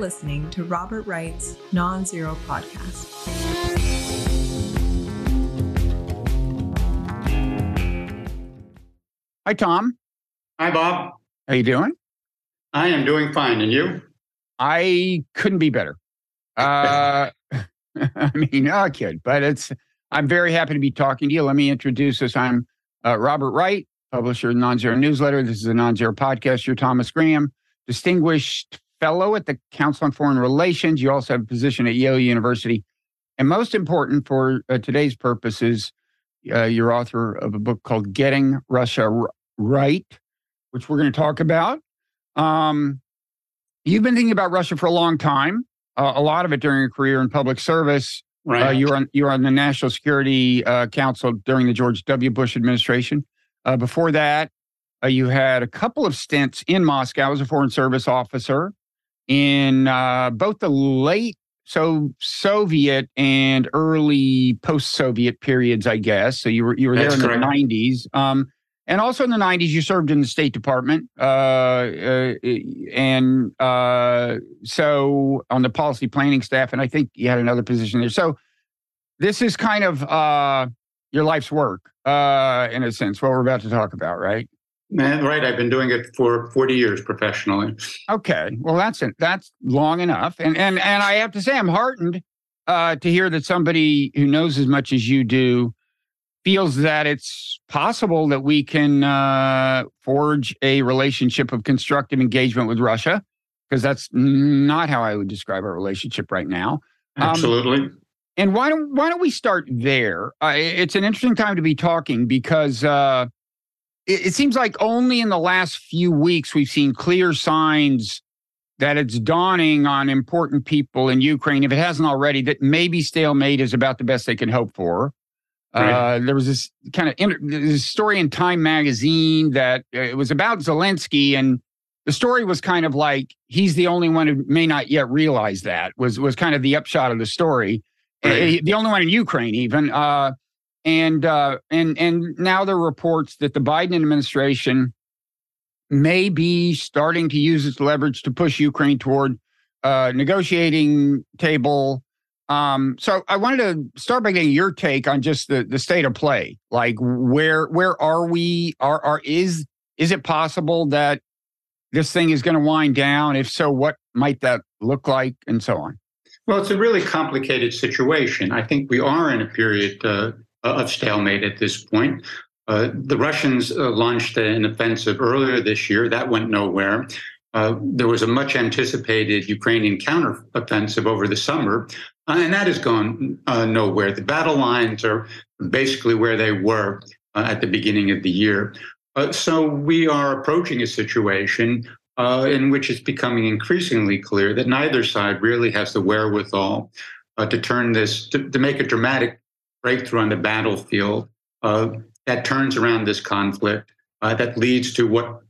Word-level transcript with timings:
listening 0.00 0.48
to 0.48 0.64
Robert 0.64 1.06
Wright's 1.06 1.56
Non 1.72 2.06
Zero 2.06 2.34
Podcast. 2.46 3.06
Hi, 9.46 9.52
Tom. 9.52 9.98
Hi, 10.58 10.70
Bob. 10.70 11.12
How 11.46 11.54
you 11.54 11.62
doing? 11.62 11.92
I 12.72 12.88
am 12.88 13.04
doing 13.04 13.32
fine, 13.34 13.60
and 13.60 13.70
you? 13.70 14.00
I 14.58 15.24
couldn't 15.34 15.58
be 15.58 15.70
better. 15.70 15.96
Uh, 16.56 17.30
I 17.96 18.30
mean, 18.34 18.64
no, 18.64 18.76
I 18.76 18.90
kid, 18.90 19.22
but 19.22 19.42
it's. 19.42 19.72
I'm 20.10 20.28
very 20.28 20.52
happy 20.52 20.74
to 20.74 20.80
be 20.80 20.90
talking 20.90 21.28
to 21.30 21.34
you. 21.34 21.42
Let 21.42 21.56
me 21.56 21.70
introduce 21.70 22.20
us. 22.20 22.36
I'm 22.36 22.66
uh, 23.06 23.18
Robert 23.18 23.52
Wright, 23.52 23.88
publisher 24.12 24.50
of 24.50 24.56
the 24.56 24.60
Non-Zero 24.60 24.96
Newsletter. 24.96 25.42
This 25.42 25.56
is 25.56 25.66
a 25.66 25.72
Non-Zero 25.72 26.12
podcast. 26.12 26.66
You're 26.66 26.76
Thomas 26.76 27.10
Graham, 27.10 27.50
distinguished 27.86 28.78
fellow 29.00 29.34
at 29.34 29.46
the 29.46 29.58
Council 29.72 30.04
on 30.04 30.12
Foreign 30.12 30.38
Relations. 30.38 31.02
You 31.02 31.10
also 31.10 31.34
have 31.34 31.42
a 31.42 31.46
position 31.46 31.86
at 31.86 31.94
Yale 31.94 32.18
University, 32.18 32.84
and 33.38 33.48
most 33.48 33.74
important 33.74 34.26
for 34.28 34.62
uh, 34.68 34.78
today's 34.78 35.16
purposes, 35.16 35.92
uh, 36.52 36.64
you're 36.64 36.92
author 36.92 37.32
of 37.32 37.54
a 37.54 37.58
book 37.58 37.82
called 37.82 38.12
"Getting 38.12 38.58
Russia 38.68 39.04
R- 39.04 39.30
Right," 39.58 40.06
which 40.70 40.88
we're 40.88 40.98
going 40.98 41.12
to 41.12 41.18
talk 41.18 41.40
about. 41.40 41.80
Um, 42.36 43.00
you've 43.84 44.02
been 44.02 44.14
thinking 44.14 44.32
about 44.32 44.50
Russia 44.50 44.76
for 44.76 44.86
a 44.86 44.92
long 44.92 45.18
time. 45.18 45.64
Uh, 45.96 46.12
a 46.14 46.22
lot 46.22 46.44
of 46.44 46.52
it 46.52 46.60
during 46.60 46.80
your 46.80 46.90
career 46.90 47.20
in 47.20 47.28
public 47.28 47.58
service. 47.58 48.22
Right. 48.44 48.68
Uh, 48.68 48.70
you 48.70 48.86
were 48.86 48.96
on 48.96 49.08
you 49.12 49.24
were 49.24 49.30
on 49.30 49.42
the 49.42 49.50
National 49.50 49.90
Security 49.90 50.64
uh, 50.64 50.86
Council 50.86 51.32
during 51.44 51.66
the 51.66 51.72
George 51.72 52.04
W. 52.04 52.30
Bush 52.30 52.56
administration. 52.56 53.26
Uh, 53.64 53.76
before 53.76 54.10
that, 54.12 54.50
uh, 55.04 55.08
you 55.08 55.28
had 55.28 55.62
a 55.62 55.66
couple 55.66 56.06
of 56.06 56.14
stints 56.14 56.64
in 56.66 56.84
Moscow 56.84 57.32
as 57.32 57.40
a 57.40 57.44
foreign 57.44 57.70
service 57.70 58.08
officer 58.08 58.72
in 59.30 59.86
uh, 59.86 60.28
both 60.30 60.58
the 60.58 60.68
late 60.68 61.36
so 61.64 62.12
Soviet 62.18 63.08
and 63.16 63.68
early 63.72 64.58
post-Soviet 64.62 65.40
periods, 65.40 65.86
I 65.86 65.98
guess. 65.98 66.40
So 66.40 66.48
you 66.48 66.64
were 66.64 66.76
you 66.76 66.88
were 66.88 66.96
there 66.96 67.10
That's 67.10 67.22
in 67.22 67.28
correct. 67.28 67.40
the 67.40 67.46
nineties. 67.46 68.08
Um, 68.12 68.50
and 68.88 69.00
also 69.00 69.22
in 69.22 69.30
the 69.30 69.36
90s, 69.36 69.68
you 69.68 69.82
served 69.82 70.10
in 70.10 70.20
the 70.20 70.26
State 70.26 70.52
Department. 70.52 71.08
Uh, 71.16 71.22
uh, 71.22 72.34
and 72.92 73.52
uh, 73.60 74.38
so 74.64 75.44
on 75.48 75.62
the 75.62 75.70
policy 75.70 76.08
planning 76.08 76.42
staff. 76.42 76.72
And 76.72 76.82
I 76.82 76.88
think 76.88 77.10
you 77.14 77.28
had 77.28 77.38
another 77.38 77.62
position 77.62 78.00
there. 78.00 78.08
So 78.08 78.36
this 79.20 79.42
is 79.42 79.56
kind 79.56 79.84
of 79.84 80.02
uh, 80.02 80.66
your 81.12 81.22
life's 81.22 81.52
work, 81.52 81.92
uh, 82.04 82.66
in 82.72 82.82
a 82.82 82.90
sense, 82.90 83.22
what 83.22 83.30
we're 83.30 83.42
about 83.42 83.60
to 83.60 83.70
talk 83.70 83.92
about, 83.92 84.18
right? 84.18 84.48
Man, 84.90 85.24
right. 85.24 85.44
I've 85.44 85.56
been 85.56 85.70
doing 85.70 85.90
it 85.90 86.14
for 86.16 86.50
40 86.50 86.74
years 86.74 87.00
professionally. 87.00 87.76
Okay. 88.08 88.50
Well, 88.60 88.74
that's 88.74 89.02
it. 89.02 89.14
That's 89.18 89.52
long 89.62 90.00
enough. 90.00 90.40
And 90.40 90.56
and 90.56 90.78
and 90.80 91.02
I 91.02 91.14
have 91.14 91.30
to 91.32 91.42
say, 91.42 91.56
I'm 91.56 91.68
heartened 91.68 92.22
uh, 92.66 92.96
to 92.96 93.10
hear 93.10 93.30
that 93.30 93.44
somebody 93.44 94.10
who 94.16 94.26
knows 94.26 94.58
as 94.58 94.66
much 94.66 94.92
as 94.92 95.08
you 95.08 95.22
do 95.22 95.72
feels 96.44 96.76
that 96.76 97.06
it's 97.06 97.60
possible 97.68 98.28
that 98.28 98.40
we 98.40 98.64
can 98.64 99.04
uh, 99.04 99.84
forge 100.02 100.56
a 100.62 100.82
relationship 100.82 101.52
of 101.52 101.64
constructive 101.64 102.20
engagement 102.20 102.68
with 102.68 102.80
Russia, 102.80 103.22
because 103.68 103.82
that's 103.82 104.08
not 104.12 104.88
how 104.88 105.02
I 105.02 105.14
would 105.14 105.28
describe 105.28 105.64
our 105.64 105.72
relationship 105.72 106.32
right 106.32 106.48
now. 106.48 106.80
Um, 107.16 107.30
Absolutely. 107.30 107.90
And 108.36 108.54
why 108.54 108.70
don't 108.70 108.94
why 108.94 109.10
don't 109.10 109.20
we 109.20 109.30
start 109.30 109.68
there? 109.70 110.32
Uh, 110.40 110.54
it's 110.56 110.94
an 110.94 111.04
interesting 111.04 111.34
time 111.34 111.56
to 111.56 111.62
be 111.62 111.74
talking 111.74 112.26
because 112.26 112.82
uh, 112.82 113.26
it, 114.06 114.26
it 114.26 114.34
seems 114.34 114.56
like 114.56 114.76
only 114.80 115.20
in 115.20 115.28
the 115.28 115.38
last 115.38 115.78
few 115.78 116.10
weeks 116.10 116.54
we've 116.54 116.68
seen 116.68 116.94
clear 116.94 117.32
signs 117.32 118.22
that 118.78 118.96
it's 118.96 119.18
dawning 119.18 119.86
on 119.86 120.08
important 120.08 120.64
people 120.64 121.08
in 121.08 121.20
Ukraine, 121.20 121.64
if 121.64 121.72
it 121.72 121.76
hasn't 121.76 122.08
already, 122.08 122.42
that 122.42 122.60
maybe 122.62 123.02
stalemate 123.02 123.60
is 123.60 123.74
about 123.74 123.98
the 123.98 124.04
best 124.04 124.26
they 124.26 124.36
can 124.36 124.48
hope 124.48 124.74
for. 124.74 125.12
Right. 125.74 126.16
Uh, 126.16 126.18
there 126.18 126.34
was 126.34 126.46
this 126.46 126.70
kind 126.92 127.08
of 127.08 127.14
inter- 127.18 127.38
this 127.40 127.86
story 127.86 128.18
in 128.18 128.28
Time 128.28 128.62
magazine 128.62 129.52
that 129.52 129.84
uh, 129.94 130.00
it 130.00 130.16
was 130.16 130.32
about 130.32 130.58
Zelensky, 130.58 131.34
and 131.34 131.60
the 132.06 132.12
story 132.12 132.44
was 132.44 132.60
kind 132.60 132.84
of 132.84 132.96
like 132.96 133.36
he's 133.46 133.76
the 133.76 133.86
only 133.86 134.08
one 134.08 134.26
who 134.26 134.44
may 134.48 134.66
not 134.66 134.90
yet 134.90 135.08
realize 135.08 135.62
that 135.62 135.92
was 135.96 136.18
was 136.18 136.34
kind 136.34 136.56
of 136.56 136.62
the 136.62 136.74
upshot 136.74 137.12
of 137.12 137.18
the 137.18 137.26
story. 137.26 137.84
Right. 138.24 138.58
Uh, 138.58 138.60
the 138.64 138.74
only 138.74 138.90
one 138.90 139.02
in 139.02 139.08
Ukraine, 139.10 139.54
even. 139.54 139.90
Uh, 139.90 140.32
and 140.84 141.24
uh, 141.24 141.58
and 141.70 141.98
and 141.98 142.38
now 142.38 142.64
there 142.64 142.76
are 142.76 142.84
reports 142.84 143.36
that 143.36 143.54
the 143.54 143.60
Biden 143.60 143.94
administration 143.94 144.92
may 145.90 146.28
be 146.28 146.74
starting 146.74 147.28
to 147.28 147.38
use 147.38 147.66
its 147.66 147.80
leverage 147.80 148.22
to 148.22 148.30
push 148.30 148.60
Ukraine 148.60 148.98
toward 148.98 149.38
uh, 149.82 150.12
negotiating 150.14 151.24
table. 151.38 152.02
Um, 152.48 152.96
so 152.98 153.22
I 153.28 153.36
wanted 153.36 153.58
to 153.94 154.00
start 154.00 154.22
by 154.24 154.32
getting 154.32 154.50
your 154.50 154.72
take 154.72 155.06
on 155.06 155.22
just 155.22 155.48
the 155.48 155.64
the 155.64 155.78
state 155.78 156.04
of 156.04 156.14
play. 156.14 156.58
Like 156.70 156.96
where 156.98 157.66
where 157.66 158.00
are 158.00 158.26
we? 158.26 158.74
Are 158.80 159.04
are 159.04 159.20
is 159.24 159.66
is 159.96 160.10
it 160.10 160.24
possible 160.24 160.86
that 160.86 161.20
this 161.92 162.12
thing 162.12 162.30
is 162.30 162.42
going 162.42 162.54
to 162.54 162.60
wind 162.60 162.94
down? 162.94 163.36
If 163.36 163.48
so, 163.48 163.70
what 163.70 163.96
might 164.14 164.40
that 164.40 164.62
look 164.80 165.06
like, 165.06 165.36
and 165.46 165.62
so 165.62 165.76
on? 165.76 165.98
Well, 166.46 166.60
it's 166.60 166.70
a 166.70 166.78
really 166.78 167.02
complicated 167.02 167.72
situation. 167.72 168.50
I 168.50 168.62
think 168.62 168.90
we 168.90 168.98
are 168.98 169.30
in 169.30 169.40
a 169.40 169.46
period 169.46 170.04
uh, 170.04 170.32
of 170.62 170.90
stalemate 170.90 171.42
at 171.42 171.58
this 171.58 171.84
point. 171.84 172.24
Uh, 172.68 172.90
the 172.94 173.16
Russians 173.16 173.72
uh, 173.72 173.90
launched 173.90 174.36
an 174.36 174.64
offensive 174.64 175.20
earlier 175.20 175.60
this 175.60 175.90
year. 175.90 176.08
That 176.08 176.28
went 176.28 176.50
nowhere. 176.50 177.08
Uh, 177.52 177.74
there 177.80 178.06
was 178.06 178.22
a 178.22 178.26
much 178.26 178.54
anticipated 178.54 179.48
Ukrainian 179.48 179.98
counteroffensive 179.98 181.06
over 181.06 181.26
the 181.26 181.36
summer, 181.36 181.88
uh, 182.28 182.36
and 182.38 182.52
that 182.52 182.68
has 182.68 182.78
gone 182.78 183.38
uh, 183.48 183.66
nowhere. 183.66 184.12
The 184.12 184.22
battle 184.22 184.56
lines 184.56 185.04
are 185.04 185.26
basically 185.70 186.14
where 186.14 186.36
they 186.36 186.52
were 186.52 187.02
uh, 187.34 187.46
at 187.48 187.60
the 187.60 187.66
beginning 187.66 188.12
of 188.12 188.22
the 188.22 188.30
year. 188.30 188.74
Uh, 189.16 189.32
so 189.32 189.66
we 189.66 190.06
are 190.06 190.40
approaching 190.40 190.82
a 190.82 190.86
situation 190.86 191.84
uh, 192.18 192.46
in 192.48 192.70
which 192.70 192.90
it's 192.90 193.00
becoming 193.00 193.46
increasingly 193.46 194.18
clear 194.18 194.54
that 194.54 194.68
neither 194.68 195.02
side 195.02 195.42
really 195.42 195.70
has 195.72 195.92
the 195.92 196.00
wherewithal 196.00 196.92
uh, 197.38 197.46
to 197.46 197.60
turn 197.60 197.92
this, 197.92 198.28
to, 198.28 198.48
to 198.50 198.58
make 198.58 198.78
a 198.78 198.84
dramatic 198.84 199.40
breakthrough 199.82 200.20
on 200.20 200.28
the 200.28 200.36
battlefield 200.36 201.28
uh, 201.62 201.90
that 202.26 202.44
turns 202.44 202.76
around 202.76 203.04
this 203.04 203.20
conflict, 203.20 203.90
uh, 204.22 204.34
that 204.34 204.56
leads 204.56 204.92
to 204.94 205.06
what 205.06 205.42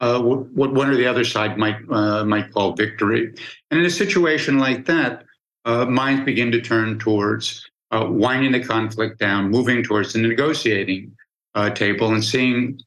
uh, 0.00 0.20
what 0.20 0.72
one 0.72 0.90
or 0.90 0.96
the 0.96 1.06
other 1.06 1.24
side 1.24 1.56
might 1.56 1.76
uh, 1.90 2.24
might 2.24 2.52
call 2.52 2.72
victory. 2.72 3.32
And 3.70 3.80
in 3.80 3.86
a 3.86 3.90
situation 3.90 4.58
like 4.58 4.84
that, 4.86 5.24
uh, 5.64 5.84
minds 5.86 6.24
begin 6.24 6.50
to 6.52 6.60
turn 6.60 6.98
towards 6.98 7.68
uh, 7.92 8.06
winding 8.08 8.52
the 8.52 8.64
conflict 8.64 9.18
down, 9.20 9.50
moving 9.50 9.82
towards 9.82 10.12
the 10.12 10.18
negotiating 10.18 11.16
table, 11.74 12.12
and 12.14 12.24
seeing 12.24 12.80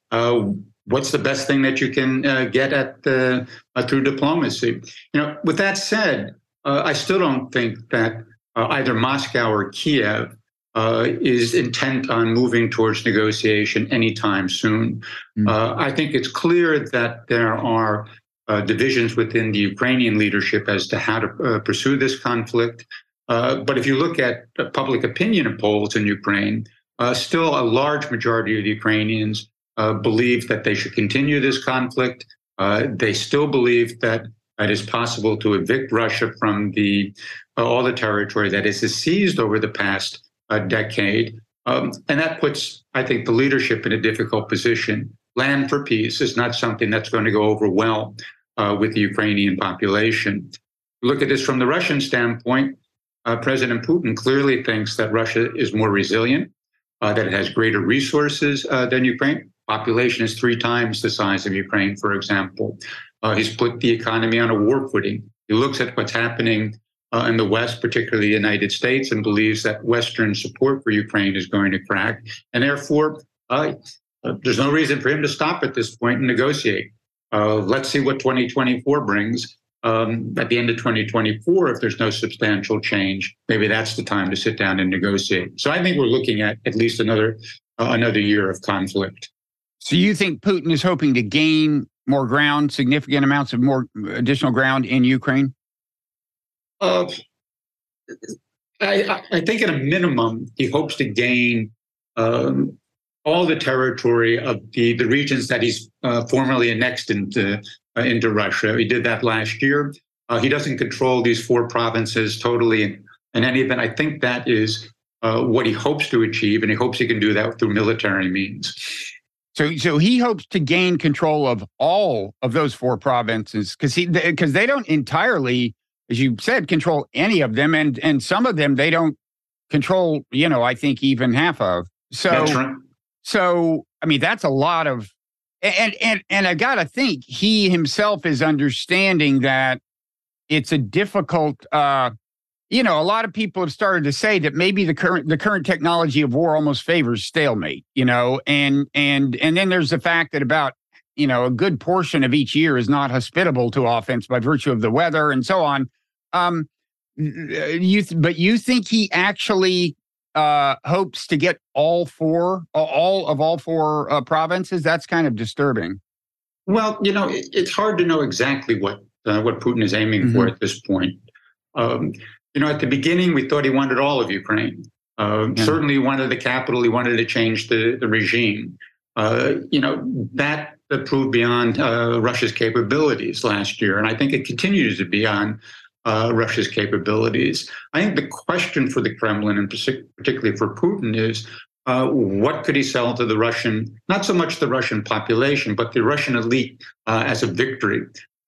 what's 0.86 1.12
the 1.12 1.18
best 1.20 1.48
thing 1.48 1.62
that 1.64 1.82
you 1.82 1.90
can 1.90 2.26
uh, 2.26 2.46
get 2.46 2.74
at 2.74 3.04
the, 3.04 3.48
uh, 3.76 3.86
through 3.86 4.04
diplomacy. 4.04 4.82
You 5.14 5.22
know, 5.22 5.38
with 5.44 5.58
that 5.58 5.78
said, 5.78 6.36
uh, 6.64 6.82
I 6.86 6.94
still 6.94 7.20
don't 7.20 7.52
think 7.52 7.90
that 7.90 8.24
either 8.56 8.94
Moscow 8.94 9.52
or 9.52 9.70
Kiev 9.70 10.36
uh, 10.76 11.06
is 11.22 11.54
intent 11.54 12.10
on 12.10 12.34
moving 12.34 12.70
towards 12.70 13.06
negotiation 13.06 13.92
anytime 13.92 14.50
soon. 14.50 15.02
Mm. 15.38 15.50
Uh, 15.50 15.76
I 15.78 15.92
think 15.92 16.14
it's 16.14 16.28
clear 16.28 16.80
that 16.90 17.28
there 17.28 17.56
are 17.56 18.08
uh, 18.48 18.62
divisions 18.62 19.16
within 19.16 19.52
the 19.52 19.60
Ukrainian 19.60 20.18
leadership 20.18 20.68
as 20.68 20.88
to 20.88 21.00
how 21.00 21.20
to 21.20 21.28
uh, 21.28 21.60
pursue 21.60 21.98
this 21.98 22.20
conflict. 22.20 22.86
Uh, 23.28 23.56
but 23.58 23.78
if 23.78 23.88
you 23.88 23.98
look 23.98 24.20
at 24.20 24.46
uh, 24.60 24.66
public 24.66 25.04
opinion 25.04 25.58
polls 25.58 25.96
in 25.96 26.06
Ukraine, 26.06 26.66
uh, 27.00 27.14
still 27.14 27.60
a 27.60 27.64
large 27.64 28.12
majority 28.12 28.58
of 28.58 28.64
the 28.64 28.70
Ukrainians 28.70 29.50
uh, 29.78 29.94
believe 29.94 30.48
that 30.48 30.64
they 30.64 30.74
should 30.74 30.94
continue 30.94 31.40
this 31.40 31.64
conflict. 31.64 32.26
Uh, 32.58 32.84
they 32.90 33.14
still 33.14 33.48
believe 33.48 34.00
that 34.02 34.26
it 34.60 34.70
is 34.70 34.82
possible 34.82 35.36
to 35.38 35.54
evict 35.56 35.92
Russia 35.92 36.32
from 36.40 36.72
the 36.72 37.14
uh, 37.58 37.66
all 37.66 37.84
the 37.84 37.94
territory 37.94 38.50
that 38.50 38.66
it 38.66 38.80
has 38.80 38.96
seized 38.96 39.40
over 39.40 39.60
the 39.60 39.68
past 39.68 40.25
uh, 40.50 40.60
decade, 40.60 41.40
um, 41.66 41.92
and 42.10 42.20
that 42.20 42.40
puts, 42.40 42.84
I 42.94 43.04
think, 43.04 43.26
the 43.26 43.32
leadership 43.32 43.86
in 43.86 43.92
a 43.92 44.02
difficult 44.02 44.50
position. 44.50 45.16
Land 45.36 45.70
for 45.70 45.84
peace 45.84 46.22
is 46.22 46.38
not 46.38 46.56
something 46.56 46.90
that's 46.90 47.10
going 47.10 47.26
to 47.26 47.32
go 47.32 47.44
over 47.44 47.68
well 47.68 48.16
uh, 48.58 48.76
with 48.80 48.94
the 48.94 49.02
Ukrainian 49.02 49.58
population. 49.58 50.50
Look 51.02 51.22
at 51.22 51.30
this 51.30 51.44
from 51.44 51.60
the 51.60 51.66
Russian 51.66 52.00
standpoint. 52.00 52.78
Uh, 53.26 53.38
President 53.38 53.84
Putin 53.84 54.16
clearly 54.16 54.64
thinks 54.64 54.96
that 54.98 55.12
Russia 55.12 55.54
is 55.56 55.74
more 55.74 55.90
resilient, 55.90 56.52
uh, 57.02 57.14
that 57.14 57.28
it 57.28 57.34
has 57.34 57.50
greater 57.50 57.82
resources 57.82 58.66
uh, 58.70 58.86
than 58.86 59.04
Ukraine. 59.04 59.52
Population 59.68 60.24
is 60.24 60.40
three 60.40 60.58
times 60.58 61.02
the 61.02 61.10
size 61.10 61.46
of 61.48 61.54
Ukraine, 61.54 61.96
for 61.96 62.14
example. 62.14 62.78
Uh, 63.24 63.34
he's 63.36 63.56
put 63.56 63.80
the 63.80 63.90
economy 63.90 64.40
on 64.40 64.52
a 64.52 64.56
war 64.56 64.88
footing. 64.90 65.28
He 65.48 65.56
looks 65.56 65.82
at 65.82 65.98
what's 65.98 66.12
happening 66.12 66.80
uh, 67.16 67.28
in 67.28 67.38
the 67.38 67.48
West, 67.48 67.82
particularly 67.82 68.28
the 68.28 68.34
United 68.34 68.72
States, 68.74 69.12
and 69.12 69.24
believes 69.24 69.64
that 69.64 69.82
Western 69.86 70.36
support 70.36 70.84
for 70.84 70.92
Ukraine 70.92 71.36
is 71.36 71.48
going 71.48 71.72
to 71.72 71.80
crack. 71.80 72.22
And 72.52 72.62
therefore, 72.62 73.22
uh, 73.50 73.74
uh, 74.26 74.34
there's 74.44 74.58
no 74.58 74.70
reason 74.70 75.00
for 75.00 75.08
him 75.10 75.22
to 75.22 75.30
stop 75.30 75.64
at 75.64 75.74
this 75.74 75.96
point 75.96 76.18
and 76.18 76.28
negotiate. 76.28 76.92
Uh, 77.32 77.56
let's 77.56 77.88
see 77.88 78.02
what 78.02 78.20
2024 78.20 79.06
brings. 79.06 79.58
um, 79.84 80.34
at 80.38 80.50
the 80.50 80.58
end 80.58 80.70
of 80.72 80.78
2024, 80.78 81.70
if 81.70 81.80
there's 81.80 82.00
no 82.00 82.10
substantial 82.10 82.82
change, 82.82 83.34
maybe 83.48 83.68
that's 83.68 83.96
the 83.96 84.04
time 84.04 84.30
to 84.32 84.36
sit 84.36 84.58
down 84.58 84.80
and 84.80 84.90
negotiate. 84.90 85.60
So 85.60 85.70
I 85.70 85.82
think 85.84 85.98
we're 85.98 86.08
looking 86.18 86.42
at 86.42 86.58
at 86.66 86.76
least 86.76 87.00
another 87.00 87.38
uh, 87.78 87.90
another 87.92 88.20
year 88.20 88.50
of 88.50 88.60
conflict. 88.62 89.30
So 89.80 89.96
you 89.96 90.16
think 90.16 90.42
Putin 90.42 90.72
is 90.72 90.82
hoping 90.82 91.14
to 91.14 91.22
gain 91.22 91.88
more 92.08 92.26
ground, 92.26 92.72
significant 92.72 93.24
amounts 93.24 93.54
of 93.54 93.60
more 93.62 93.88
additional 94.10 94.52
ground 94.52 94.86
in 94.86 95.04
Ukraine? 95.04 95.54
Uh, 96.82 97.12
I, 98.82 99.24
I 99.32 99.42
think 99.42 99.62
at 99.62 99.70
a 99.70 99.78
minimum, 99.78 100.52
he 100.56 100.70
hopes 100.70 100.96
to 100.96 101.06
gain 101.06 101.72
um, 102.18 102.78
all 103.24 103.46
the 103.46 103.56
territory 103.56 104.40
of 104.40 104.60
the, 104.72 104.94
the 104.94 105.06
regions 105.06 105.48
that 105.48 105.64
he's 105.64 105.90
uh, 106.04 106.26
formerly 106.28 106.72
annexed 106.72 107.10
into, 107.10 107.62
uh, 107.98 108.02
into 108.02 108.32
Russia. 108.32 108.78
He 108.78 108.86
did 108.86 109.04
that 109.06 109.24
last 109.24 109.62
year. 109.62 109.94
Uh, 110.30 110.40
he 110.40 110.50
doesn't 110.50 110.78
control 110.78 111.22
these 111.22 111.46
four 111.46 111.68
provinces 111.68 112.40
totally. 112.40 112.84
In, 112.84 113.04
in 113.34 113.44
any 113.44 113.62
event, 113.62 113.80
I 113.82 113.90
think 113.90 114.22
that 114.22 114.48
is 114.48 114.92
uh, 115.22 115.42
what 115.44 115.66
he 115.66 115.72
hopes 115.72 116.10
to 116.10 116.24
achieve, 116.24 116.62
and 116.62 116.70
he 116.70 116.76
hopes 116.76 117.00
he 117.00 117.08
can 117.08 117.20
do 117.20 117.34
that 117.34 117.58
through 117.60 117.74
military 117.74 118.30
means. 118.30 118.74
So, 119.56 119.76
so 119.78 119.98
he 119.98 120.20
hopes 120.20 120.46
to 120.48 120.60
gain 120.60 120.98
control 120.98 121.48
of 121.48 121.64
all 121.80 122.36
of 122.42 122.54
those 122.54 122.74
four 122.74 122.98
provinces 122.98 123.76
because 123.76 123.96
he 123.96 124.06
because 124.06 124.54
they 124.54 124.66
don't 124.66 124.88
entirely, 124.88 125.74
as 126.10 126.20
you 126.20 126.36
said, 126.40 126.68
control 126.68 127.08
any 127.14 127.42
of 127.42 127.56
them, 127.56 127.74
and 127.74 128.00
and 128.00 128.22
some 128.22 128.46
of 128.46 128.56
them 128.56 128.76
they 128.76 128.90
don't 128.90 129.18
control. 129.70 130.24
You 130.32 130.50
know, 130.50 130.64
I 130.64 130.76
think 130.76 131.04
even 131.04 131.34
half 131.34 131.60
of. 131.62 131.88
So, 132.12 132.30
right. 132.30 132.76
so 133.24 133.86
I 134.02 134.06
mean, 134.06 134.20
that's 134.20 134.44
a 134.44 134.50
lot 134.50 134.88
of, 134.88 135.12
and 135.62 135.96
and 135.96 136.24
and 136.30 136.48
I 136.48 136.54
gotta 136.54 136.86
think 136.86 137.24
he 137.26 137.70
himself 137.70 138.26
is 138.26 138.42
understanding 138.42 139.42
that 139.42 139.82
it's 140.50 140.72
a 140.72 140.78
difficult. 140.78 141.66
uh 141.72 142.12
you 142.70 142.82
know, 142.82 143.00
a 143.00 143.04
lot 143.04 143.26
of 143.26 143.34
people 143.34 143.62
have 143.62 143.72
started 143.72 144.04
to 144.06 144.12
say 144.12 144.40
that 144.40 144.56
maybe 144.56 144.86
the 144.86 144.94
current 144.94 145.30
the 145.30 145.38
current 145.38 145.66
technology 145.66 146.22
of 146.22 146.34
war 146.34 146.56
almost 146.56 146.84
favors 146.84 147.24
stalemate, 147.24 147.86
you 147.94 148.04
know, 148.04 148.42
and 148.48 148.88
and 148.94 149.36
and 149.38 149.56
then 149.56 149.70
there's 149.70 149.92
the 149.92 150.00
fact 150.00 150.32
that 150.32 150.42
about 150.42 150.74
you 151.16 151.28
know 151.28 151.46
a 151.46 151.52
good 151.52 151.80
portion 151.80 152.24
of 152.24 152.34
each 152.34 152.56
year 152.56 152.78
is 152.78 152.90
not 152.90 153.12
hospitable 153.12 153.70
to 153.72 153.86
offense 153.86 154.28
by 154.28 154.40
virtue 154.40 154.72
of 154.72 154.82
the 154.82 154.90
weather 154.90 155.32
and 155.32 155.46
so 155.46 155.64
on. 155.64 155.90
Um, 156.36 156.68
you 157.18 158.02
th- 158.02 158.22
but 158.22 158.38
you 158.38 158.58
think 158.58 158.88
he 158.88 159.10
actually 159.12 159.96
uh, 160.36 160.76
hopes 160.84 161.28
to 161.28 161.38
get 161.38 161.60
all 161.74 162.06
four, 162.06 162.66
all 162.74 163.28
of 163.28 163.40
all 163.40 163.58
four 163.58 164.12
uh, 164.12 164.22
provinces? 164.22 164.84
That's 164.84 165.06
kind 165.06 165.26
of 165.26 165.36
disturbing. 165.36 166.02
Well, 166.68 167.00
you 167.04 167.14
know, 167.14 167.30
it, 167.30 167.48
it's 167.54 167.72
hard 167.72 167.98
to 168.00 168.06
know 168.06 168.22
exactly 168.22 168.80
what 168.80 169.00
uh, 169.26 169.42
what 169.42 169.62
Putin 169.62 169.84
is 169.84 169.94
aiming 169.94 170.24
mm-hmm. 170.24 170.36
for 170.36 170.48
at 170.48 170.60
this 170.60 170.80
point. 170.82 171.18
Um, 171.76 172.14
you 172.54 172.62
know, 172.62 172.68
at 172.68 172.80
the 172.80 172.88
beginning, 172.88 173.34
we 173.34 173.48
thought 173.48 173.66
he 173.66 173.72
wanted 173.72 174.00
all 174.00 174.22
of 174.22 174.30
Ukraine. 174.32 174.84
Uh, 175.18 175.50
yeah. 175.56 175.64
Certainly, 175.64 175.94
he 175.96 176.00
wanted 176.00 176.30
the 176.30 176.38
capital. 176.38 176.84
He 176.84 176.90
wanted 176.90 177.18
to 177.18 177.26
change 177.26 177.70
the, 177.70 177.98
the 178.00 178.08
regime. 178.08 178.78
Uh, 179.16 179.56
you 179.72 179.80
know, 179.80 180.28
that 180.34 180.76
proved 181.06 181.32
beyond 181.32 181.80
uh, 181.80 182.20
Russia's 182.22 182.52
capabilities 182.52 183.44
last 183.44 183.82
year. 183.82 183.98
And 183.98 184.08
I 184.08 184.16
think 184.16 184.34
it 184.34 184.46
continues 184.46 184.98
to 184.98 185.06
be 185.06 185.20
beyond 185.20 185.60
uh, 186.06 186.32
Russia's 186.34 186.68
capabilities. 186.68 187.70
I 187.94 188.02
think 188.02 188.16
the 188.16 188.28
question 188.28 188.90
for 188.90 189.02
the 189.02 189.14
Kremlin, 189.16 189.58
and 189.58 189.70
particularly 189.70 190.56
for 190.56 190.76
Putin, 190.76 191.16
is 191.18 191.48
uh, 191.88 192.08
what 192.08 192.64
could 192.64 192.76
he 192.76 192.84
sell 192.84 193.14
to 193.14 193.26
the 193.26 193.38
Russian, 193.38 194.00
not 194.10 194.26
so 194.26 194.34
much 194.34 194.60
the 194.60 194.68
Russian 194.68 195.04
population, 195.04 195.76
but 195.76 195.92
the 195.92 196.04
Russian 196.04 196.36
elite 196.36 196.82
uh, 197.06 197.24
as 197.26 197.44
a 197.44 197.48
victory 197.48 198.02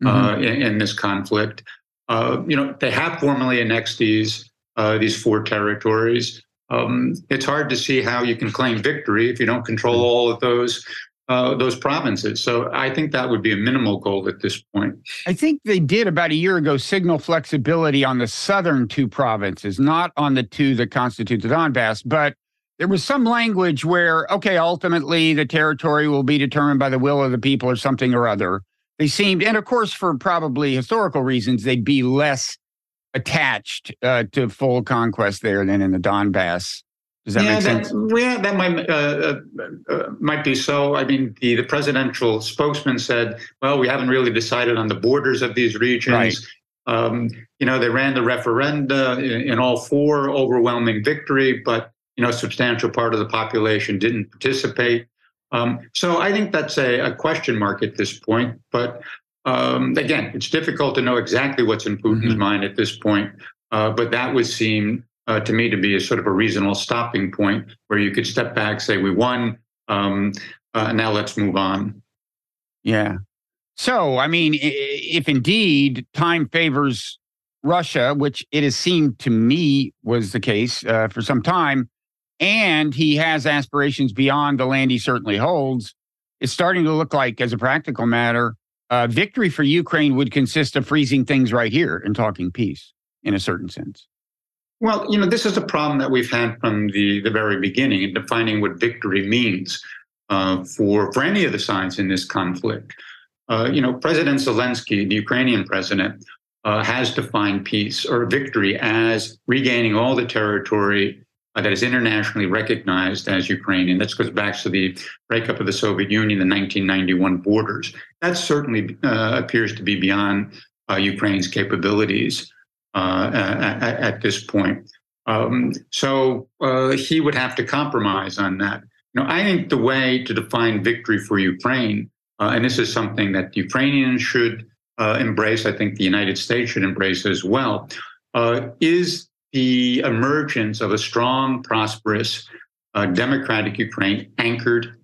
mm-hmm. 0.03 0.43
in, 0.43 0.61
in, 0.61 0.77
this 0.77 0.93
conflict? 0.93 1.63
Uh, 2.09 2.41
you 2.47 2.55
know, 2.55 2.75
they 2.79 2.89
have 2.89 3.19
formally 3.19 3.61
annexed 3.61 3.97
these 3.99 4.49
uh, 4.77 4.97
these 4.97 5.21
four 5.21 5.43
territories. 5.43 6.43
Um, 6.69 7.15
it's 7.29 7.45
hard 7.45 7.69
to 7.69 7.75
see 7.75 8.01
how 8.01 8.23
you 8.23 8.35
can 8.35 8.51
claim 8.51 8.81
victory 8.81 9.29
if 9.29 9.39
you 9.39 9.45
don't 9.45 9.65
control 9.65 10.01
all 10.01 10.29
of 10.29 10.39
those 10.39 10.85
uh, 11.29 11.55
those 11.55 11.75
provinces. 11.75 12.41
So 12.41 12.69
I 12.73 12.93
think 12.93 13.11
that 13.11 13.29
would 13.29 13.41
be 13.41 13.51
a 13.51 13.57
minimal 13.57 13.99
goal 13.99 14.27
at 14.27 14.41
this 14.41 14.61
point. 14.75 14.95
I 15.25 15.33
think 15.33 15.61
they 15.65 15.79
did 15.79 16.07
about 16.07 16.31
a 16.31 16.35
year 16.35 16.57
ago 16.57 16.77
signal 16.77 17.19
flexibility 17.19 18.05
on 18.05 18.17
the 18.17 18.27
southern 18.27 18.87
two 18.87 19.07
provinces, 19.07 19.79
not 19.79 20.11
on 20.17 20.33
the 20.35 20.43
two 20.43 20.75
that 20.75 20.91
constitute 20.91 21.41
the 21.41 21.49
Donbass, 21.49 22.03
but 22.05 22.35
there 22.79 22.87
was 22.87 23.03
some 23.03 23.23
language 23.23 23.83
where, 23.83 24.27
okay, 24.29 24.57
ultimately 24.57 25.33
the 25.33 25.45
territory 25.45 26.07
will 26.07 26.23
be 26.23 26.37
determined 26.37 26.79
by 26.79 26.89
the 26.89 26.99
will 26.99 27.23
of 27.23 27.31
the 27.31 27.39
people 27.39 27.69
or 27.69 27.75
something 27.75 28.13
or 28.13 28.27
other 28.27 28.61
they 28.97 29.07
seemed, 29.07 29.43
and 29.43 29.55
of 29.55 29.65
course, 29.65 29.93
for 29.93 30.17
probably 30.17 30.75
historical 30.75 31.21
reasons, 31.21 31.63
they'd 31.63 31.85
be 31.85 32.03
less 32.03 32.57
attached 33.13 33.93
uh, 34.01 34.23
to 34.31 34.49
full 34.49 34.83
conquest 34.83 35.41
there 35.43 35.65
than 35.65 35.81
in 35.81 35.91
the 35.91 35.99
Donbass. 35.99 36.83
Does 37.27 37.33
that 37.33 37.43
yeah, 37.43 37.55
make 37.55 37.63
sense? 37.63 37.89
That, 37.89 38.13
yeah, 38.15 38.37
that 38.37 38.55
might 38.55 38.89
uh, 38.89 38.93
uh, 38.93 39.93
uh, 39.93 40.09
might 40.17 40.45
be 40.45 40.55
so. 40.55 40.95
I 40.95 41.03
mean, 41.03 41.35
the, 41.41 41.55
the 41.55 41.63
presidential 41.63 42.39
spokesman 42.39 42.99
said, 42.99 43.41
"Well, 43.61 43.79
we 43.79 43.87
haven't 43.89 44.07
really 44.07 44.31
decided 44.31 44.77
on 44.77 44.87
the 44.87 44.95
borders 44.95 45.41
of 45.41 45.53
these 45.53 45.75
regions." 45.75 46.15
Right. 46.15 46.95
Um, 46.95 47.29
you 47.59 47.65
know, 47.65 47.79
they 47.79 47.89
ran 47.89 48.13
the 48.13 48.21
referenda 48.21 49.17
in, 49.17 49.41
in 49.41 49.59
all 49.59 49.75
four, 49.75 50.29
overwhelming 50.29 51.03
victory, 51.03 51.61
but 51.65 51.91
you 52.15 52.23
know, 52.23 52.29
a 52.29 52.33
substantial 52.33 52.89
part 52.89 53.11
of 53.13 53.19
the 53.19 53.25
population 53.25 53.99
didn't 53.99 54.31
participate. 54.31 55.07
Um, 55.51 55.81
so 55.93 56.21
I 56.21 56.31
think 56.31 56.53
that's 56.53 56.77
a, 56.77 57.11
a, 57.11 57.13
question 57.13 57.59
mark 57.59 57.83
at 57.83 57.97
this 57.97 58.17
point. 58.17 58.57
But 58.71 59.01
um, 59.43 59.97
again, 59.97 60.31
it's 60.33 60.49
difficult 60.49 60.95
to 60.95 61.01
know 61.01 61.17
exactly 61.17 61.65
what's 61.65 61.85
in 61.85 61.97
Putin's 61.97 62.27
mm-hmm. 62.27 62.39
mind 62.39 62.63
at 62.63 62.77
this 62.77 62.97
point. 62.97 63.33
Uh, 63.71 63.89
but 63.91 64.11
that 64.11 64.33
would 64.33 64.47
seem 64.47 65.03
uh, 65.27 65.39
to 65.41 65.53
me 65.53 65.69
to 65.69 65.77
be 65.77 65.95
a 65.95 65.99
sort 65.99 66.19
of 66.19 66.25
a 66.25 66.31
reasonable 66.31 66.75
stopping 66.75 67.31
point 67.31 67.67
where 67.87 67.99
you 67.99 68.11
could 68.11 68.25
step 68.25 68.55
back, 68.55 68.81
say, 68.81 68.97
we 68.97 69.11
won, 69.11 69.57
um, 69.87 70.31
uh, 70.73 70.91
now 70.93 71.11
let's 71.11 71.37
move 71.37 71.55
on. 71.55 72.01
Yeah. 72.83 73.17
So, 73.75 74.17
I 74.17 74.27
mean, 74.27 74.57
if 74.59 75.29
indeed 75.29 76.05
time 76.13 76.49
favors 76.49 77.19
Russia, 77.63 78.13
which 78.13 78.45
it 78.51 78.63
has 78.63 78.75
seemed 78.75 79.19
to 79.19 79.29
me 79.29 79.93
was 80.03 80.31
the 80.31 80.39
case 80.39 80.85
uh, 80.85 81.09
for 81.09 81.21
some 81.21 81.43
time, 81.43 81.89
and 82.39 82.93
he 82.93 83.15
has 83.17 83.45
aspirations 83.45 84.13
beyond 84.13 84.59
the 84.59 84.65
land 84.65 84.91
he 84.91 84.97
certainly 84.97 85.37
holds, 85.37 85.93
it's 86.39 86.53
starting 86.53 86.83
to 86.85 86.91
look 86.91 87.13
like, 87.13 87.41
as 87.41 87.51
a 87.51 87.57
practical 87.57 88.05
matter, 88.05 88.55
uh, 88.89 89.07
victory 89.07 89.49
for 89.49 89.63
Ukraine 89.63 90.15
would 90.15 90.31
consist 90.31 90.75
of 90.75 90.87
freezing 90.87 91.25
things 91.25 91.51
right 91.51 91.71
here 91.71 91.97
and 91.97 92.15
talking 92.15 92.51
peace 92.51 92.93
in 93.23 93.33
a 93.33 93.39
certain 93.39 93.69
sense. 93.69 94.07
Well, 94.79 95.11
you 95.11 95.17
know, 95.17 95.25
this 95.25 95.45
is 95.45 95.57
a 95.57 95.61
problem 95.61 95.97
that 95.99 96.11
we've 96.11 96.29
had 96.29 96.59
from 96.59 96.87
the, 96.89 97.19
the 97.21 97.31
very 97.31 97.59
beginning 97.59 98.03
in 98.03 98.13
defining 98.13 98.61
what 98.61 98.79
victory 98.79 99.27
means 99.27 99.81
uh, 100.29 100.63
for, 100.63 101.11
for 101.13 101.23
any 101.23 101.45
of 101.45 101.51
the 101.51 101.59
sides 101.59 101.97
in 101.97 102.07
this 102.07 102.25
conflict. 102.25 102.93
Uh, 103.49 103.69
you 103.71 103.81
know, 103.81 103.93
President 103.93 104.39
Zelensky, 104.39 105.07
the 105.07 105.15
Ukrainian 105.15 105.63
president, 105.63 106.23
uh, 106.63 106.83
has 106.83 107.15
defined 107.15 107.65
peace 107.65 108.05
or 108.05 108.25
victory 108.25 108.77
as 108.79 109.39
regaining 109.47 109.95
all 109.95 110.15
the 110.15 110.25
territory 110.25 111.25
uh, 111.55 111.61
that 111.61 111.71
is 111.71 111.81
internationally 111.81 112.45
recognized 112.45 113.27
as 113.27 113.49
Ukrainian. 113.49 113.97
That 113.97 114.15
goes 114.15 114.29
back 114.29 114.59
to 114.59 114.69
the 114.69 114.95
breakup 115.27 115.59
of 115.59 115.65
the 115.65 115.73
Soviet 115.73 116.11
Union, 116.11 116.37
the 116.37 116.45
1991 116.45 117.37
borders. 117.37 117.93
That 118.21 118.37
certainly 118.37 118.95
uh, 119.03 119.41
appears 119.43 119.73
to 119.75 119.81
be 119.81 119.99
beyond 119.99 120.53
uh, 120.89 120.97
Ukraine's 120.97 121.47
capabilities 121.47 122.51
uh, 122.97 123.31
at, 123.33 123.99
at, 123.99 124.21
this 124.21 124.43
point. 124.43 124.89
Um, 125.27 125.73
so 125.91 126.47
uh, 126.61 126.91
he 126.91 127.19
would 127.21 127.35
have 127.35 127.53
to 127.57 127.63
compromise 127.63 128.39
on 128.39 128.57
that. 128.57 128.81
You 129.13 129.21
know, 129.21 129.27
I 129.29 129.43
think 129.43 129.69
the 129.69 129.77
way 129.77 130.23
to 130.23 130.33
define 130.33 130.83
victory 130.83 131.19
for 131.19 131.37
Ukraine, 131.37 132.09
uh, 132.39 132.51
and 132.55 132.65
this 132.65 132.79
is 132.79 132.91
something 132.91 133.33
that 133.33 133.55
Ukrainians 133.55 134.21
should 134.21 134.65
embrace, 134.99 135.67
I 135.67 135.73
think 135.73 135.95
the 135.95 136.03
United 136.03 136.39
States 136.39 136.71
should 136.71 136.83
embrace 136.83 137.23
as 137.27 137.43
well, 137.43 137.87
is 138.79 139.29
the 139.53 139.99
emergence 139.99 140.81
of 140.81 140.91
a 140.91 140.97
strong, 140.97 141.61
prosperous, 141.61 142.49
uh, 142.95 143.05
democratic 143.05 143.77
Ukraine 143.77 144.31
anchored 144.39 144.97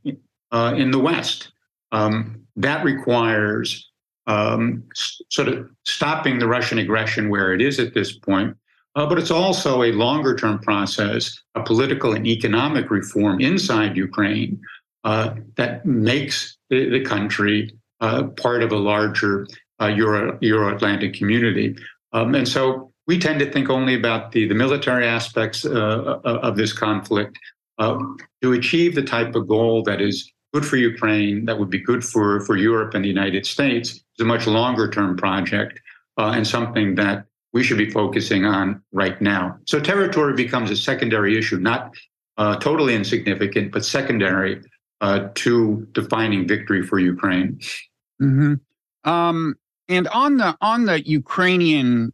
uh, 0.52 0.74
in 0.76 0.90
the 0.90 0.98
West. 1.00 1.52
Um, 1.92 2.42
that 2.56 2.84
requires 2.84 3.92
um, 4.28 4.84
sort 5.30 5.48
of 5.48 5.70
stopping 5.86 6.40
the 6.40 6.48
Russian 6.48 6.80
aggression 6.80 7.30
where 7.30 7.54
it 7.54 7.62
is 7.62 7.80
at 7.80 7.94
this 7.94 8.18
point. 8.18 8.56
Uh, 8.96 9.08
but 9.08 9.18
it's 9.18 9.32
also 9.32 9.84
a 9.84 9.92
longer 9.92 10.36
term 10.36 10.60
process, 10.60 11.42
a 11.56 11.64
political 11.64 12.14
and 12.14 12.28
economic 12.28 12.92
reform 12.92 13.42
inside 13.42 13.98
Ukraine 13.98 14.62
uh, 15.04 15.34
that 15.56 15.86
makes 15.86 16.58
the, 16.70 16.90
the 16.90 17.02
country 17.02 17.74
uh, 18.02 18.24
part 18.24 18.62
of 18.62 18.72
a 18.72 18.78
larger 18.78 19.48
uh, 19.82 19.88
Euro 19.88 20.76
Atlantic 20.76 21.14
community. 21.14 21.76
Um, 22.12 22.36
and 22.36 22.48
so 22.48 22.92
we 23.08 23.18
tend 23.18 23.40
to 23.40 23.52
think 23.52 23.70
only 23.70 23.96
about 23.96 24.32
the, 24.32 24.48
the 24.48 24.54
military 24.54 25.08
aspects 25.08 25.66
uh, 25.66 26.20
uh, 26.24 26.40
of 26.44 26.56
this 26.56 26.72
conflict. 26.72 27.38
To 27.80 28.52
achieve 28.54 28.94
the 28.96 29.04
type 29.04 29.36
of 29.36 29.48
goal 29.48 29.84
that 29.84 30.00
is 30.00 30.32
good 30.54 30.66
for 30.66 30.78
Ukraine, 30.78 31.46
that 31.46 31.58
would 31.58 31.70
be 31.70 31.80
good 31.80 32.04
for, 32.04 32.42
for 32.42 32.56
Europe 32.56 32.94
and 32.94 33.04
the 33.04 33.10
United 33.10 33.46
States, 33.46 34.03
is 34.18 34.24
a 34.24 34.26
much 34.26 34.48
longer 34.48 34.90
term 34.90 35.18
project. 35.18 35.80
uh, 36.18 36.32
and 36.36 36.46
something 36.48 36.96
that 36.96 37.26
we 37.54 37.64
should 37.64 37.78
be 37.78 37.90
focusing 37.90 38.46
on 38.46 38.82
right 38.92 39.20
now. 39.22 39.58
So 39.66 39.80
territory 39.80 40.34
becomes 40.34 40.72
a 40.72 40.76
secondary 40.76 41.38
issue, 41.38 41.58
not 41.58 41.94
uh, 42.38 42.58
totally 42.58 42.96
insignificant, 42.96 43.72
but 43.72 43.86
secondary 43.86 44.62
uh, 45.02 45.30
to 45.36 45.88
defining 45.92 46.48
victory 46.48 46.86
for 46.86 47.00
Ukraine. 47.00 47.60
Mm-hmm. 48.22 49.10
Um, 49.10 49.56
and 49.90 50.08
on 50.10 50.38
the 50.38 50.58
on 50.62 50.86
the 50.86 51.06
Ukrainian 51.06 52.14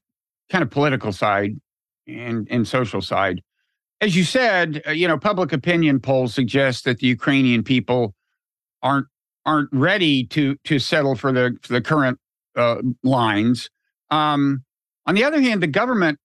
kind 0.50 0.63
of 0.63 0.72
political 0.72 1.12
side 1.12 1.60
and 2.08 2.48
and 2.50 2.68
social 2.68 3.01
side, 3.01 3.41
as 4.01 4.15
you 4.15 4.24
said, 4.24 4.82
uh, 4.88 4.91
you 4.91 5.08
know, 5.08 5.18
public 5.18 5.53
opinion 5.53 6.00
polls 6.00 6.34
suggest 6.34 6.86
that 6.86 6.98
the 7.00 7.08
Ukrainian 7.08 7.63
people 7.63 8.15
aren't 8.82 9.08
aren't 9.50 9.70
ready 9.72 10.25
to 10.25 10.56
to 10.63 10.77
settle 10.77 11.15
for 11.15 11.32
the 11.32 11.58
for 11.63 11.74
the 11.74 11.82
current 11.82 12.20
uh, 12.56 12.82
lines. 13.03 13.70
Um, 14.12 14.63
on 15.08 15.15
the 15.15 15.24
other 15.24 15.41
hand, 15.41 15.63
the 15.63 15.68
government 15.68 16.20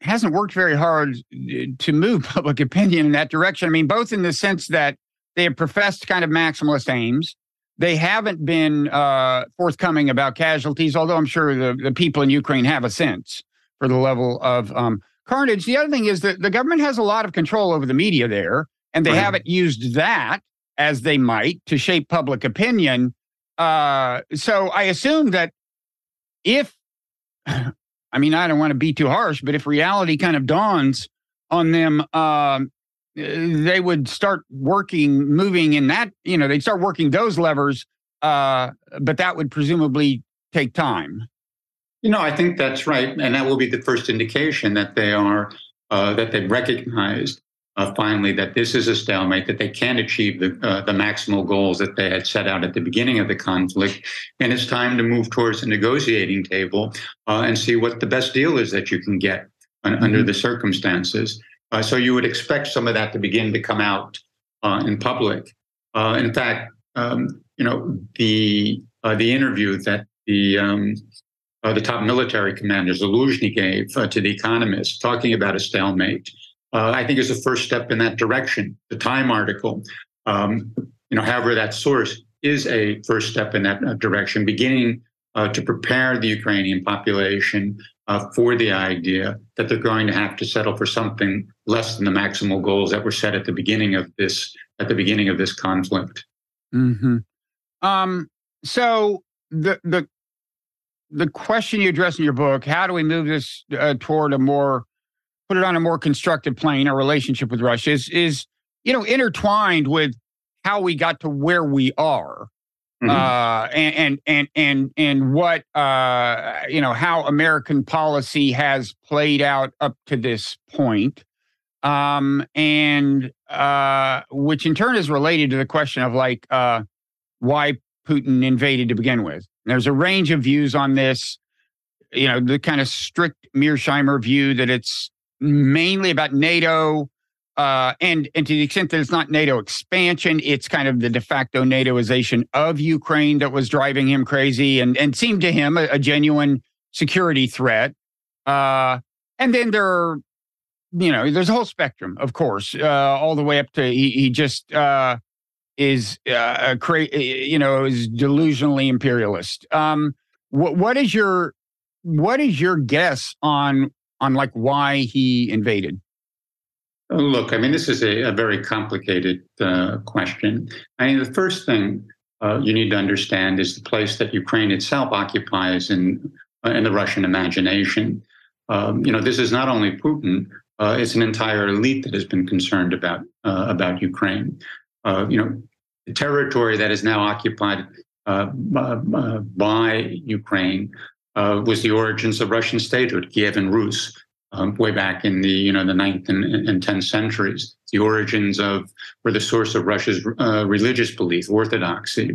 hasn't 0.00 0.32
worked 0.32 0.54
very 0.54 0.76
hard 0.76 1.16
uh, 1.16 1.64
to 1.78 1.92
move 1.92 2.22
public 2.36 2.60
opinion 2.60 3.06
in 3.06 3.12
that 3.12 3.30
direction. 3.30 3.68
I 3.68 3.70
mean, 3.70 3.88
both 3.88 4.12
in 4.12 4.22
the 4.22 4.32
sense 4.32 4.68
that 4.68 4.96
they 5.34 5.42
have 5.44 5.56
professed 5.56 6.06
kind 6.06 6.24
of 6.24 6.30
maximalist 6.30 6.92
aims. 6.92 7.36
They 7.78 7.94
haven't 7.94 8.44
been 8.44 8.88
uh, 8.88 9.44
forthcoming 9.56 10.10
about 10.10 10.34
casualties, 10.34 10.96
although 10.96 11.16
I'm 11.16 11.26
sure 11.26 11.54
the, 11.54 11.80
the 11.80 11.92
people 11.92 12.22
in 12.22 12.30
Ukraine 12.30 12.64
have 12.64 12.84
a 12.84 12.90
sense 12.90 13.42
for 13.78 13.86
the 13.86 13.96
level 13.96 14.40
of 14.42 14.72
um, 14.72 15.00
carnage. 15.26 15.64
The 15.64 15.76
other 15.76 15.88
thing 15.88 16.06
is 16.06 16.20
that 16.22 16.42
the 16.42 16.50
government 16.50 16.80
has 16.80 16.98
a 16.98 17.04
lot 17.04 17.24
of 17.24 17.32
control 17.32 17.72
over 17.72 17.86
the 17.86 17.94
media 17.94 18.26
there, 18.26 18.66
and 18.94 19.06
they 19.06 19.12
right. 19.12 19.22
haven't 19.22 19.46
used 19.46 19.94
that 19.94 20.40
as 20.78 21.02
they 21.02 21.18
might 21.18 21.60
to 21.66 21.76
shape 21.76 22.08
public 22.08 22.44
opinion. 22.44 23.14
Uh, 23.58 24.22
so 24.34 24.68
I 24.68 24.84
assume 24.84 25.32
that 25.32 25.52
if, 26.44 26.74
I 27.46 28.18
mean, 28.18 28.32
I 28.32 28.46
don't 28.48 28.58
want 28.58 28.70
to 28.70 28.76
be 28.76 28.94
too 28.94 29.08
harsh, 29.08 29.42
but 29.42 29.54
if 29.54 29.66
reality 29.66 30.16
kind 30.16 30.36
of 30.36 30.46
dawns 30.46 31.08
on 31.50 31.72
them, 31.72 32.04
um, 32.14 32.70
they 33.14 33.80
would 33.80 34.08
start 34.08 34.44
working, 34.48 35.26
moving 35.26 35.72
in 35.72 35.88
that, 35.88 36.10
you 36.24 36.38
know, 36.38 36.46
they'd 36.46 36.62
start 36.62 36.80
working 36.80 37.10
those 37.10 37.38
levers, 37.38 37.84
uh, 38.22 38.70
but 39.00 39.16
that 39.16 39.36
would 39.36 39.50
presumably 39.50 40.22
take 40.52 40.72
time. 40.72 41.26
You 42.02 42.10
know, 42.10 42.20
I 42.20 42.34
think 42.34 42.56
that's 42.56 42.86
right, 42.86 43.08
and 43.08 43.34
that 43.34 43.44
will 43.44 43.56
be 43.56 43.68
the 43.68 43.82
first 43.82 44.08
indication 44.08 44.74
that 44.74 44.94
they 44.94 45.12
are 45.12 45.50
uh, 45.90 46.14
that 46.14 46.30
they've 46.30 46.48
recognized 46.48 47.40
uh, 47.78 47.94
finally 47.94 48.32
that 48.32 48.54
this 48.54 48.74
is 48.74 48.88
a 48.88 48.96
stalemate, 48.96 49.46
that 49.46 49.56
they 49.56 49.68
can't 49.68 50.00
achieve 50.00 50.40
the 50.40 50.58
uh, 50.68 50.82
the 50.82 50.92
maximal 50.92 51.46
goals 51.46 51.78
that 51.78 51.94
they 51.96 52.10
had 52.10 52.26
set 52.26 52.48
out 52.48 52.64
at 52.64 52.74
the 52.74 52.80
beginning 52.80 53.20
of 53.20 53.28
the 53.28 53.36
conflict, 53.36 54.04
and 54.40 54.52
it's 54.52 54.66
time 54.66 54.98
to 54.98 55.04
move 55.04 55.30
towards 55.30 55.60
the 55.60 55.66
negotiating 55.66 56.42
table 56.44 56.92
uh, 57.28 57.44
and 57.46 57.56
see 57.56 57.76
what 57.76 58.00
the 58.00 58.06
best 58.06 58.34
deal 58.34 58.58
is 58.58 58.72
that 58.72 58.90
you 58.90 59.00
can 59.00 59.18
get 59.18 59.46
under 59.84 60.24
the 60.24 60.34
circumstances. 60.34 61.40
Uh, 61.70 61.80
so 61.80 61.96
you 61.96 62.12
would 62.14 62.24
expect 62.24 62.66
some 62.66 62.88
of 62.88 62.94
that 62.94 63.12
to 63.12 63.18
begin 63.18 63.52
to 63.52 63.60
come 63.60 63.80
out 63.80 64.18
uh, 64.64 64.82
in 64.84 64.98
public. 64.98 65.54
in 65.94 66.34
fact, 66.34 66.72
um, 66.96 67.40
you 67.56 67.64
know 67.64 67.96
the 68.16 68.82
the 69.16 69.32
interview 69.32 69.78
that 69.78 70.04
the 70.26 70.58
um, 70.58 70.94
uh, 71.62 71.72
the 71.72 71.80
top 71.80 72.02
military 72.02 72.54
commander 72.54 72.92
Zaluzhny 72.92 73.54
gave 73.54 73.96
uh, 73.96 74.06
to 74.08 74.20
The 74.20 74.30
Economist, 74.30 75.00
talking 75.00 75.32
about 75.32 75.56
a 75.56 75.60
stalemate, 75.60 76.30
uh, 76.72 76.92
I 76.94 77.06
think 77.06 77.18
is 77.18 77.28
the 77.28 77.42
first 77.42 77.64
step 77.64 77.90
in 77.90 77.98
that 77.98 78.16
direction. 78.16 78.76
The 78.90 78.96
Time 78.96 79.30
article, 79.30 79.82
um, 80.26 80.74
you 81.10 81.16
know, 81.16 81.22
however, 81.22 81.54
that 81.54 81.74
source 81.74 82.20
is 82.42 82.66
a 82.66 83.02
first 83.02 83.30
step 83.30 83.54
in 83.54 83.62
that 83.64 83.82
uh, 83.84 83.94
direction, 83.94 84.44
beginning 84.44 85.02
uh, 85.34 85.48
to 85.48 85.62
prepare 85.62 86.18
the 86.18 86.28
Ukrainian 86.28 86.84
population 86.84 87.78
uh, 88.06 88.26
for 88.34 88.56
the 88.56 88.72
idea 88.72 89.38
that 89.56 89.68
they're 89.68 89.78
going 89.78 90.06
to 90.06 90.12
have 90.12 90.36
to 90.36 90.44
settle 90.44 90.76
for 90.76 90.86
something 90.86 91.46
less 91.66 91.96
than 91.96 92.04
the 92.04 92.10
maximal 92.10 92.62
goals 92.62 92.90
that 92.90 93.04
were 93.04 93.10
set 93.12 93.34
at 93.34 93.44
the 93.44 93.52
beginning 93.52 93.94
of 93.94 94.10
this 94.16 94.54
at 94.78 94.88
the 94.88 94.94
beginning 94.94 95.28
of 95.28 95.38
this 95.38 95.52
conflict. 95.52 96.24
Mm-hmm. 96.74 97.18
Um, 97.82 98.28
so 98.64 99.22
the 99.50 99.80
the 99.84 100.08
the 101.10 101.28
question 101.30 101.80
you 101.80 101.88
address 101.88 102.18
in 102.18 102.24
your 102.24 102.32
book, 102.32 102.64
how 102.64 102.86
do 102.86 102.92
we 102.92 103.02
move 103.02 103.26
this 103.26 103.64
uh, 103.78 103.94
toward 103.98 104.32
a 104.32 104.38
more, 104.38 104.84
put 105.48 105.56
it 105.56 105.64
on 105.64 105.76
a 105.76 105.80
more 105.80 105.98
constructive 105.98 106.56
plane, 106.56 106.88
our 106.88 106.96
relationship 106.96 107.50
with 107.50 107.60
Russia 107.60 107.92
is, 107.92 108.08
is, 108.10 108.46
you 108.84 108.92
know, 108.92 109.02
intertwined 109.02 109.88
with 109.88 110.12
how 110.64 110.80
we 110.80 110.94
got 110.94 111.20
to 111.20 111.28
where 111.28 111.64
we 111.64 111.92
are. 111.96 112.48
Mm-hmm. 113.02 113.10
Uh, 113.10 113.68
and, 113.72 113.94
and, 113.94 114.20
and, 114.26 114.48
and, 114.56 114.90
and 114.96 115.32
what, 115.32 115.64
uh, 115.74 116.60
you 116.68 116.80
know, 116.80 116.92
how 116.92 117.22
American 117.22 117.84
policy 117.84 118.50
has 118.52 118.94
played 119.04 119.40
out 119.40 119.72
up 119.80 119.96
to 120.06 120.16
this 120.16 120.56
point. 120.70 121.24
Um, 121.84 122.44
and, 122.56 123.30
uh, 123.48 124.22
which 124.32 124.66
in 124.66 124.74
turn 124.74 124.96
is 124.96 125.08
related 125.08 125.50
to 125.50 125.56
the 125.56 125.64
question 125.64 126.02
of 126.02 126.12
like, 126.12 126.44
uh, 126.50 126.82
why 127.38 127.74
Putin 128.06 128.44
invaded 128.44 128.88
to 128.88 128.94
begin 128.94 129.22
with. 129.22 129.46
There's 129.64 129.86
a 129.86 129.92
range 129.92 130.30
of 130.30 130.42
views 130.42 130.74
on 130.74 130.94
this. 130.94 131.38
You 132.12 132.26
know, 132.26 132.40
the 132.40 132.58
kind 132.58 132.80
of 132.80 132.88
strict 132.88 133.46
Mearsheimer 133.54 134.20
view 134.20 134.54
that 134.54 134.70
it's 134.70 135.10
mainly 135.40 136.10
about 136.10 136.32
NATO, 136.32 137.08
uh, 137.56 137.94
and 138.00 138.28
and 138.34 138.46
to 138.46 138.52
the 138.52 138.62
extent 138.62 138.90
that 138.90 139.00
it's 139.00 139.10
not 139.10 139.30
NATO 139.30 139.58
expansion, 139.58 140.40
it's 140.44 140.68
kind 140.68 140.86
of 140.88 141.00
the 141.00 141.10
de 141.10 141.20
facto 141.20 141.64
NATOization 141.64 142.44
of 142.54 142.78
Ukraine 142.78 143.38
that 143.38 143.52
was 143.52 143.68
driving 143.68 144.08
him 144.08 144.24
crazy 144.24 144.80
and 144.80 144.96
and 144.96 145.16
seemed 145.16 145.40
to 145.42 145.52
him 145.52 145.76
a, 145.76 145.88
a 145.90 145.98
genuine 145.98 146.62
security 146.92 147.46
threat. 147.46 147.94
Uh, 148.46 149.00
and 149.38 149.54
then 149.54 149.70
there 149.70 149.86
are, 149.86 150.18
you 150.92 151.12
know, 151.12 151.30
there's 151.30 151.48
a 151.48 151.52
whole 151.52 151.64
spectrum, 151.64 152.16
of 152.20 152.32
course, 152.32 152.74
uh, 152.74 152.86
all 152.86 153.34
the 153.34 153.44
way 153.44 153.58
up 153.58 153.70
to 153.72 153.82
he, 153.82 154.10
he 154.10 154.30
just 154.30 154.72
uh, 154.72 155.18
is 155.76 156.18
uh, 156.30 156.76
cra- 156.80 157.16
you 157.16 157.58
know 157.58 157.84
is 157.84 158.08
delusionally 158.08 158.88
imperialist. 158.88 159.66
Um, 159.72 160.14
what 160.50 160.76
what 160.76 160.96
is 160.96 161.14
your 161.14 161.54
what 162.02 162.40
is 162.40 162.60
your 162.60 162.76
guess 162.76 163.34
on 163.42 163.92
on 164.20 164.34
like 164.34 164.50
why 164.52 164.98
he 164.98 165.50
invaded? 165.50 166.00
Look, 167.10 167.52
I 167.52 167.58
mean, 167.58 167.72
this 167.72 167.88
is 167.88 168.02
a, 168.02 168.22
a 168.22 168.32
very 168.32 168.62
complicated 168.62 169.42
uh, 169.60 169.98
question. 170.04 170.68
I 170.98 171.06
mean, 171.06 171.18
the 171.18 171.32
first 171.32 171.64
thing 171.64 172.06
uh, 172.42 172.60
you 172.62 172.72
need 172.72 172.90
to 172.90 172.96
understand 172.96 173.58
is 173.60 173.74
the 173.74 173.88
place 173.88 174.18
that 174.18 174.34
Ukraine 174.34 174.70
itself 174.70 175.12
occupies 175.12 175.90
in 175.90 176.30
uh, 176.66 176.70
in 176.70 176.84
the 176.84 176.92
Russian 176.92 177.24
imagination. 177.24 178.22
Um, 178.68 179.04
you 179.06 179.12
know, 179.12 179.20
this 179.20 179.38
is 179.38 179.50
not 179.50 179.68
only 179.68 179.92
Putin; 179.92 180.48
uh, 180.78 180.96
it's 180.98 181.14
an 181.14 181.22
entire 181.22 181.68
elite 181.68 182.04
that 182.04 182.14
has 182.14 182.24
been 182.24 182.46
concerned 182.46 182.92
about 182.92 183.20
uh, 183.44 183.66
about 183.68 184.02
Ukraine. 184.02 184.58
Uh, 185.04 185.26
you 185.30 185.38
know, 185.38 185.62
the 186.06 186.12
territory 186.12 186.76
that 186.76 186.90
is 186.90 187.02
now 187.02 187.20
occupied 187.20 187.86
uh, 188.26 188.50
uh, 188.76 189.00
uh, 189.14 189.38
by 189.38 190.12
Ukraine 190.24 190.92
uh, 191.38 191.62
was 191.64 191.82
the 191.82 191.90
origins 191.90 192.40
of 192.40 192.50
Russian 192.50 192.80
statehood, 192.80 193.30
Kievan 193.32 193.72
Rus, 193.72 193.98
um, 194.52 194.74
way 194.76 194.90
back 194.90 195.24
in 195.24 195.40
the 195.40 195.56
you 195.66 195.72
know 195.72 195.84
the 195.84 195.94
ninth 195.94 196.28
and, 196.28 196.44
and 196.68 196.82
tenth 196.82 197.04
centuries. 197.04 197.74
The 197.92 197.98
origins 197.98 198.58
of 198.58 198.92
were 199.24 199.32
the 199.32 199.40
source 199.52 199.74
of 199.74 199.86
Russia's 199.86 200.26
uh, 200.38 200.66
religious 200.66 201.14
belief, 201.14 201.48
orthodoxy. 201.48 202.26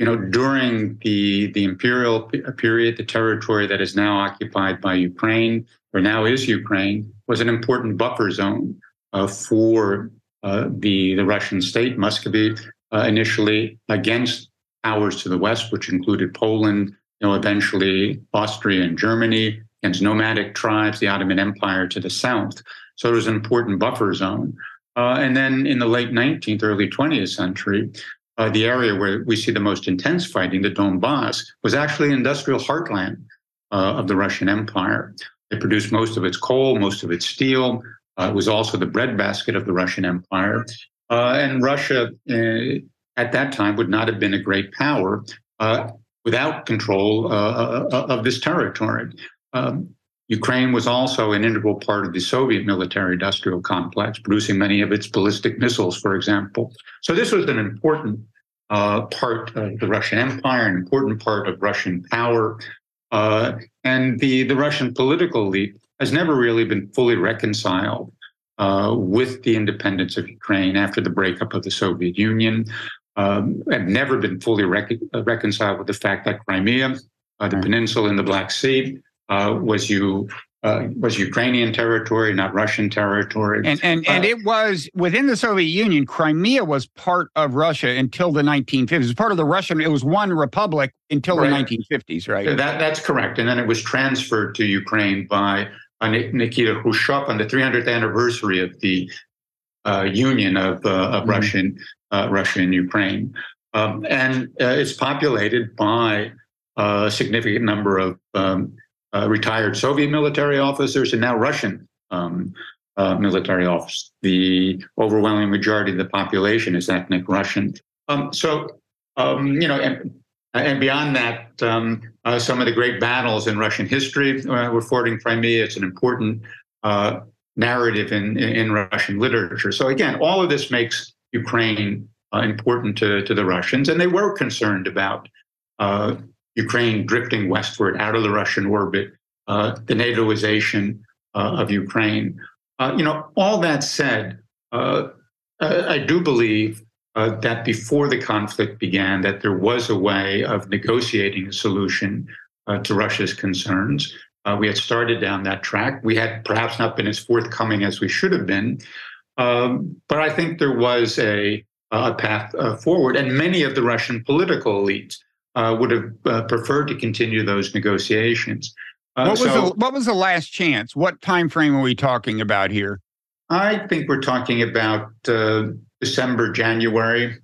you 0.00 0.06
know, 0.06 0.16
during 0.16 0.98
the 1.04 1.52
the 1.56 1.64
imperial 1.64 2.16
period, 2.64 2.96
the 2.96 3.04
territory 3.04 3.66
that 3.66 3.80
is 3.86 3.94
now 4.04 4.12
occupied 4.26 4.80
by 4.80 4.94
Ukraine, 4.94 5.66
or 5.92 6.00
now 6.00 6.24
is 6.24 6.48
Ukraine, 6.48 7.12
was 7.26 7.40
an 7.40 7.50
important 7.56 7.98
buffer 7.98 8.30
zone 8.30 8.80
for 9.28 10.10
uh, 10.42 10.68
the, 10.78 11.14
the 11.16 11.24
Russian 11.24 11.60
state, 11.60 11.98
Muscovy, 11.98 12.56
uh, 12.92 13.04
initially 13.06 13.78
against 13.88 14.48
powers 14.82 15.22
to 15.22 15.28
the 15.28 15.36
west, 15.36 15.70
which 15.70 15.90
included 15.90 16.32
Poland, 16.32 16.94
you 17.20 17.28
know, 17.28 17.34
eventually 17.34 18.20
Austria 18.32 18.82
and 18.82 18.98
Germany, 18.98 19.60
against 19.82 20.02
nomadic 20.02 20.54
tribes, 20.54 20.98
the 20.98 21.08
Ottoman 21.08 21.38
Empire 21.38 21.86
to 21.88 22.00
the 22.00 22.10
south. 22.10 22.62
So 22.96 23.08
it 23.08 23.14
was 23.14 23.26
an 23.26 23.34
important 23.34 23.78
buffer 23.78 24.12
zone. 24.14 24.56
Uh, 24.96 25.16
and 25.18 25.36
then 25.36 25.66
in 25.66 25.78
the 25.78 25.86
late 25.86 26.10
19th, 26.10 26.62
early 26.62 26.88
20th 26.88 27.28
century, 27.28 27.90
uh, 28.36 28.50
the 28.50 28.64
area 28.64 28.94
where 28.94 29.24
we 29.24 29.36
see 29.36 29.52
the 29.52 29.60
most 29.60 29.88
intense 29.88 30.26
fighting, 30.26 30.62
the 30.62 30.70
Donbass, 30.70 31.44
was 31.62 31.74
actually 31.74 32.12
industrial 32.12 32.60
heartland 32.60 33.22
uh, 33.70 33.94
of 33.96 34.08
the 34.08 34.16
Russian 34.16 34.48
Empire. 34.48 35.14
It 35.50 35.60
produced 35.60 35.92
most 35.92 36.16
of 36.16 36.24
its 36.24 36.36
coal, 36.36 36.78
most 36.78 37.02
of 37.02 37.10
its 37.10 37.26
steel, 37.26 37.82
uh, 38.18 38.28
it 38.28 38.34
was 38.34 38.48
also 38.48 38.76
the 38.76 38.86
breadbasket 38.86 39.56
of 39.56 39.64
the 39.64 39.72
Russian 39.72 40.04
Empire. 40.04 40.66
Uh, 41.08 41.38
and 41.40 41.62
Russia 41.62 42.10
uh, 42.30 42.80
at 43.16 43.32
that 43.32 43.52
time 43.52 43.76
would 43.76 43.88
not 43.88 44.08
have 44.08 44.20
been 44.20 44.34
a 44.34 44.38
great 44.38 44.72
power 44.72 45.24
without 46.24 46.66
control 46.66 47.32
uh, 47.32 47.86
of 47.90 48.24
this 48.24 48.40
territory. 48.40 49.12
Um, 49.52 49.94
Ukraine 50.28 50.72
was 50.72 50.86
also 50.86 51.32
an 51.32 51.44
integral 51.44 51.74
part 51.74 52.06
of 52.06 52.12
the 52.12 52.20
Soviet 52.20 52.64
military 52.64 53.14
industrial 53.14 53.60
complex, 53.60 54.20
producing 54.20 54.58
many 54.58 54.80
of 54.80 54.92
its 54.92 55.08
ballistic 55.08 55.58
missiles, 55.58 56.00
for 56.00 56.14
example. 56.14 56.72
So 57.02 57.14
this 57.14 57.32
was 57.32 57.46
an 57.46 57.58
important 57.58 58.20
uh, 58.70 59.02
part 59.06 59.56
of 59.56 59.80
the 59.80 59.88
Russian 59.88 60.18
Empire, 60.18 60.66
an 60.68 60.76
important 60.76 61.20
part 61.20 61.48
of 61.48 61.60
Russian 61.60 62.04
power. 62.12 62.60
Uh, 63.10 63.54
and 63.82 64.20
the, 64.20 64.44
the 64.44 64.54
Russian 64.54 64.94
political 64.94 65.48
elite 65.48 65.74
has 65.98 66.12
never 66.12 66.36
really 66.36 66.64
been 66.64 66.86
fully 66.92 67.16
reconciled 67.16 68.12
uh, 68.58 68.94
with 68.96 69.42
the 69.42 69.56
independence 69.56 70.16
of 70.16 70.28
Ukraine 70.28 70.76
after 70.76 71.00
the 71.00 71.10
breakup 71.10 71.54
of 71.54 71.64
the 71.64 71.72
Soviet 71.72 72.16
Union. 72.16 72.66
Um, 73.20 73.62
have 73.70 73.86
never 73.86 74.16
been 74.16 74.40
fully 74.40 74.64
rec- 74.64 74.92
uh, 75.14 75.22
reconciled 75.24 75.76
with 75.78 75.86
the 75.88 75.92
fact 75.92 76.24
that 76.24 76.40
Crimea, 76.46 76.96
uh, 77.38 77.48
the 77.48 77.58
peninsula 77.58 78.08
in 78.08 78.16
the 78.16 78.22
Black 78.22 78.50
Sea, 78.50 78.96
uh, 79.28 79.58
was 79.60 79.90
you 79.90 80.26
uh, 80.62 80.88
was 80.98 81.18
Ukrainian 81.18 81.70
territory, 81.72 82.32
not 82.32 82.54
Russian 82.54 82.88
territory. 82.88 83.58
And 83.66 83.78
and 83.82 84.08
and 84.08 84.24
uh, 84.24 84.28
it 84.28 84.44
was 84.44 84.88
within 84.94 85.26
the 85.26 85.36
Soviet 85.36 85.68
Union. 85.68 86.06
Crimea 86.06 86.64
was 86.64 86.86
part 86.86 87.30
of 87.36 87.56
Russia 87.56 87.88
until 87.88 88.32
the 88.32 88.42
1950s. 88.42 88.92
It 88.92 88.98
was 88.98 89.14
part 89.14 89.32
of 89.32 89.36
the 89.36 89.44
Russian. 89.44 89.82
It 89.82 89.90
was 89.90 90.02
one 90.02 90.32
republic 90.32 90.94
until 91.10 91.36
right. 91.36 91.50
the 91.50 91.76
1950s, 91.76 92.26
right? 92.26 92.56
That 92.56 92.78
that's 92.78 93.00
correct. 93.00 93.38
And 93.38 93.46
then 93.46 93.58
it 93.58 93.66
was 93.66 93.82
transferred 93.82 94.54
to 94.54 94.64
Ukraine 94.64 95.26
by 95.26 95.68
uh, 96.00 96.08
Nikita 96.08 96.80
Khrushchev 96.80 97.28
on 97.28 97.36
the 97.36 97.44
300th 97.44 97.86
anniversary 97.86 98.60
of 98.60 98.80
the 98.80 99.10
union 100.12 100.56
of 100.56 100.84
uh, 100.84 100.88
of 100.88 101.22
mm-hmm. 101.22 101.30
Russian 101.30 101.78
Russia 102.12 102.60
and 102.60 102.74
Ukraine. 102.74 103.34
Um, 103.72 104.04
and 104.08 104.48
it's 104.58 104.92
populated 104.92 105.76
by 105.76 106.32
a 106.76 107.10
significant 107.10 107.64
number 107.64 107.98
of 107.98 108.18
um, 108.34 108.76
uh, 109.12 109.28
retired 109.28 109.76
Soviet 109.76 110.10
military 110.10 110.58
officers 110.58 111.12
and 111.12 111.20
now 111.20 111.36
Russian 111.36 111.88
um, 112.10 112.52
uh, 112.96 113.16
military 113.16 113.66
officers. 113.66 114.12
The 114.22 114.84
overwhelming 114.98 115.50
majority 115.50 115.92
of 115.92 115.98
the 115.98 116.04
population 116.06 116.74
is 116.74 116.88
ethnic 116.88 117.28
Russian. 117.28 117.74
Um, 118.08 118.32
so, 118.32 118.80
um, 119.16 119.60
you 119.60 119.68
know, 119.68 119.80
and, 119.80 120.20
and 120.54 120.80
beyond 120.80 121.16
that, 121.16 121.62
um, 121.62 122.02
uh, 122.24 122.38
some 122.38 122.60
of 122.60 122.66
the 122.66 122.72
great 122.72 123.00
battles 123.00 123.46
in 123.46 123.58
Russian 123.58 123.86
history 123.86 124.42
uh, 124.42 124.70
were 124.70 124.82
fought 124.82 125.08
in 125.08 125.18
Crimea. 125.18 125.64
It's 125.64 125.76
an 125.76 125.84
important 125.84 126.42
uh, 126.82 127.20
narrative 127.60 128.10
in, 128.12 128.36
in, 128.38 128.72
Russian 128.72 129.18
literature. 129.18 129.70
So, 129.70 129.88
again, 129.88 130.16
all 130.20 130.42
of 130.42 130.48
this 130.50 130.70
makes 130.70 131.12
Ukraine 131.32 132.08
uh, 132.34 132.40
important 132.40 132.98
to, 132.98 133.22
to 133.22 133.34
the 133.34 133.44
Russians, 133.44 133.88
and 133.88 134.00
they 134.00 134.08
were 134.08 134.32
concerned 134.32 134.86
about 134.88 135.28
Ukraine 136.56 137.06
drifting 137.06 137.48
westward 137.48 137.96
out 137.98 138.14
of 138.14 138.22
the 138.22 138.30
Russian 138.30 138.66
orbit, 138.66 139.12
uh, 139.46 139.76
the 139.86 139.94
NATOization 139.94 141.00
uh, 141.34 141.56
of 141.60 141.70
Ukraine. 141.70 142.38
Uh, 142.78 142.94
you 142.96 143.04
know, 143.04 143.30
all 143.36 143.58
that 143.60 143.84
said, 143.84 144.38
uh, 144.72 145.08
I 145.60 145.98
do 145.98 146.20
believe 146.20 146.82
uh, 147.14 147.38
that 147.40 147.64
before 147.64 148.08
the 148.08 148.20
conflict 148.20 148.78
began, 148.78 149.20
that 149.22 149.42
there 149.42 149.56
was 149.56 149.90
a 149.90 149.98
way 149.98 150.44
of 150.44 150.68
negotiating 150.70 151.48
a 151.48 151.52
solution 151.52 152.26
uh, 152.66 152.78
to 152.78 152.94
Russia's 152.94 153.34
concerns. 153.34 154.14
We 154.58 154.66
had 154.66 154.76
started 154.76 155.20
down 155.20 155.42
that 155.44 155.62
track. 155.62 156.02
We 156.02 156.16
had 156.16 156.44
perhaps 156.44 156.78
not 156.78 156.96
been 156.96 157.06
as 157.06 157.18
forthcoming 157.18 157.84
as 157.84 158.00
we 158.00 158.08
should 158.08 158.32
have 158.32 158.46
been, 158.46 158.80
um, 159.36 160.00
but 160.08 160.18
I 160.18 160.30
think 160.30 160.58
there 160.58 160.76
was 160.76 161.18
a, 161.18 161.64
a 161.90 162.14
path 162.14 162.54
forward, 162.82 163.16
and 163.16 163.32
many 163.32 163.62
of 163.62 163.74
the 163.74 163.82
Russian 163.82 164.24
political 164.24 164.82
elites 164.82 165.16
uh, 165.54 165.76
would 165.78 165.90
have 165.90 166.12
uh, 166.26 166.42
preferred 166.44 166.86
to 166.88 166.94
continue 166.94 167.44
those 167.44 167.74
negotiations. 167.74 168.74
Uh, 169.16 169.24
what 169.24 169.30
was 169.40 169.40
so, 169.40 169.68
the 169.70 169.74
what 169.74 169.92
was 169.92 170.06
the 170.06 170.14
last 170.14 170.48
chance? 170.48 170.94
What 170.94 171.20
time 171.20 171.48
frame 171.48 171.74
are 171.74 171.80
we 171.80 171.94
talking 171.94 172.40
about 172.40 172.70
here? 172.70 173.00
I 173.48 173.86
think 173.88 174.08
we're 174.08 174.20
talking 174.20 174.62
about 174.62 175.10
uh, 175.26 175.68
December, 176.00 176.52
January, 176.52 177.36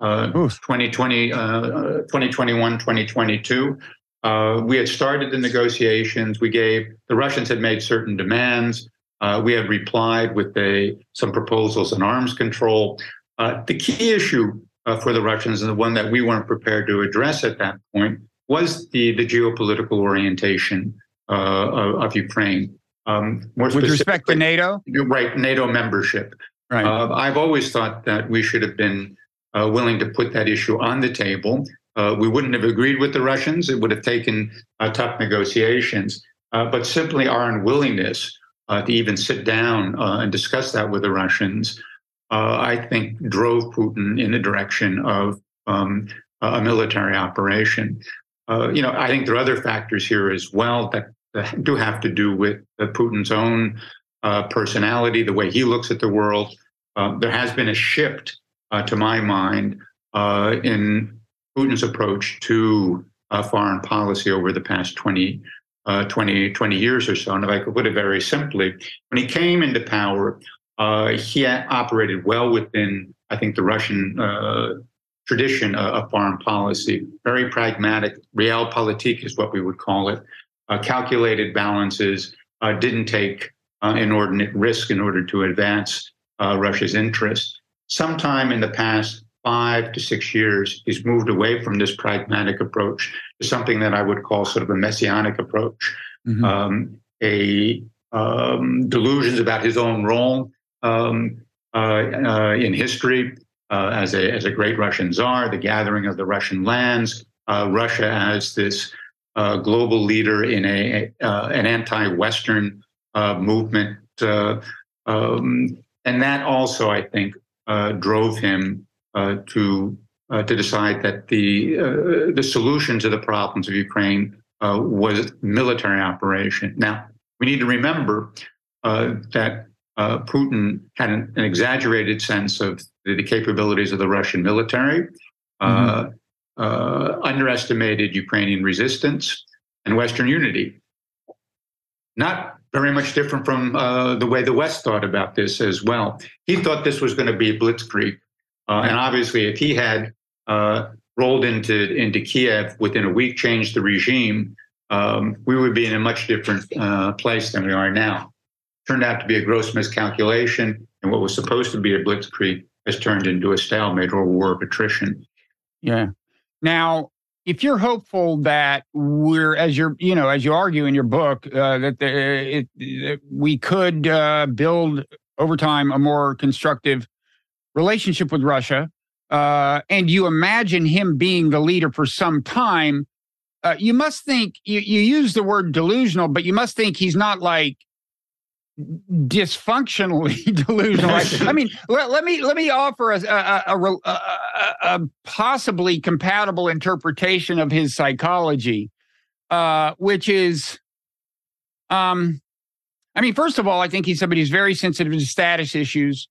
2020, 0.00 1.30
2021, 1.30 2.78
2022. 2.78 3.78
Uh, 4.22 4.62
we 4.64 4.76
had 4.76 4.88
started 4.88 5.32
the 5.32 5.38
negotiations. 5.38 6.40
We 6.40 6.48
gave 6.48 6.86
the 7.08 7.16
Russians 7.16 7.48
had 7.48 7.60
made 7.60 7.82
certain 7.82 8.16
demands. 8.16 8.88
Uh, 9.20 9.40
we 9.44 9.52
had 9.52 9.68
replied 9.68 10.34
with 10.34 10.56
a, 10.56 10.96
some 11.12 11.32
proposals 11.32 11.92
on 11.92 12.02
arms 12.02 12.34
control. 12.34 13.00
Uh, 13.38 13.62
the 13.66 13.74
key 13.74 14.12
issue 14.12 14.60
uh, 14.86 14.98
for 14.98 15.12
the 15.12 15.22
Russians 15.22 15.62
and 15.62 15.70
the 15.70 15.74
one 15.74 15.94
that 15.94 16.10
we 16.10 16.22
weren't 16.22 16.46
prepared 16.46 16.86
to 16.88 17.02
address 17.02 17.44
at 17.44 17.58
that 17.58 17.76
point 17.94 18.18
was 18.48 18.88
the, 18.90 19.14
the 19.14 19.26
geopolitical 19.26 19.98
orientation 19.98 20.94
uh, 21.28 21.68
of, 21.68 22.02
of, 22.02 22.16
Ukraine. 22.16 22.76
Um, 23.06 23.50
With 23.56 23.74
respect 23.74 24.26
to 24.28 24.34
NATO? 24.34 24.82
Right, 24.86 25.36
NATO 25.36 25.66
membership. 25.66 26.34
Right. 26.70 26.84
Uh, 26.84 27.12
I've 27.14 27.36
always 27.36 27.70
thought 27.70 28.04
that 28.04 28.28
we 28.28 28.42
should 28.42 28.62
have 28.62 28.76
been 28.76 29.16
uh, 29.54 29.70
willing 29.72 29.98
to 30.00 30.06
put 30.06 30.32
that 30.32 30.48
issue 30.48 30.80
on 30.80 31.00
the 31.00 31.12
table. 31.12 31.64
Uh, 31.96 32.16
we 32.18 32.28
wouldn't 32.28 32.54
have 32.54 32.64
agreed 32.64 32.98
with 32.98 33.12
the 33.12 33.20
Russians. 33.20 33.68
It 33.68 33.80
would 33.80 33.90
have 33.90 34.02
taken 34.02 34.50
uh, 34.80 34.90
tough 34.90 35.20
negotiations. 35.20 36.22
but 36.52 36.86
simply 36.86 37.28
our 37.28 37.50
unwillingness 37.50 38.38
to 38.68 38.90
even 38.90 39.18
sit 39.18 39.44
down 39.44 39.94
and 39.98 40.32
discuss 40.32 40.72
that 40.72 40.90
with 40.90 41.02
the 41.02 41.10
Russians 41.10 41.78
uh, 42.32 42.56
I 42.58 42.86
think 42.88 43.18
drove 43.28 43.74
Putin 43.74 44.20
in 44.20 44.32
the 44.32 44.38
direction 44.38 44.98
of 45.04 45.38
um, 45.66 46.08
a 46.40 46.62
military 46.62 47.14
operation. 47.14 48.00
Uh, 48.48 48.70
you 48.70 48.80
know, 48.80 48.90
I 48.90 49.06
think 49.06 49.26
there 49.26 49.34
are 49.34 49.38
other 49.38 49.60
factors 49.60 50.06
here 50.06 50.30
as 50.30 50.50
well 50.50 50.88
that, 50.88 51.08
that 51.34 51.62
do 51.62 51.76
have 51.76 52.00
to 52.00 52.08
do 52.08 52.34
with 52.34 52.62
uh, 52.80 52.86
Putin's 52.86 53.30
own 53.30 53.78
uh, 54.22 54.44
personality, 54.44 55.22
the 55.22 55.32
way 55.32 55.50
he 55.50 55.62
looks 55.64 55.90
at 55.90 56.00
the 56.00 56.08
world. 56.08 56.54
Uh, 56.96 57.18
there 57.18 57.30
has 57.30 57.52
been 57.52 57.68
a 57.68 57.74
shift, 57.74 58.38
uh, 58.70 58.82
to 58.82 58.96
my 58.96 59.20
mind, 59.20 59.78
in 60.64 61.20
Putin's 61.56 61.82
approach 61.82 62.40
to 62.40 63.04
foreign 63.50 63.80
policy 63.80 64.30
over 64.30 64.52
the 64.52 64.60
past 64.60 64.96
20, 64.96 65.40
20, 66.08 66.52
20 66.52 66.78
years 66.78 67.08
or 67.08 67.16
so. 67.16 67.34
And 67.34 67.44
if 67.44 67.50
I 67.50 67.60
could 67.60 67.74
put 67.74 67.86
it 67.86 67.94
very 67.94 68.20
simply, 68.20 68.74
when 69.08 69.22
he 69.22 69.26
came 69.26 69.62
into 69.62 69.80
power, 69.80 70.38
uh, 70.78 71.10
he 71.10 71.46
operated 71.46 72.24
well 72.24 72.50
within, 72.50 73.14
I 73.30 73.36
think, 73.36 73.56
the 73.56 73.62
Russian 73.62 74.18
uh, 74.18 74.74
tradition 75.26 75.74
of 75.74 76.10
foreign 76.10 76.38
policy. 76.38 77.06
Very 77.24 77.48
pragmatic, 77.48 78.16
realpolitik 78.36 79.24
is 79.24 79.36
what 79.36 79.52
we 79.52 79.60
would 79.60 79.78
call 79.78 80.08
it. 80.08 80.22
Uh, 80.68 80.78
calculated 80.78 81.54
balances, 81.54 82.34
uh, 82.60 82.72
didn't 82.72 83.06
take 83.06 83.50
uh, 83.82 83.94
inordinate 83.98 84.54
risk 84.54 84.90
in 84.90 85.00
order 85.00 85.24
to 85.24 85.44
advance 85.44 86.12
uh, 86.40 86.56
Russia's 86.58 86.94
interests. 86.94 87.60
Sometime 87.88 88.52
in 88.52 88.60
the 88.60 88.70
past 88.70 89.24
five 89.44 89.92
to 89.92 90.00
six 90.00 90.34
years, 90.34 90.82
he's 90.86 91.04
moved 91.04 91.28
away 91.28 91.62
from 91.62 91.78
this 91.78 91.96
pragmatic 91.96 92.60
approach 92.60 93.12
to 93.40 93.46
something 93.46 93.80
that 93.80 93.94
I 93.94 94.02
would 94.02 94.22
call 94.22 94.44
sort 94.44 94.62
of 94.62 94.70
a 94.70 94.76
messianic 94.76 95.38
approach. 95.38 95.94
Mm-hmm. 96.26 96.44
Um, 96.44 97.00
a 97.22 97.82
um, 98.12 98.88
delusions 98.88 99.38
about 99.38 99.64
his 99.64 99.76
own 99.76 100.04
role 100.04 100.50
um, 100.82 101.40
uh, 101.74 101.78
uh, 101.78 102.54
in 102.54 102.74
history 102.74 103.36
uh, 103.70 103.90
as, 103.94 104.14
a, 104.14 104.30
as 104.30 104.44
a 104.44 104.50
great 104.50 104.78
Russian 104.78 105.12
czar, 105.12 105.48
the 105.48 105.56
gathering 105.56 106.06
of 106.06 106.16
the 106.16 106.26
Russian 106.26 106.64
lands, 106.64 107.24
Russia 107.48 108.10
as 108.10 108.54
this 108.54 108.92
global 109.34 110.02
leader 110.02 110.44
in 110.44 110.64
a, 110.64 111.10
an 111.20 111.66
anti-Western 111.66 112.82
movement. 113.16 113.98
Um, 115.06 115.78
and 116.04 116.22
that 116.22 116.44
also, 116.44 116.90
I 116.90 117.02
think, 117.02 117.34
drove 117.98 118.38
him 118.38 118.86
to 119.14 119.96
uh, 120.30 120.42
to 120.42 120.56
decide 120.56 121.02
that 121.02 121.28
the 121.28 121.78
uh, 121.78 122.32
the 122.34 122.42
solution 122.42 122.98
to 122.98 123.08
the 123.08 123.18
problems 123.18 123.68
of 123.68 123.74
Ukraine 123.74 124.36
uh, 124.60 124.78
was 124.80 125.32
military 125.42 126.00
operation. 126.00 126.74
Now 126.76 127.06
we 127.38 127.46
need 127.46 127.60
to 127.60 127.66
remember 127.66 128.32
that 128.82 129.66
uh, 129.96 130.18
Putin 130.20 130.80
had 130.96 131.10
an, 131.10 131.32
an, 131.36 131.44
exaggerated 131.44 132.22
sense 132.22 132.60
of 132.60 132.82
the, 133.04 133.14
the, 133.14 133.22
capabilities 133.22 133.92
of 133.92 133.98
the 133.98 134.08
Russian 134.08 134.42
military, 134.42 135.08
uh, 135.60 136.04
mm-hmm. 136.04 136.62
uh, 136.62 137.18
underestimated 137.22 138.16
Ukrainian 138.16 138.62
resistance 138.62 139.44
and 139.84 139.96
Western 139.96 140.28
unity. 140.28 140.80
Not 142.16 142.56
very 142.72 142.90
much 142.90 143.14
different 143.14 143.44
from 143.44 143.76
uh, 143.76 144.14
the 144.14 144.26
way 144.26 144.42
the 144.42 144.52
West 144.52 144.82
thought 144.82 145.04
about 145.04 145.34
this 145.34 145.60
as 145.60 145.84
well. 145.84 146.18
He 146.46 146.56
thought 146.56 146.84
this 146.84 147.00
was 147.00 147.14
going 147.14 147.26
to 147.26 147.36
be 147.36 147.50
a 147.50 147.58
blitzkrieg. 147.58 148.18
Uh, 148.68 148.82
and 148.82 148.96
obviously, 148.96 149.46
if 149.46 149.58
he 149.58 149.74
had 149.74 150.12
uh, 150.46 150.90
rolled 151.16 151.44
into, 151.44 151.94
into 151.94 152.20
Kiev 152.20 152.76
within 152.78 153.04
a 153.04 153.10
week, 153.10 153.36
changed 153.36 153.74
the 153.74 153.80
regime, 153.80 154.56
um, 154.90 155.36
we 155.46 155.56
would 155.56 155.74
be 155.74 155.86
in 155.86 155.94
a 155.94 155.98
much 155.98 156.26
different 156.26 156.70
place 157.18 157.52
than 157.52 157.66
we 157.66 157.72
are 157.72 157.90
now 157.90 158.32
turned 158.86 159.04
out 159.04 159.20
to 159.20 159.26
be 159.26 159.36
a 159.36 159.44
gross 159.44 159.74
miscalculation, 159.74 160.86
and 161.02 161.12
what 161.12 161.20
was 161.20 161.34
supposed 161.34 161.72
to 161.72 161.80
be 161.80 161.94
a 161.94 162.02
blitzkrieg 162.02 162.64
has 162.86 162.98
turned 162.98 163.26
into 163.26 163.52
a 163.52 163.58
stalemate 163.58 164.12
or 164.12 164.20
a 164.20 164.26
war 164.26 164.52
of 164.52 164.60
attrition. 164.60 165.24
Yeah. 165.82 166.08
Now, 166.60 167.10
if 167.44 167.62
you're 167.62 167.78
hopeful 167.78 168.38
that 168.38 168.84
we're, 168.92 169.56
as 169.56 169.76
you're, 169.76 169.96
you 169.98 170.14
know, 170.14 170.28
as 170.28 170.44
you 170.44 170.52
argue 170.52 170.86
in 170.86 170.94
your 170.94 171.04
book, 171.04 171.46
uh, 171.46 171.78
that 171.78 171.98
the, 171.98 172.58
it, 172.58 172.68
that 172.76 173.20
we 173.30 173.58
could 173.58 174.06
uh, 174.06 174.46
build 174.46 175.04
over 175.38 175.56
time 175.56 175.90
a 175.92 175.98
more 175.98 176.34
constructive 176.34 177.06
relationship 177.74 178.32
with 178.32 178.42
Russia, 178.42 178.90
uh, 179.30 179.80
and 179.88 180.10
you 180.10 180.26
imagine 180.26 180.84
him 180.84 181.16
being 181.16 181.50
the 181.50 181.60
leader 181.60 181.90
for 181.90 182.06
some 182.06 182.42
time, 182.42 183.06
uh, 183.64 183.76
you 183.78 183.94
must 183.94 184.24
think 184.24 184.56
you, 184.64 184.80
you 184.80 185.00
use 185.00 185.34
the 185.34 185.42
word 185.42 185.72
delusional, 185.72 186.28
but 186.28 186.44
you 186.44 186.52
must 186.52 186.76
think 186.76 186.96
he's 186.96 187.16
not 187.16 187.40
like 187.40 187.76
dysfunctionally 188.78 190.44
delusional. 190.66 191.48
I 191.48 191.52
mean, 191.52 191.70
let, 191.88 192.10
let, 192.10 192.24
me 192.24 192.42
let 192.42 192.56
me 192.56 192.70
offer 192.70 193.12
a 193.12 193.20
a, 193.20 193.62
a, 193.66 194.14
a, 194.82 195.00
possibly 195.24 196.00
compatible 196.00 196.68
interpretation 196.68 197.58
of 197.58 197.70
his 197.70 197.94
psychology, 197.94 198.90
uh, 199.50 199.94
which 199.98 200.28
is, 200.28 200.78
um, 201.90 202.40
I 203.14 203.20
mean, 203.20 203.34
first 203.34 203.58
of 203.58 203.68
all, 203.68 203.80
I 203.80 203.88
think 203.88 204.06
he's 204.06 204.18
somebody 204.18 204.40
who's 204.40 204.50
very 204.50 204.74
sensitive 204.74 205.12
to 205.12 205.20
status 205.20 205.74
issues, 205.74 206.28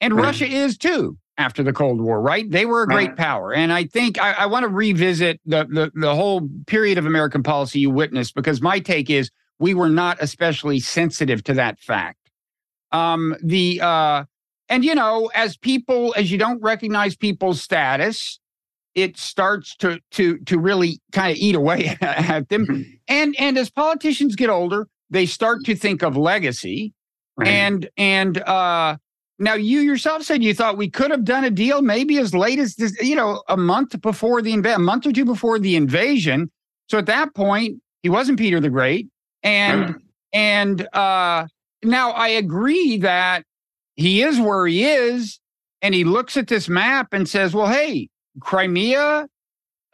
and. 0.00 0.14
Russia 0.14 0.46
is 0.46 0.76
too 0.76 1.16
after 1.36 1.62
the 1.62 1.72
Cold 1.72 2.00
War, 2.00 2.20
right? 2.20 2.48
They 2.48 2.66
were 2.66 2.82
a 2.82 2.86
great 2.86 3.16
power. 3.16 3.52
And 3.52 3.72
I 3.72 3.84
think 3.84 4.20
I, 4.20 4.32
I 4.32 4.46
want 4.46 4.62
to 4.64 4.68
revisit 4.68 5.40
the, 5.44 5.64
the, 5.64 5.90
the 5.94 6.14
whole 6.14 6.48
period 6.66 6.96
of 6.96 7.06
American 7.06 7.42
policy 7.42 7.80
you 7.80 7.90
witnessed 7.90 8.34
because 8.34 8.62
my 8.62 8.78
take 8.78 9.10
is 9.10 9.30
we 9.58 9.74
were 9.74 9.88
not 9.88 10.18
especially 10.20 10.80
sensitive 10.80 11.42
to 11.44 11.54
that 11.54 11.80
fact. 11.80 12.18
Um, 12.92 13.34
the 13.42 13.80
uh, 13.80 14.24
and 14.68 14.84
you 14.84 14.94
know, 14.94 15.30
as 15.34 15.56
people, 15.56 16.14
as 16.16 16.30
you 16.30 16.38
don't 16.38 16.62
recognize 16.62 17.16
people's 17.16 17.60
status, 17.60 18.38
it 18.94 19.16
starts 19.16 19.74
to 19.76 19.98
to 20.12 20.38
to 20.38 20.58
really 20.58 21.00
kind 21.10 21.32
of 21.32 21.36
eat 21.36 21.56
away 21.56 21.96
at 22.00 22.48
them. 22.48 22.66
Mm-hmm. 22.66 22.82
And 23.08 23.34
and 23.38 23.58
as 23.58 23.70
politicians 23.70 24.36
get 24.36 24.48
older, 24.48 24.86
they 25.10 25.26
start 25.26 25.64
to 25.64 25.74
think 25.74 26.02
of 26.02 26.16
legacy. 26.16 26.94
Right. 27.36 27.48
And 27.48 27.88
and 27.96 28.38
uh 28.38 28.96
now, 29.38 29.54
you 29.54 29.80
yourself 29.80 30.22
said 30.22 30.44
you 30.44 30.54
thought 30.54 30.76
we 30.76 30.88
could 30.88 31.10
have 31.10 31.24
done 31.24 31.44
a 31.44 31.50
deal 31.50 31.82
maybe 31.82 32.18
as 32.18 32.34
late 32.34 32.58
as 32.60 32.76
this, 32.76 32.96
you 33.02 33.16
know, 33.16 33.42
a 33.48 33.56
month 33.56 34.00
before 34.00 34.40
the 34.40 34.52
invasion, 34.52 34.80
a 34.80 34.84
month 34.84 35.06
or 35.06 35.12
two 35.12 35.24
before 35.24 35.58
the 35.58 35.74
invasion. 35.74 36.50
So 36.88 36.98
at 36.98 37.06
that 37.06 37.34
point, 37.34 37.80
he 38.02 38.08
wasn't 38.08 38.38
Peter 38.38 38.60
the 38.60 38.70
Great, 38.70 39.08
and 39.42 39.96
and 40.32 40.86
uh, 40.94 41.46
now 41.82 42.10
I 42.12 42.28
agree 42.28 42.98
that 42.98 43.44
he 43.96 44.22
is 44.22 44.38
where 44.38 44.66
he 44.66 44.84
is, 44.84 45.40
and 45.82 45.94
he 45.94 46.04
looks 46.04 46.36
at 46.36 46.46
this 46.46 46.68
map 46.68 47.08
and 47.12 47.28
says, 47.28 47.54
"Well, 47.54 47.66
hey, 47.66 48.10
Crimea, 48.40 49.26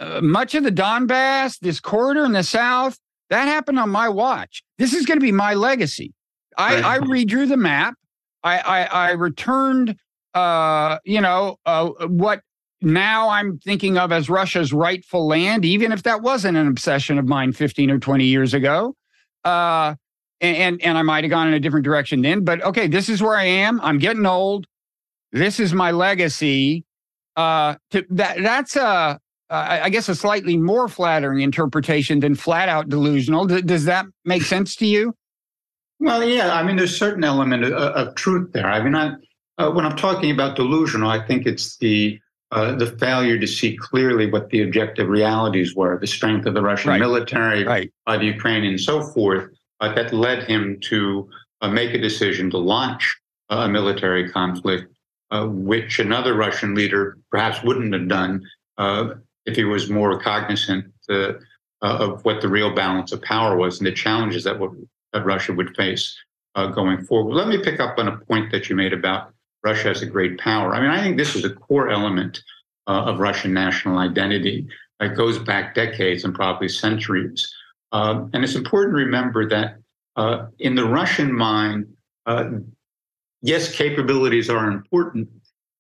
uh, 0.01 0.21
much 0.21 0.55
of 0.55 0.65
the 0.65 0.73
Donbass, 0.73 1.59
this 1.61 1.81
corridor 1.81 2.25
in 2.25 2.33
the 2.33 2.43
south, 2.43 2.99
that 3.31 3.47
happened 3.47 3.79
on 3.79 3.89
my 3.89 4.09
watch. 4.09 4.63
This 4.77 4.93
is 4.93 5.07
going 5.07 5.19
to 5.19 5.25
be 5.25 5.33
my 5.33 5.55
legacy." 5.55 6.13
I, 6.59 6.97
I 6.97 6.99
redrew 6.99 7.49
the 7.49 7.57
map. 7.57 7.95
I, 8.43 8.59
I, 8.59 8.85
I 8.85 9.11
returned, 9.13 9.97
uh, 10.35 10.99
you 11.05 11.21
know, 11.21 11.57
uh, 11.67 11.91
what 12.07 12.41
now 12.83 13.29
I'm 13.29 13.59
thinking 13.59 13.99
of 13.99 14.13
as 14.13 14.31
Russia's 14.31 14.73
rightful 14.73 15.27
land, 15.27 15.65
even 15.65 15.93
if 15.93 16.03
that 16.05 16.23
wasn't 16.23 16.57
an 16.57 16.67
obsession 16.67 17.19
of 17.19 17.27
mine 17.27 17.53
15 17.53 17.91
or 17.91 17.99
20 17.99 18.25
years 18.25 18.55
ago. 18.55 18.95
Uh, 19.45 19.95
and 20.41 20.81
and 20.81 20.97
I 20.97 21.03
might 21.03 21.25
have 21.25 21.31
gone 21.31 21.49
in 21.49 21.55
a 21.55 21.61
different 21.61 21.85
direction 21.85 22.23
then, 22.23 22.45
but 22.45 22.63
okay, 22.63 22.87
this 22.87 23.11
is 23.11 23.23
where 23.23 23.37
I 23.37 23.45
am. 23.45 23.79
I'm 23.83 23.99
getting 23.99 24.25
old. 24.25 24.67
This 25.33 25.61
is 25.61 25.75
my 25.75 25.91
legacy. 25.91 26.85
Uh, 27.37 27.77
to, 27.91 28.05
that 28.11 28.39
that's 28.43 28.77
a 28.77 29.21
I 29.51 29.91
guess 29.91 30.09
a 30.09 30.15
slightly 30.15 30.57
more 30.57 30.87
flattering 30.89 31.41
interpretation 31.41 32.21
than 32.21 32.37
flat 32.37 32.69
out 32.69 32.89
delusional. 32.89 33.47
Does 33.47 33.85
that 33.85 34.07
make 34.25 34.43
sense 34.43 34.77
to 34.77 34.87
you? 34.87 35.15
Well, 36.01 36.25
yeah. 36.25 36.55
I 36.55 36.63
mean, 36.63 36.77
there's 36.77 36.95
a 36.95 36.97
certain 36.97 37.25
element 37.25 37.63
of, 37.65 37.73
of 37.73 38.15
truth 38.15 38.53
there. 38.53 38.67
I 38.67 38.83
mean, 38.83 38.95
I, 38.95 39.13
uh, 39.59 39.71
when 39.71 39.85
I'm 39.85 39.97
talking 39.97 40.31
about 40.31 40.57
delusional, 40.57 41.11
I 41.11 41.25
think 41.25 41.47
it's 41.47 41.77
the 41.77 42.19
uh, 42.53 42.75
the 42.75 42.87
failure 42.87 43.39
to 43.39 43.47
see 43.47 43.77
clearly 43.77 44.29
what 44.29 44.51
the 44.51 44.63
objective 44.63 45.09
realities 45.09 45.77
were, 45.77 45.97
the 46.01 46.07
strength 46.07 46.47
of 46.47 46.55
the 46.55 46.63
Russian 46.63 46.91
right. 46.91 46.99
military, 46.99 47.63
right. 47.63 47.93
Uh, 48.09 48.19
the 48.19 48.25
Ukraine, 48.25 48.65
and 48.65 48.81
so 48.81 49.03
forth, 49.03 49.51
uh, 49.79 49.95
that 49.95 50.13
led 50.13 50.43
him 50.45 50.81
to 50.81 51.29
uh, 51.61 51.69
make 51.69 51.95
a 51.95 51.99
decision 51.99 52.51
to 52.51 52.59
launch 52.59 53.17
a 53.51 53.69
military 53.69 54.29
conflict, 54.29 54.93
uh, 55.31 55.47
which 55.47 56.01
another 56.01 56.35
Russian 56.35 56.75
leader 56.75 57.19
perhaps 57.31 57.63
wouldn't 57.63 57.93
have 57.95 58.09
done 58.09 58.43
if 59.47 59.55
he 59.55 59.65
was 59.65 59.89
more 59.89 60.19
cognizant 60.19 60.87
of 61.83 62.25
what 62.25 62.41
the 62.41 62.49
real 62.49 62.75
balance 62.75 63.13
of 63.13 63.23
power 63.23 63.57
was 63.57 63.79
and 63.79 63.87
the 63.87 63.93
challenges 63.93 64.43
that 64.43 64.59
would 64.59 64.89
that 65.13 65.25
Russia 65.25 65.53
would 65.53 65.75
face 65.77 66.17
uh, 66.55 66.67
going 66.67 67.05
forward. 67.05 67.35
Let 67.35 67.49
me 67.49 67.59
pick 67.63 67.81
up 67.81 67.99
on 67.99 68.09
a 68.09 68.19
point 68.19 68.51
that 68.53 68.69
you 68.69 68.77
made 68.77 68.93
about 68.93 69.33
Russia 69.63 69.91
as 69.91 70.03
a 70.03 70.07
great 70.07 70.39
power. 70.39 70.75
I 70.75 70.81
mean, 70.81 70.91
I 70.91 71.01
think 71.03 71.17
this 71.17 71.37
is 71.37 71.45
a 71.45 71.51
core 71.51 71.91
element 71.91 72.43
uh, 72.87 73.05
of 73.05 73.21
Russian 73.21 73.53
national 73.53 73.99
identity 73.99 74.67
that 74.99 75.17
goes 75.17 75.39
back 75.39 75.75
decades 75.75 76.25
and 76.25 76.35
probably 76.35 76.69
centuries. 76.69 77.53
Uh, 77.93 78.27
and 78.33 78.45
it's 78.45 78.55
important 78.55 78.93
to 78.93 79.05
remember 79.05 79.49
that 79.49 79.77
uh, 80.17 80.47
in 80.59 80.75
the 80.75 80.85
Russian 80.85 81.33
mind, 81.33 81.87
uh, 82.27 82.51
yes, 83.43 83.75
capabilities 83.75 84.51
are 84.51 84.69
important, 84.69 85.29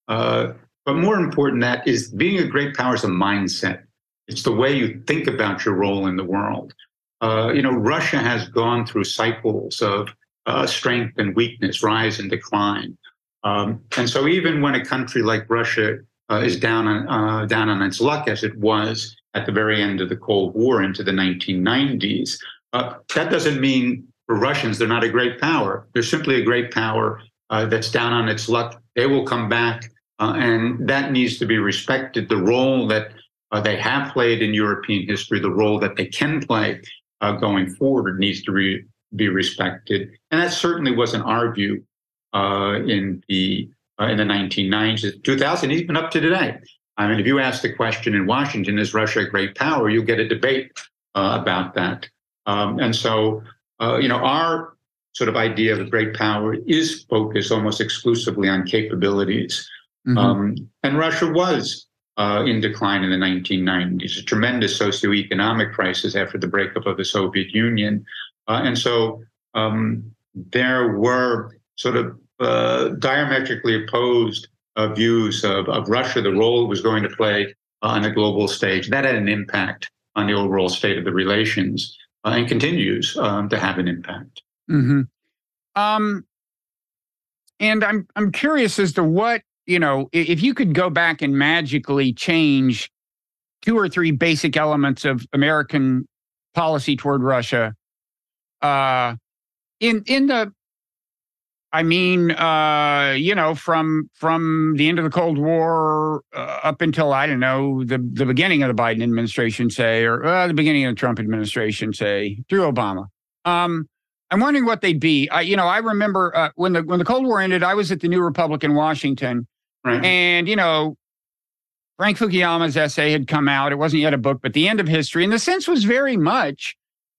uh, 0.08 0.52
but 0.84 0.94
more 0.94 1.16
important 1.16 1.62
that 1.62 1.86
is 1.86 2.10
being 2.10 2.38
a 2.38 2.46
great 2.46 2.74
power 2.74 2.94
is 2.94 3.04
a 3.04 3.08
mindset. 3.08 3.82
It's 4.28 4.42
the 4.42 4.52
way 4.52 4.72
you 4.76 5.02
think 5.06 5.26
about 5.26 5.64
your 5.64 5.74
role 5.74 6.06
in 6.06 6.16
the 6.16 6.24
world. 6.24 6.72
Uh, 7.20 7.52
you 7.54 7.62
know, 7.62 7.72
Russia 7.72 8.18
has 8.18 8.48
gone 8.48 8.86
through 8.86 9.04
cycles 9.04 9.82
of 9.82 10.08
uh, 10.46 10.66
strength 10.66 11.18
and 11.18 11.36
weakness, 11.36 11.82
rise 11.82 12.18
and 12.18 12.30
decline. 12.30 12.96
Um, 13.44 13.82
and 13.96 14.08
so, 14.08 14.26
even 14.26 14.62
when 14.62 14.74
a 14.74 14.84
country 14.84 15.22
like 15.22 15.48
Russia 15.50 15.98
uh, 16.30 16.42
is 16.44 16.58
down 16.58 16.86
on 16.86 17.08
uh, 17.08 17.46
down 17.46 17.68
on 17.68 17.82
its 17.82 18.00
luck, 18.00 18.28
as 18.28 18.42
it 18.42 18.56
was 18.58 19.16
at 19.34 19.46
the 19.46 19.52
very 19.52 19.82
end 19.82 20.00
of 20.00 20.08
the 20.08 20.16
Cold 20.16 20.54
War 20.54 20.82
into 20.82 21.02
the 21.02 21.12
1990s, 21.12 22.38
uh, 22.72 22.94
that 23.14 23.30
doesn't 23.30 23.60
mean 23.60 24.06
for 24.26 24.36
Russians 24.36 24.78
they're 24.78 24.88
not 24.88 25.04
a 25.04 25.08
great 25.10 25.40
power. 25.40 25.86
They're 25.92 26.02
simply 26.02 26.40
a 26.40 26.44
great 26.44 26.72
power 26.72 27.22
that's 27.50 27.90
down 27.90 28.12
on 28.12 28.28
its 28.28 28.48
luck. 28.48 28.80
They 28.96 29.06
will 29.06 29.26
come 29.26 29.48
back, 29.48 29.90
and 30.18 30.88
that 30.88 31.12
needs 31.12 31.38
to 31.38 31.46
be 31.46 31.58
respected. 31.58 32.28
The 32.28 32.36
role 32.36 32.86
that 32.88 33.12
they 33.62 33.76
have 33.76 34.12
played 34.12 34.40
in 34.42 34.54
European 34.54 35.06
history, 35.06 35.40
the 35.40 35.50
role 35.50 35.78
that 35.80 35.96
they 35.96 36.06
can 36.06 36.40
play 36.40 36.80
uh, 37.20 37.32
going 37.32 37.74
forward 37.74 38.18
needs 38.18 38.42
to 38.42 38.52
re- 38.52 38.84
be 39.16 39.28
respected, 39.28 40.10
and 40.30 40.40
that 40.40 40.52
certainly 40.52 40.94
wasn't 40.94 41.24
our 41.24 41.52
view 41.52 41.84
uh, 42.34 42.80
in 42.86 43.22
the 43.28 43.68
uh, 44.00 44.06
in 44.06 44.16
the 44.16 44.24
1990s, 44.24 45.22
2000, 45.24 45.70
even 45.70 45.96
up 45.96 46.10
to 46.10 46.20
today. 46.20 46.58
I 46.96 47.08
mean, 47.08 47.20
if 47.20 47.26
you 47.26 47.38
ask 47.38 47.62
the 47.62 47.72
question 47.72 48.14
in 48.14 48.26
Washington, 48.26 48.78
is 48.78 48.94
Russia 48.94 49.20
a 49.20 49.26
great 49.26 49.54
power? 49.54 49.90
You'll 49.90 50.04
get 50.04 50.20
a 50.20 50.28
debate 50.28 50.72
uh, 51.14 51.38
about 51.40 51.74
that. 51.74 52.08
Um, 52.46 52.78
and 52.78 52.94
so, 52.94 53.42
uh, 53.80 53.98
you 53.98 54.08
know, 54.08 54.16
our 54.16 54.74
sort 55.12 55.28
of 55.28 55.36
idea 55.36 55.72
of 55.72 55.80
a 55.80 55.84
great 55.84 56.14
power 56.14 56.54
is 56.66 57.04
focused 57.04 57.52
almost 57.52 57.80
exclusively 57.80 58.48
on 58.48 58.64
capabilities. 58.64 59.68
Mm-hmm. 60.06 60.18
Um, 60.18 60.56
and 60.82 60.98
Russia 60.98 61.30
was 61.30 61.86
uh, 62.20 62.44
in 62.44 62.60
decline 62.60 63.02
in 63.02 63.08
the 63.08 63.16
1990s, 63.16 64.18
a 64.18 64.22
tremendous 64.22 64.78
socioeconomic 64.78 65.72
crisis 65.72 66.14
after 66.14 66.36
the 66.36 66.46
breakup 66.46 66.84
of 66.84 66.98
the 66.98 67.04
Soviet 67.04 67.48
Union. 67.54 68.04
Uh, 68.46 68.60
and 68.62 68.76
so 68.76 69.22
um, 69.54 70.04
there 70.34 70.98
were 70.98 71.56
sort 71.76 71.96
of 71.96 72.18
uh, 72.38 72.88
diametrically 72.98 73.82
opposed 73.82 74.48
uh, 74.76 74.88
views 74.88 75.44
of, 75.44 75.66
of 75.70 75.88
Russia, 75.88 76.20
the 76.20 76.30
role 76.30 76.62
it 76.62 76.68
was 76.68 76.82
going 76.82 77.02
to 77.02 77.08
play 77.08 77.54
on 77.80 78.04
a 78.04 78.12
global 78.12 78.48
stage. 78.48 78.90
That 78.90 79.06
had 79.06 79.14
an 79.14 79.28
impact 79.28 79.90
on 80.14 80.26
the 80.26 80.34
overall 80.34 80.68
state 80.68 80.98
of 80.98 81.06
the 81.06 81.14
relations 81.14 81.96
uh, 82.24 82.34
and 82.36 82.46
continues 82.46 83.16
um, 83.16 83.48
to 83.48 83.58
have 83.58 83.78
an 83.78 83.88
impact. 83.88 84.42
Mm-hmm. 84.70 85.00
Um, 85.74 86.26
and 87.60 87.82
I'm 87.82 88.06
I'm 88.14 88.30
curious 88.30 88.78
as 88.78 88.92
to 88.94 89.04
what 89.04 89.40
you 89.66 89.78
know, 89.78 90.08
if 90.12 90.42
you 90.42 90.54
could 90.54 90.74
go 90.74 90.90
back 90.90 91.22
and 91.22 91.36
magically 91.36 92.12
change 92.12 92.90
two 93.62 93.78
or 93.78 93.88
three 93.88 94.10
basic 94.10 94.56
elements 94.56 95.04
of 95.04 95.26
American 95.32 96.06
policy 96.54 96.96
toward 96.96 97.22
Russia, 97.22 97.74
uh, 98.62 99.14
in 99.80 100.02
in 100.06 100.26
the, 100.26 100.52
I 101.72 101.82
mean, 101.82 102.32
uh, 102.32 103.14
you 103.16 103.34
know, 103.34 103.54
from 103.54 104.10
from 104.14 104.74
the 104.76 104.88
end 104.88 104.98
of 104.98 105.04
the 105.04 105.10
Cold 105.10 105.38
War 105.38 106.22
uh, 106.34 106.60
up 106.62 106.80
until 106.80 107.12
I 107.12 107.26
don't 107.26 107.40
know 107.40 107.84
the 107.84 107.98
the 107.98 108.26
beginning 108.26 108.62
of 108.62 108.74
the 108.74 108.82
Biden 108.82 109.02
administration, 109.02 109.70
say, 109.70 110.04
or 110.04 110.24
uh, 110.24 110.46
the 110.46 110.54
beginning 110.54 110.84
of 110.86 110.92
the 110.92 110.98
Trump 110.98 111.18
administration, 111.18 111.92
say, 111.92 112.42
through 112.48 112.70
Obama. 112.70 113.06
Um, 113.44 113.86
I'm 114.30 114.40
wondering 114.40 114.64
what 114.64 114.80
they'd 114.80 115.00
be. 115.00 115.28
I, 115.28 115.40
you 115.40 115.56
know, 115.56 115.66
I 115.66 115.78
remember 115.78 116.36
uh, 116.36 116.50
when 116.54 116.72
the 116.72 116.82
when 116.82 116.98
the 116.98 117.04
Cold 117.04 117.24
War 117.24 117.40
ended, 117.40 117.62
I 117.62 117.74
was 117.74 117.90
at 117.90 118.00
the 118.00 118.08
New 118.08 118.22
Republic 118.22 118.62
in 118.62 118.74
Washington, 118.74 119.46
Right. 119.84 120.04
And, 120.04 120.48
you 120.48 120.56
know, 120.56 120.96
Frank 121.96 122.18
Fukuyama's 122.18 122.76
essay 122.76 123.12
had 123.12 123.26
come 123.26 123.48
out. 123.48 123.72
It 123.72 123.76
wasn't 123.76 124.02
yet 124.02 124.14
a 124.14 124.18
book, 124.18 124.40
but 124.42 124.52
the 124.52 124.68
end 124.68 124.80
of 124.80 124.88
history. 124.88 125.24
And 125.24 125.32
the 125.32 125.38
sense 125.38 125.68
was 125.68 125.84
very 125.84 126.16
much, 126.16 126.76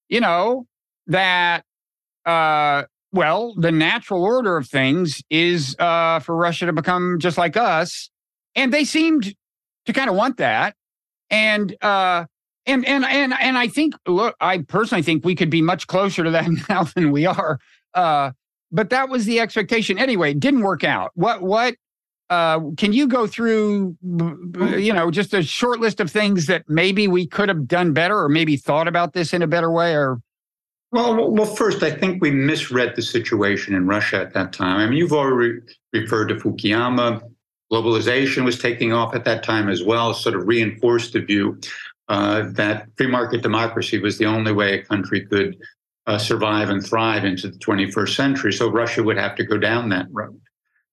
you 0.10 0.20
know, 0.20 0.66
that, 1.08 1.64
uh, 2.26 2.84
well, 3.12 3.54
the 3.56 3.72
natural 3.72 4.24
order 4.24 4.58
of 4.58 4.68
things 4.68 5.22
is 5.30 5.76
uh, 5.80 6.20
for 6.20 6.36
Russia 6.36 6.66
to 6.66 6.74
become 6.74 7.20
just 7.20 7.38
like 7.38 7.58
us. 7.58 8.10
And 8.56 8.74
they 8.74 8.86
seemed 8.86 9.34
to 9.86 9.94
kind 9.94 10.10
of 10.10 10.16
want 10.16 10.38
that. 10.38 10.76
And 11.30 11.76
uh, 11.84 12.26
and 12.66 12.86
and 12.86 13.06
and 13.06 13.34
and 13.40 13.58
I 13.58 13.68
think 13.68 13.96
look, 14.08 14.36
I 14.40 14.60
personally 14.60 15.02
think 15.02 15.26
we 15.26 15.36
could 15.36 15.50
be 15.50 15.62
much 15.62 15.88
closer 15.88 16.24
to 16.24 16.32
that 16.32 16.48
now 16.70 16.84
than 16.84 17.12
we 17.12 17.26
are. 17.26 17.60
Uh, 17.94 18.32
but 18.72 18.90
that 18.90 19.10
was 19.10 19.26
the 19.26 19.40
expectation 19.40 19.98
anyway. 19.98 20.32
It 20.32 20.40
didn't 20.40 20.62
work 20.62 20.84
out. 20.84 21.12
What 21.16 21.42
what 21.42 21.76
uh, 22.32 22.62
can 22.78 22.94
you 22.94 23.08
go 23.08 23.28
through, 23.28 23.98
you 24.02 24.94
know, 24.94 25.12
just 25.12 25.34
a 25.34 25.44
short 25.44 25.82
list 25.82 26.00
of 26.00 26.10
things 26.10 26.46
that 26.46 26.64
maybe 26.70 27.06
we 27.06 27.28
could 27.28 27.50
have 27.50 27.68
done 27.68 27.92
better, 27.92 28.18
or 28.18 28.30
maybe 28.30 28.56
thought 28.56 28.88
about 28.88 29.12
this 29.12 29.34
in 29.34 29.42
a 29.42 29.48
better 29.48 29.70
way, 29.70 29.94
or? 29.94 30.22
Well, 30.94 31.30
well, 31.30 31.46
first, 31.46 31.84
I 31.84 31.92
think 31.92 32.22
we 32.22 32.32
misread 32.32 32.96
the 32.96 33.02
situation 33.02 33.76
in 33.76 33.86
Russia 33.86 34.22
at 34.22 34.34
that 34.34 34.54
time. 34.54 34.78
I 34.78 34.86
mean, 34.86 34.98
you've 34.98 35.12
already 35.12 35.60
referred 35.92 36.30
to 36.30 36.36
Fukuyama. 36.36 37.22
Globalization 37.70 38.46
was 38.46 38.58
taking 38.58 38.94
off 38.94 39.14
at 39.14 39.26
that 39.26 39.44
time 39.44 39.70
as 39.70 39.84
well, 39.84 40.14
sort 40.14 40.36
of 40.36 40.48
reinforced 40.48 41.12
the 41.12 41.20
view 41.20 41.60
uh, 42.08 42.44
that 42.54 42.88
free 42.96 43.08
market 43.08 43.42
democracy 43.42 44.00
was 44.00 44.18
the 44.18 44.26
only 44.26 44.54
way 44.54 44.80
a 44.80 44.84
country 44.84 45.26
could 45.26 45.58
uh, 46.08 46.18
survive 46.18 46.70
and 46.70 46.86
thrive 46.86 47.26
into 47.26 47.50
the 47.50 47.58
21st 47.60 48.16
century. 48.16 48.54
So 48.54 48.70
Russia 48.70 49.04
would 49.04 49.18
have 49.18 49.36
to 49.36 49.46
go 49.46 49.58
down 49.58 49.90
that 49.90 50.08
road 50.12 50.41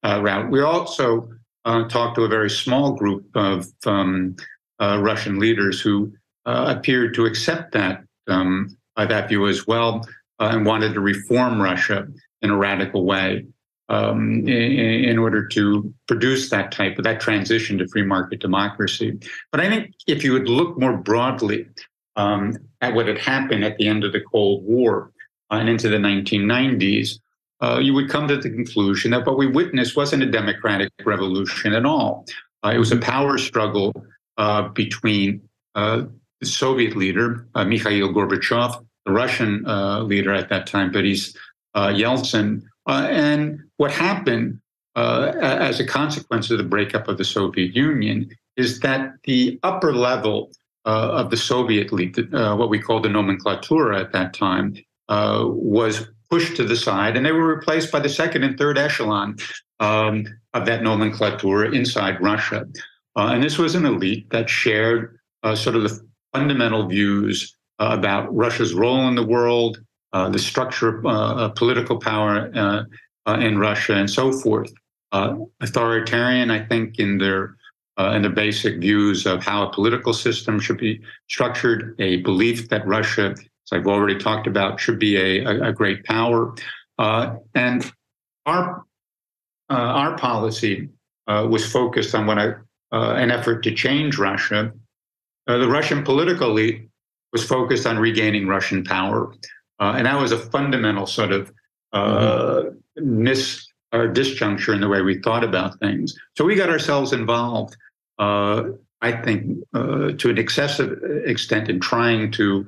uh, 0.05 0.21
route. 0.23 0.51
We 0.51 0.61
also 0.61 1.29
uh, 1.65 1.89
talked 1.89 2.17
to 2.17 2.25
a 2.25 2.29
very 2.29 2.51
small 2.51 2.93
group 2.93 3.27
of 3.35 3.67
um, 3.87 4.37
uh, 4.81 4.99
Russian 5.03 5.39
leaders 5.39 5.81
who 5.81 6.13
uh, 6.47 6.75
appeared 6.77 7.15
to 7.15 7.27
accept 7.27 7.73
that 7.73 8.05
um, 8.27 8.77
that 8.97 9.29
view 9.29 9.47
as 9.47 9.67
well 9.67 10.07
and 10.41 10.67
wanted 10.67 10.95
to 10.95 11.01
reform 11.01 11.61
Russia 11.61 12.07
in 12.43 12.51
a 12.51 12.57
radical 12.57 13.05
way 13.05 13.45
um, 13.89 14.47
in, 14.47 15.05
in, 15.05 15.19
order 15.19 15.47
to 15.47 15.93
produce 16.07 16.51
that 16.51 16.71
type 16.73 16.99
of 16.99 17.05
that 17.05 17.21
transition 17.21 17.79
to 17.79 17.89
free 17.89 18.03
market 18.03 18.41
democracy. 18.41 19.19
But 19.51 19.61
I 19.61 19.69
think 19.69 19.95
if 20.07 20.23
you 20.23 20.33
would 20.33 20.49
look 20.49 20.79
more 20.79 20.97
broadly 20.97 21.67
um, 22.17 22.57
at 22.81 22.95
what 22.95 23.09
had 23.09 23.19
happened 23.19 23.65
at 23.65 23.79
the 23.79 23.89
end 23.89 24.05
of 24.05 24.13
the 24.13 24.21
Cold 24.21 24.65
War 24.65 25.11
and 25.51 25.69
into 25.69 25.89
the 25.89 25.97
1990s, 25.97 27.19
uh, 27.61 27.79
you 27.83 27.93
would 27.93 28.09
come 28.09 28.29
to 28.29 28.37
the 28.37 28.51
conclusion 28.51 29.11
that 29.11 29.27
what 29.27 29.37
we 29.37 29.47
witnessed 29.47 29.97
wasn't 29.97 30.23
a 30.23 30.31
democratic 30.31 30.91
revolution 31.05 31.73
at 31.73 31.85
all. 31.85 32.25
Uh, 32.65 32.73
it 32.75 32.79
was 32.79 32.93
a 32.93 32.97
power 32.97 33.39
struggle 33.39 33.93
uh, 34.37 34.69
between 34.69 35.41
uh, 35.75 36.03
the 36.41 36.47
Soviet 36.47 36.97
leader, 36.97 37.47
uh, 37.55 37.65
Mikhail 37.65 38.09
Gorbachev, 38.13 38.85
the 39.05 39.13
Russian 39.13 39.67
uh, 39.67 40.03
leader 40.03 40.33
at 40.33 40.49
that 40.49 40.67
time, 40.67 40.93
Boris 40.93 41.35
Yeltsin. 41.75 42.63
and 42.87 43.61
what 43.77 43.91
happened 43.91 44.61
as 44.97 45.81
a 45.81 45.87
consequence 45.87 46.51
of 46.51 46.59
the 46.59 46.65
breakup 46.65 47.09
of 47.09 47.19
the 47.19 47.25
Soviet 47.25 47.75
Union 47.75 48.29
is 48.57 48.81
that 48.81 49.13
the 49.25 49.59
upper 49.63 49.93
level 49.93 50.51
of 50.85 51.31
the 51.31 51.37
Soviet 51.37 51.93
elite, 51.93 52.19
what 52.33 52.71
we 52.71 52.81
call 52.81 53.01
the 53.01 53.09
nomenclatura 53.09 54.01
at 54.01 54.13
that 54.13 54.35
time, 54.35 54.75
was 55.09 56.09
pushed 56.31 56.57
to 56.57 56.65
the 56.65 56.77
side, 56.77 57.17
and 57.17 57.25
they 57.25 57.33
were 57.33 57.47
replaced 57.47 57.91
by 57.91 58.01
the 58.01 58.09
second 58.09 58.45
and 58.45 58.59
third 58.59 58.79
echelon 58.79 59.37
um, 59.81 60.27
of 60.55 60.67
that 60.67 60.83
nomenclatura 60.83 61.75
inside 61.75 62.21
Russia. 62.21 62.67
Uh, 63.17 63.31
and 63.33 63.43
this 63.43 63.59
was 63.59 63.75
an 63.75 63.87
elite 63.87 64.29
that 64.31 64.49
shared 64.49 65.19
uh, 65.43 65.55
sort 65.55 65.77
of 65.77 65.83
the 65.83 66.01
fundamental 66.33 66.87
views 66.87 67.57
uh, 67.79 67.91
about 67.99 68.35
Russia's 68.35 68.75
role 68.75 69.09
in 69.09 69.15
the 69.15 69.25
world, 69.25 69.81
uh, 70.13 70.29
the 70.29 70.39
structure 70.39 71.07
uh, 71.07 71.47
of 71.47 71.55
political 71.55 71.99
power 71.99 72.51
uh, 72.55 73.39
in 73.39 73.59
Russia, 73.59 73.95
and 73.95 74.11
so 74.11 74.33
forth. 74.33 74.73
authoritarian, 75.13 76.51
I 76.51 76.65
think, 76.67 76.99
in 76.99 77.19
their 77.19 77.55
in 78.15 78.23
the 78.23 78.31
basic 78.31 78.79
views 78.79 79.27
of 79.27 79.43
how 79.43 79.67
a 79.67 79.73
political 79.73 80.13
system 80.13 80.61
should 80.61 80.79
be 80.79 81.01
structured, 81.29 81.97
a 81.99 82.19
belief 82.23 82.69
that 82.69 82.87
Russia 82.87 83.35
as 83.71 83.79
I've 83.79 83.87
already 83.87 84.19
talked 84.19 84.47
about, 84.47 84.81
should 84.81 84.99
be 84.99 85.17
a, 85.17 85.69
a, 85.69 85.73
great 85.73 86.05
power. 86.05 86.55
Uh, 86.99 87.37
and 87.55 87.91
our 88.47 88.85
uh, 89.71 89.75
our 89.75 90.17
policy 90.17 90.89
uh, 91.27 91.47
was 91.49 91.71
focused 91.71 92.15
on 92.15 92.27
what 92.27 92.39
I, 92.39 92.49
uh, 92.93 93.15
an 93.15 93.31
effort 93.31 93.63
to 93.65 93.75
change 93.75 94.19
Russia. 94.19 94.73
Uh, 95.47 95.59
the 95.59 95.69
Russian 95.69 96.03
political 96.03 96.51
elite 96.51 96.89
was 97.33 97.45
focused 97.45 97.87
on 97.87 97.99
regaining 97.99 98.47
Russian 98.47 98.83
power, 98.83 99.35
uh, 99.79 99.95
and 99.97 100.07
that 100.07 100.19
was 100.21 100.33
a 100.33 100.39
fundamental 100.39 101.07
sort 101.07 101.33
of 101.33 101.53
mm-hmm. 101.95 102.75
miss 102.97 103.67
or 103.93 104.09
disjuncture 104.09 104.75
in 104.75 104.81
the 104.81 104.89
way 104.89 105.01
we 105.01 105.21
thought 105.21 105.45
about 105.45 105.79
things. 105.81 106.15
So 106.37 106.45
we 106.45 106.55
got 106.55 106.69
ourselves 106.69 107.13
involved. 107.13 107.77
I 109.01 109.13
think 109.13 109.59
to 109.73 110.31
an 110.31 110.39
excessive 110.39 110.99
extent 111.25 111.69
in 111.69 111.79
trying 111.79 112.33
to 112.33 112.67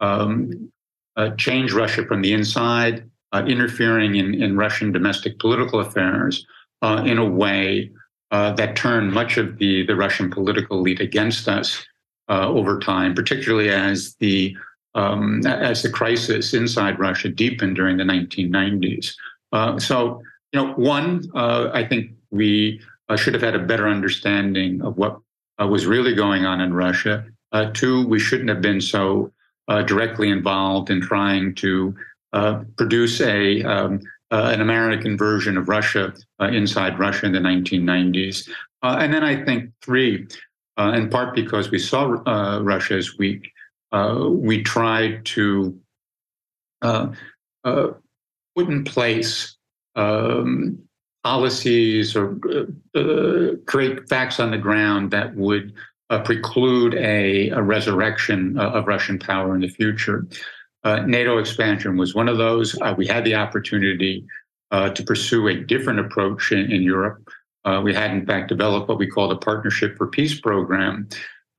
um, 0.00 0.70
uh, 1.16 1.30
change 1.36 1.72
Russia 1.72 2.04
from 2.06 2.22
the 2.22 2.32
inside, 2.32 3.08
uh, 3.32 3.44
interfering 3.46 4.16
in, 4.16 4.34
in 4.34 4.56
Russian 4.56 4.92
domestic 4.92 5.38
political 5.38 5.80
affairs 5.80 6.46
uh, 6.82 7.02
in 7.06 7.18
a 7.18 7.24
way 7.24 7.90
uh, 8.30 8.52
that 8.52 8.76
turned 8.76 9.12
much 9.12 9.36
of 9.36 9.58
the, 9.58 9.84
the 9.86 9.96
Russian 9.96 10.30
political 10.30 10.78
elite 10.78 11.00
against 11.00 11.48
us 11.48 11.84
uh, 12.28 12.48
over 12.48 12.78
time, 12.78 13.14
particularly 13.14 13.70
as 13.70 14.14
the 14.16 14.56
um, 14.96 15.46
as 15.46 15.82
the 15.84 15.90
crisis 15.90 16.52
inside 16.52 16.98
Russia 16.98 17.28
deepened 17.28 17.76
during 17.76 17.96
the 17.96 18.02
1990s. 18.02 19.14
Uh, 19.52 19.78
so, 19.78 20.20
you 20.52 20.60
know, 20.60 20.72
one, 20.72 21.30
I 21.32 21.84
think 21.84 22.10
we 22.32 22.80
should 23.16 23.34
have 23.34 23.42
had 23.42 23.54
a 23.54 23.60
better 23.60 23.86
understanding 23.86 24.82
of 24.82 24.96
what 24.96 25.20
was 25.60 25.86
really 25.86 26.12
going 26.12 26.44
on 26.44 26.60
in 26.60 26.74
Russia. 26.74 27.24
two, 27.72 28.04
we 28.08 28.18
shouldn't 28.18 28.48
have 28.48 28.60
been 28.60 28.80
so 28.80 29.30
uh, 29.68 29.82
directly 29.82 30.30
involved 30.30 30.90
in 30.90 31.00
trying 31.00 31.54
to 31.54 31.94
uh, 32.32 32.62
produce 32.76 33.20
a 33.20 33.62
um, 33.62 34.00
uh, 34.30 34.50
an 34.52 34.60
American 34.60 35.18
version 35.18 35.56
of 35.56 35.68
Russia 35.68 36.14
uh, 36.40 36.46
inside 36.46 36.98
Russia 36.98 37.26
in 37.26 37.32
the 37.32 37.40
1990s. 37.40 38.48
Uh, 38.82 38.96
and 39.00 39.12
then 39.12 39.24
I 39.24 39.44
think 39.44 39.72
three, 39.82 40.26
in 40.78 41.10
part 41.10 41.34
because 41.34 41.70
we 41.72 41.80
saw 41.80 42.04
Russia 42.62 42.94
as 42.94 43.18
weak, 43.18 43.50
we 43.92 44.62
tried 44.62 45.24
to 45.26 45.76
put 46.80 47.98
in 48.56 48.84
place 48.84 49.56
um, 49.96 50.78
policies 51.24 52.14
or 52.16 52.38
create 53.66 54.08
facts 54.08 54.38
on 54.38 54.52
the 54.52 54.58
ground 54.58 55.10
that 55.10 55.34
would 55.34 55.74
uh, 56.10 56.20
preclude 56.20 56.94
a, 56.94 57.48
a 57.50 57.62
resurrection 57.62 58.58
uh, 58.58 58.70
of 58.70 58.86
Russian 58.86 59.18
power 59.18 59.54
in 59.54 59.60
the 59.60 59.68
future. 59.68 60.26
Uh, 60.82 61.00
NATO 61.00 61.38
expansion 61.38 61.96
was 61.96 62.14
one 62.14 62.28
of 62.28 62.36
those. 62.36 62.76
Uh, 62.80 62.94
we 62.96 63.06
had 63.06 63.24
the 63.24 63.34
opportunity 63.34 64.26
uh, 64.72 64.90
to 64.90 65.02
pursue 65.02 65.48
a 65.48 65.54
different 65.54 66.00
approach 66.00 66.52
in, 66.52 66.70
in 66.72 66.82
Europe. 66.82 67.28
Uh, 67.64 67.80
we 67.82 67.94
had, 67.94 68.10
in 68.10 68.26
fact, 68.26 68.48
developed 68.48 68.88
what 68.88 68.98
we 68.98 69.06
call 69.06 69.28
the 69.28 69.36
Partnership 69.36 69.96
for 69.96 70.06
Peace 70.06 70.40
program 70.40 71.08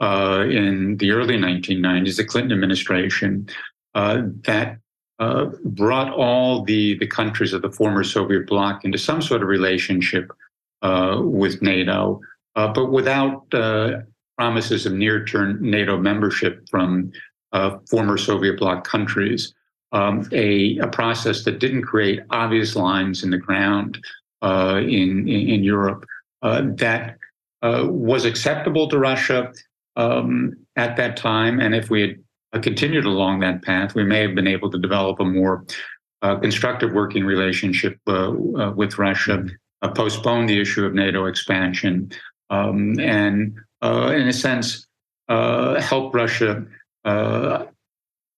in 0.01 0.97
the 0.97 1.11
early 1.11 1.37
1990s, 1.37 2.17
the 2.17 2.25
Clinton 2.25 2.51
administration, 2.51 3.47
that 3.93 4.77
brought 5.19 6.11
all 6.11 6.63
the, 6.63 6.97
the 6.97 7.05
countries 7.05 7.53
of 7.53 7.61
the 7.61 7.71
former 7.71 8.03
Soviet 8.03 8.47
bloc 8.47 8.83
into 8.83 8.97
some 8.97 9.21
sort 9.21 9.43
of 9.43 9.47
relationship 9.47 10.31
with 10.81 11.61
NATO. 11.61 12.19
Uh, 12.55 12.67
but 12.67 12.91
without 12.91 13.45
uh, 13.53 13.99
promises 14.41 14.87
of 14.87 14.93
near-term 14.93 15.59
NATO 15.61 15.99
membership 15.99 16.67
from 16.67 17.11
uh, 17.51 17.77
former 17.87 18.17
Soviet 18.17 18.57
bloc 18.57 18.87
countries, 18.87 19.53
um, 19.91 20.27
a, 20.31 20.79
a, 20.79 20.87
process 20.87 21.43
that 21.43 21.59
didn't 21.59 21.83
create 21.83 22.21
obvious 22.31 22.75
lines 22.75 23.23
in 23.23 23.29
the 23.29 23.37
ground 23.37 24.03
uh, 24.41 24.79
in, 24.79 25.29
in, 25.29 25.41
in 25.53 25.63
Europe 25.63 26.07
uh, 26.41 26.63
that 26.77 27.17
uh, 27.61 27.85
was 27.87 28.25
acceptable 28.25 28.89
to 28.89 28.97
Russia 28.97 29.53
um, 29.95 30.55
at 30.75 30.97
that 30.97 31.17
time. 31.17 31.59
And 31.59 31.75
if 31.75 31.91
we 31.91 32.01
had 32.01 32.15
uh, 32.53 32.59
continued 32.61 33.05
along 33.05 33.41
that 33.41 33.61
path, 33.61 33.93
we 33.93 34.03
may 34.03 34.21
have 34.21 34.33
been 34.33 34.47
able 34.47 34.71
to 34.71 34.79
develop 34.79 35.19
a 35.19 35.25
more 35.25 35.65
uh, 36.23 36.37
constructive 36.37 36.93
working 36.93 37.25
relationship 37.25 37.99
with 38.07 38.97
Russia, 38.97 39.45
postpone 39.93 40.47
the 40.47 40.59
issue 40.59 40.83
of 40.83 40.95
NATO 40.95 41.27
expansion, 41.27 42.11
um, 42.49 42.99
and 42.99 43.55
Uh, 43.81 44.13
in 44.15 44.27
a 44.27 44.33
sense, 44.33 44.85
uh, 45.27 45.79
help 45.81 46.13
Russia 46.13 46.63
uh, 47.05 47.65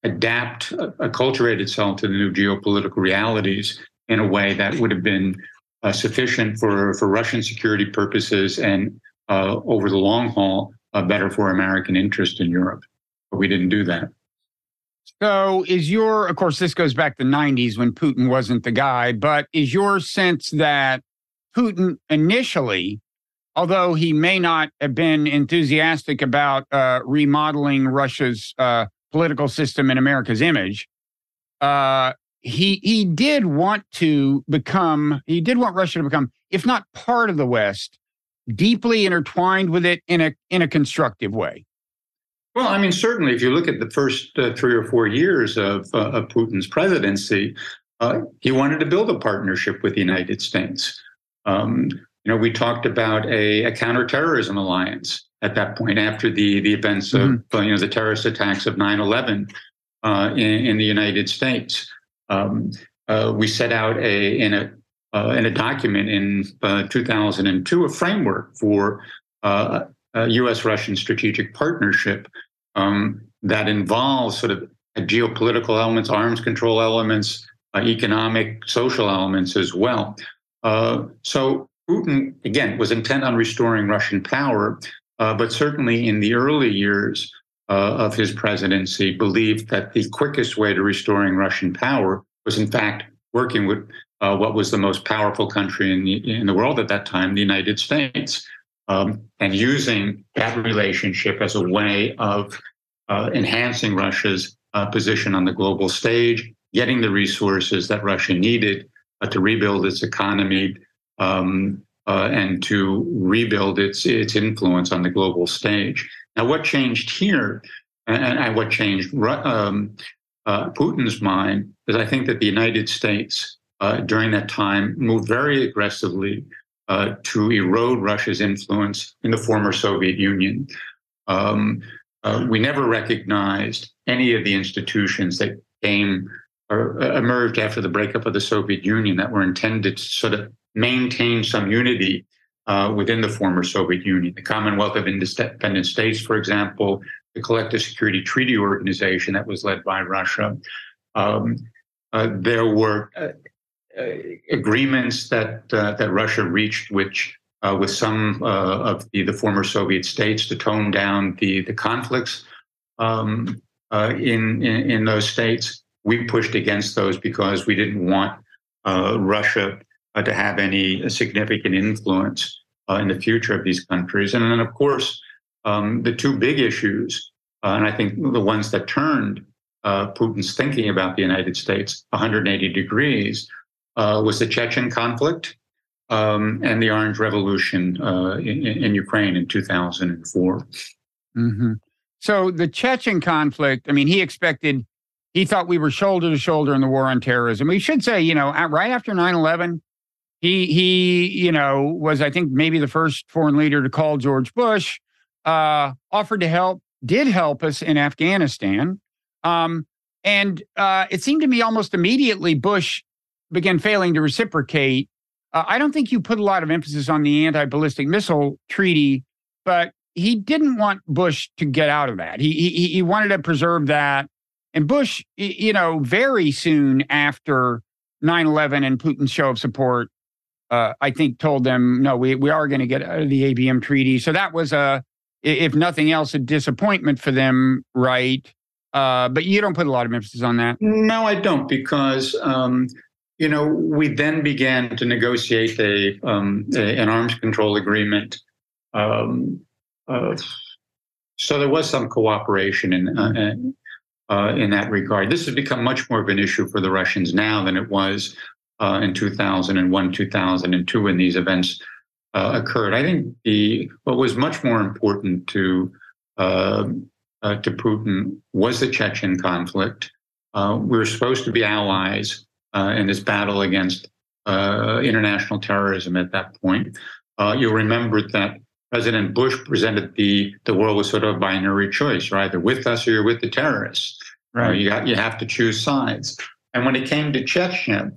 adapt, 0.04 0.72
uh, 0.74 0.92
acculturate 1.00 1.60
itself 1.60 2.00
to 2.00 2.08
the 2.08 2.14
new 2.14 2.32
geopolitical 2.32 2.98
realities 2.98 3.80
in 4.08 4.20
a 4.20 4.28
way 4.28 4.54
that 4.54 4.76
would 4.76 4.92
have 4.92 5.04
been 5.04 5.36
uh, 5.84 5.92
sufficient 5.92 6.58
for, 6.58 6.94
for 6.94 7.08
Russian 7.08 7.44
security 7.44 7.86
purposes 7.86 8.60
and 8.60 9.00
over 9.30 9.90
the 9.90 9.98
long 9.98 10.30
haul, 10.30 10.72
better 11.08 11.30
for 11.30 11.50
American 11.50 11.96
interest 11.96 12.40
in 12.40 12.52
Europe. 12.52 12.84
But 13.32 13.38
we 13.38 13.48
didn't 13.48 13.70
do 13.70 13.84
that. 13.86 14.10
So, 15.22 15.66
is 15.68 15.90
your, 15.90 16.28
of 16.28 16.36
course, 16.36 16.60
this 16.60 16.74
goes 16.74 16.94
back 16.94 17.18
to 17.18 17.24
the 17.24 17.30
90s 17.30 17.78
when 17.78 17.94
Putin 17.94 18.30
wasn't 18.30 18.64
the 18.64 18.72
guy, 18.72 19.12
but 19.12 19.48
is 19.54 19.74
your 19.74 20.00
sense 20.00 20.52
that 20.52 21.02
Putin 21.56 21.98
initially 22.10 23.02
although 23.56 23.94
he 23.94 24.14
may 24.14 24.40
not 24.40 24.70
have 24.82 24.96
been 24.96 25.28
enthusiastic 25.28 26.22
about 26.22 26.66
uh, 26.72 27.00
remodeling 27.06 27.88
Russia's 27.88 28.54
uh, 28.58 28.86
political 29.12 29.48
system 29.48 29.90
and 29.90 30.00
America's 30.00 30.42
image, 30.42 30.88
uh, 31.62 32.14
he 32.42 32.80
he 32.84 33.06
did 33.06 33.46
want 33.46 33.84
to 33.94 34.44
become 34.50 35.22
he 35.26 35.40
did 35.42 35.58
want 35.58 35.76
Russia 35.76 36.00
to 36.00 36.04
become, 36.04 36.32
if 36.50 36.66
not 36.66 36.86
part 36.94 37.30
of 37.30 37.38
the 37.38 37.46
West, 37.46 37.98
deeply 38.54 39.06
intertwined 39.06 39.70
with 39.70 39.86
it 39.86 40.02
in 40.08 40.22
a 40.22 40.36
in 40.50 40.62
a 40.62 40.68
constructive 40.68 41.34
way. 41.34 41.66
Well, 42.56 42.68
I 42.68 42.78
mean, 42.78 42.92
certainly, 42.92 43.34
if 43.34 43.42
you 43.42 43.50
look 43.50 43.68
at 43.68 43.80
the 43.80 43.90
first 43.90 44.38
uh, 44.38 44.54
three 44.54 44.76
or 44.76 44.84
four 44.84 45.08
years 45.08 45.58
of, 45.58 45.88
uh, 45.94 46.12
of 46.12 46.28
Putin's 46.28 46.68
presidency, 46.68 47.56
uh, 48.00 48.22
he 48.42 48.52
wanted 48.52 48.80
to 48.80 48.86
build 48.86 49.10
a 49.10 49.18
partnership 49.18 49.82
with 49.82 49.96
the 49.96 50.02
United 50.02 50.40
States. 50.40 51.02
Um, 51.46 51.90
you 52.24 52.32
know, 52.32 52.38
we 52.38 52.52
talked 52.52 52.86
about 52.86 53.26
a, 53.26 53.66
a, 53.66 53.72
counterterrorism 53.72 54.58
alliance 54.58 55.28
at 55.42 55.56
that 55.56 55.78
point 55.78 56.00
after 56.00 56.32
the 56.32 56.62
the 56.62 56.74
events 56.74 57.12
mm-hmm. 57.12 57.36
of 57.36 57.60
uh, 57.60 57.62
you 57.62 57.72
know 57.72 57.78
the 57.78 57.88
terrorist 57.88 58.26
attacks 58.26 58.66
of 58.66 58.76
9/11 58.76 59.52
uh, 60.04 60.32
in, 60.34 60.66
in, 60.66 60.78
the 60.78 60.86
United 60.86 61.30
States. 61.30 61.92
Um, 62.30 62.72
uh, 63.10 63.34
we 63.36 63.48
set 63.48 63.74
out 63.74 63.98
a 63.98 64.40
in 64.40 64.54
a 64.54 64.72
in 65.36 65.46
a 65.46 65.52
document 65.52 66.10
in 66.10 66.44
2002 66.90 67.86
a 67.86 67.90
framework 67.90 68.56
for 68.58 69.04
U.S. 70.16 70.66
Russian 70.66 70.96
strategic 70.96 71.54
partnership 71.54 72.28
um, 72.76 73.22
that 73.44 73.68
involves 73.68 74.38
sort 74.38 74.52
of 74.52 74.70
geopolitical 74.98 75.80
elements, 75.82 76.10
arms 76.10 76.40
control 76.40 76.82
elements, 76.82 77.46
uh, 77.74 77.82
economic, 77.82 78.68
social 78.68 79.10
elements 79.10 79.56
as 79.56 79.74
well. 79.74 80.16
Uh, 80.64 81.04
so 81.24 81.70
Putin, 81.90 82.36
again, 82.46 82.78
was 82.78 82.92
intent 82.92 83.24
on 83.24 83.36
restoring 83.36 83.88
Russian 83.88 84.22
power, 84.24 84.80
uh, 85.20 85.34
but 85.34 85.52
certainly 85.52 86.08
in 86.08 86.20
the 86.20 86.34
early 86.34 86.70
years 86.70 87.32
uh, 87.70 87.96
of 87.96 88.16
his 88.16 88.32
presidency, 88.32 89.16
believed 89.16 89.70
that 89.70 89.94
the 89.94 90.08
quickest 90.10 90.58
way 90.58 90.74
to 90.74 90.82
restoring 90.82 91.36
Russian 91.36 91.74
power 91.74 92.24
was, 92.46 92.58
in 92.58 92.70
fact, 92.70 93.04
working 93.34 93.68
with 93.68 93.90
uh, 94.22 94.36
what 94.38 94.54
was 94.54 94.72
the 94.72 94.78
most 94.78 95.06
powerful 95.06 95.48
country 95.48 95.92
in 95.92 96.04
the, 96.04 96.40
in 96.40 96.46
the 96.46 96.54
world 96.54 96.80
at 96.80 96.88
that 96.88 97.06
time, 97.06 97.34
the 97.34 97.42
United 97.42 97.80
States 97.80 98.48
um, 98.88 99.22
and 99.40 99.56
using 99.56 100.24
that 100.36 100.58
relationship 100.58 101.42
as 101.42 101.56
a 101.56 101.68
way 101.68 102.16
of 102.18 102.60
uh, 103.10 103.30
enhancing 103.34 103.96
Russia's 103.96 104.58
uh, 104.74 104.86
position 104.88 105.36
on 105.36 105.46
the 105.46 105.54
global 105.54 105.90
stage, 105.90 106.52
getting 106.74 107.02
the 107.02 107.10
resources 107.10 107.88
that 107.88 108.04
Russia 108.04 108.34
needed 108.34 108.90
uh, 109.22 109.28
to 109.28 109.40
rebuild 109.40 109.86
its 109.86 110.04
economy 110.04 110.76
um, 111.20 111.84
uh, 112.08 112.30
and 112.32 112.62
to 112.64 113.08
rebuild 113.14 113.80
its 113.80 114.06
its 114.06 114.36
influence 114.36 114.92
on 114.92 115.04
the 115.04 115.10
global 115.10 115.48
stage. 115.48 116.10
Now, 116.36 116.46
what 116.46 116.64
changed 116.64 117.10
here, 117.10 117.62
and, 118.08 118.40
and 118.40 118.56
what 118.56 118.72
changed 118.72 119.14
um, 119.16 119.96
uh, 120.46 120.70
Putin's 120.72 121.22
mind, 121.22 121.74
is 121.88 121.96
I 121.96 122.06
think 122.06 122.28
that 122.28 122.40
the 122.40 122.46
United 122.46 122.90
States 122.90 123.58
uh, 123.80 123.98
during 123.98 124.32
that 124.32 124.50
time 124.50 124.96
moved 124.98 125.28
very 125.28 125.64
aggressively 125.64 126.46
uh, 126.90 127.16
to 127.24 127.52
erode 127.52 128.00
Russia's 128.00 128.42
influence 128.42 129.16
in 129.24 129.32
the 129.32 129.38
former 129.38 129.72
Soviet 129.72 130.18
Union. 130.18 130.68
Um, 131.28 131.82
uh, 132.24 132.46
we 132.50 132.60
never 132.60 132.88
recognized 132.88 133.92
any 134.08 134.34
of 134.34 134.44
the 134.44 134.54
institutions 134.54 135.38
that 135.38 135.62
came 135.82 136.30
or 136.70 137.02
uh, 137.02 137.18
emerged 137.18 137.60
after 137.60 137.82
the 137.82 137.90
breakup 137.90 138.26
of 138.26 138.34
the 138.34 138.42
Soviet 138.42 138.86
Union 138.86 139.18
that 139.18 139.32
were 139.32 139.44
intended 139.44 139.98
to 139.98 140.04
sort 140.04 140.34
of 140.34 140.52
maintain 140.76 141.44
some 141.44 141.72
unity 141.72 142.26
uh, 142.68 142.94
within 142.96 143.22
the 143.22 143.30
former 143.30 143.64
Soviet 143.64 144.06
Union. 144.06 144.34
The 144.36 144.42
Commonwealth 144.42 144.96
of 144.96 145.08
Independent 145.08 145.86
States, 145.86 146.20
for 146.20 146.38
example, 146.38 147.02
the 147.36 147.42
Collective 147.42 147.82
Security 147.82 148.22
Treaty 148.22 148.58
Organization 148.58 149.34
that 149.34 149.46
was 149.46 149.64
led 149.64 149.84
by 149.84 150.02
Russia. 150.02 150.58
Um, 151.16 151.58
uh, 152.14 152.30
there 152.36 152.68
were 152.68 153.10
uh, 153.18 153.30
uh, 154.00 154.18
agreements 154.52 155.30
that 155.30 155.64
uh, 155.74 155.94
that 155.94 156.12
Russia 156.12 156.44
reached, 156.44 156.92
which 156.92 157.38
uh, 157.64 157.76
with 157.80 157.90
some 157.90 158.42
of 158.44 159.10
the, 159.12 159.24
the 159.24 159.34
former 159.34 159.64
Soviet 159.64 160.06
states 160.06 160.48
to 160.48 160.56
tone 160.56 160.92
down 160.92 161.36
the 161.40 161.62
the 161.62 161.74
conflicts 161.74 162.46
um, 163.00 163.62
in, 163.92 164.64
in, 164.64 164.92
in 164.92 165.06
those 165.06 165.30
states. 165.30 165.84
We 166.06 166.26
pushed 166.26 166.54
against 166.54 166.96
those 166.96 167.18
because 167.18 167.66
we 167.66 167.76
didn't 167.76 168.06
want 168.06 168.42
Russia 168.86 169.80
to 170.16 170.34
have 170.34 170.60
any 170.60 171.08
significant 171.10 171.74
influence 171.76 172.62
in 172.90 173.08
the 173.08 173.20
future 173.20 173.58
of 173.58 173.64
these 173.64 173.84
countries. 173.86 174.34
And 174.34 174.44
then, 174.44 174.60
of 174.60 174.74
course, 174.74 175.20
um, 175.66 176.04
the 176.04 176.14
two 176.14 176.38
big 176.38 176.60
issues, 176.60 177.32
uh, 177.64 177.76
and 177.78 177.86
I 177.86 177.92
think 177.92 178.16
the 178.16 178.42
ones 178.42 178.72
that 178.72 178.88
turned 178.88 179.46
uh, 179.84 180.12
Putin's 180.12 180.56
thinking 180.56 180.90
about 180.90 181.16
the 181.16 181.22
United 181.22 181.58
States 181.58 182.06
180 182.12 182.70
degrees 182.70 183.50
uh, 183.96 184.22
was 184.24 184.40
the 184.40 184.48
Chechen 184.48 184.90
conflict 184.90 185.58
um, 186.10 186.62
and 186.64 186.82
the 186.82 186.90
Orange 186.90 187.20
Revolution 187.20 188.02
uh, 188.02 188.38
in, 188.38 188.66
in, 188.66 188.96
Ukraine 188.96 189.36
in 189.36 189.48
2004. 189.48 190.68
Mm-hmm. 191.38 191.74
So 192.20 192.52
the 192.52 192.68
Chechen 192.68 193.20
conflict, 193.20 193.88
I 193.90 193.92
mean, 193.92 194.08
he 194.08 194.22
expected, 194.22 194.86
he 195.34 195.46
thought 195.46 195.68
we 195.68 195.78
were 195.78 195.92
shoulder 195.92 196.30
to 196.30 196.38
shoulder 196.38 196.74
in 196.74 196.82
the 196.82 196.88
war 196.88 197.06
on 197.06 197.20
terrorism. 197.20 197.68
We 197.68 197.80
should 197.80 198.04
say, 198.04 198.22
you 198.22 198.36
know, 198.36 198.52
right 198.52 198.92
after 198.92 199.14
9 199.14 199.36
11, 199.36 199.82
he, 200.44 200.66
he, 200.66 201.28
you 201.30 201.54
know, 201.54 201.84
was, 201.84 202.20
I 202.20 202.30
think, 202.30 202.52
maybe 202.52 202.78
the 202.78 202.88
first 202.88 203.32
foreign 203.32 203.56
leader 203.56 203.82
to 203.82 203.90
call 203.90 204.18
George 204.18 204.54
Bush, 204.54 205.00
uh, 205.46 205.94
offered 206.12 206.42
to 206.42 206.50
help, 206.50 206.84
did 207.06 207.28
help 207.28 207.64
us 207.64 207.82
in 207.82 207.98
Afghanistan. 207.98 209.00
Um, 209.46 209.88
and 210.26 210.62
uh, 210.76 211.06
it 211.10 211.24
seemed 211.24 211.44
to 211.44 211.48
me 211.48 211.62
almost 211.62 211.94
immediately 211.94 212.56
Bush 212.56 213.04
began 213.54 213.80
failing 213.80 214.16
to 214.16 214.22
reciprocate. 214.22 215.10
Uh, 215.54 215.64
I 215.66 215.78
don't 215.78 215.94
think 215.94 216.12
you 216.12 216.20
put 216.20 216.40
a 216.40 216.44
lot 216.44 216.62
of 216.62 216.70
emphasis 216.70 217.08
on 217.08 217.24
the 217.24 217.48
anti 217.48 217.64
ballistic 217.64 218.10
missile 218.10 218.60
treaty, 218.68 219.24
but 219.64 219.94
he 220.14 220.36
didn't 220.36 220.76
want 220.76 221.00
Bush 221.08 221.50
to 221.56 221.64
get 221.64 221.88
out 221.88 222.10
of 222.10 222.18
that. 222.18 222.42
He, 222.42 222.52
he, 222.52 222.88
he 222.88 223.02
wanted 223.02 223.30
to 223.30 223.40
preserve 223.40 223.88
that. 223.88 224.28
And 224.74 224.88
Bush, 224.88 225.24
you 225.38 225.72
know, 225.72 226.00
very 226.00 226.52
soon 226.52 227.06
after 227.10 227.82
9 228.22 228.46
11 228.46 228.84
and 228.84 229.00
Putin's 229.00 229.32
show 229.32 229.50
of 229.50 229.58
support, 229.58 230.10
uh, 230.74 230.94
I 231.02 231.12
think 231.12 231.38
told 231.38 231.64
them, 231.64 232.02
no, 232.02 232.18
we, 232.18 232.34
we 232.34 232.50
are 232.50 232.68
going 232.68 232.80
to 232.80 232.88
get 232.88 233.04
out 233.04 233.22
of 233.22 233.30
the 233.30 233.54
ABM 233.54 233.80
treaty. 233.80 234.18
So 234.18 234.32
that 234.32 234.54
was 234.54 234.74
a, 234.74 235.04
if 235.44 235.76
nothing 235.76 236.12
else, 236.12 236.34
a 236.34 236.40
disappointment 236.40 237.20
for 237.20 237.32
them, 237.32 237.86
right? 237.94 238.52
Uh, 238.92 239.30
but 239.30 239.46
you 239.46 239.62
don't 239.62 239.76
put 239.76 239.86
a 239.86 239.92
lot 239.92 240.08
of 240.08 240.14
emphasis 240.14 240.42
on 240.42 240.58
that. 240.58 240.78
No, 240.80 241.26
I 241.26 241.36
don't, 241.36 241.68
because 241.68 242.36
um, 242.42 242.88
you 243.38 243.48
know, 243.48 243.68
we 243.68 244.08
then 244.08 244.42
began 244.42 244.96
to 244.98 245.06
negotiate 245.06 245.80
a, 245.80 246.20
um, 246.28 246.66
a 246.76 246.98
an 246.98 247.10
arms 247.10 247.36
control 247.36 247.76
agreement. 247.76 248.40
Um, 248.94 249.60
uh, 250.08 250.36
so 251.38 251.60
there 251.60 251.70
was 251.70 251.88
some 251.90 252.10
cooperation 252.10 252.94
in 252.94 253.18
uh, 253.18 253.54
uh, 254.34 254.56
in 254.56 254.70
that 254.72 254.90
regard. 254.90 255.30
This 255.30 255.46
has 255.46 255.54
become 255.54 255.84
much 255.84 256.10
more 256.10 256.22
of 256.22 256.30
an 256.30 256.40
issue 256.40 256.68
for 256.68 256.80
the 256.80 256.90
Russians 256.90 257.34
now 257.34 257.64
than 257.64 257.78
it 257.78 257.90
was 257.90 258.36
uh, 258.80 259.00
in 259.04 259.14
2001, 259.14 260.12
2002, 260.12 261.02
when 261.02 261.18
these 261.18 261.36
events 261.36 261.82
uh, 262.34 262.60
occurred. 262.62 262.94
I 262.94 263.04
think 263.04 263.36
the 263.44 263.90
what 264.04 264.18
was 264.18 264.36
much 264.36 264.64
more 264.64 264.82
important 264.82 265.48
to 265.48 265.92
uh, 266.38 266.86
to 267.42 267.72
Putin 267.72 268.38
was 268.54 268.80
the 268.80 268.90
Chechen 268.90 269.40
conflict. 269.40 270.12
we 270.56 270.98
were 270.98 271.06
supposed 271.06 271.46
to 271.46 271.52
be 271.52 271.64
allies 271.64 272.46
uh, 272.74 272.94
in 272.98 273.08
this 273.08 273.20
battle 273.20 273.62
against 273.62 274.10
uh, 274.46 275.00
international 275.04 275.60
terrorism 275.60 276.18
at 276.18 276.32
that 276.32 276.60
point. 276.62 276.98
Uh, 277.38 277.56
you'll 277.58 277.74
remember 277.74 278.22
that 278.30 278.58
President 278.92 279.34
Bush 279.34 279.56
presented 279.66 280.16
the 280.16 280.54
the 280.66 280.74
world 280.74 280.98
with 280.98 281.08
sort 281.08 281.24
of 281.24 281.36
a 281.36 281.40
binary 281.40 281.90
choice: 281.90 282.30
you're 282.30 282.40
either 282.40 282.60
with 282.60 282.86
us 282.86 283.08
or 283.08 283.12
you're 283.12 283.24
with 283.24 283.42
the 283.42 283.50
terrorists. 283.50 284.20
Right. 284.54 284.78
you 284.78 284.88
got 284.88 285.08
you 285.08 285.16
have 285.16 285.38
to 285.40 285.46
choose 285.46 285.82
sides. 285.82 286.38
And 286.76 286.86
when 286.86 286.96
it 286.96 287.08
came 287.08 287.34
to 287.34 287.44
Chechnya, 287.44 288.12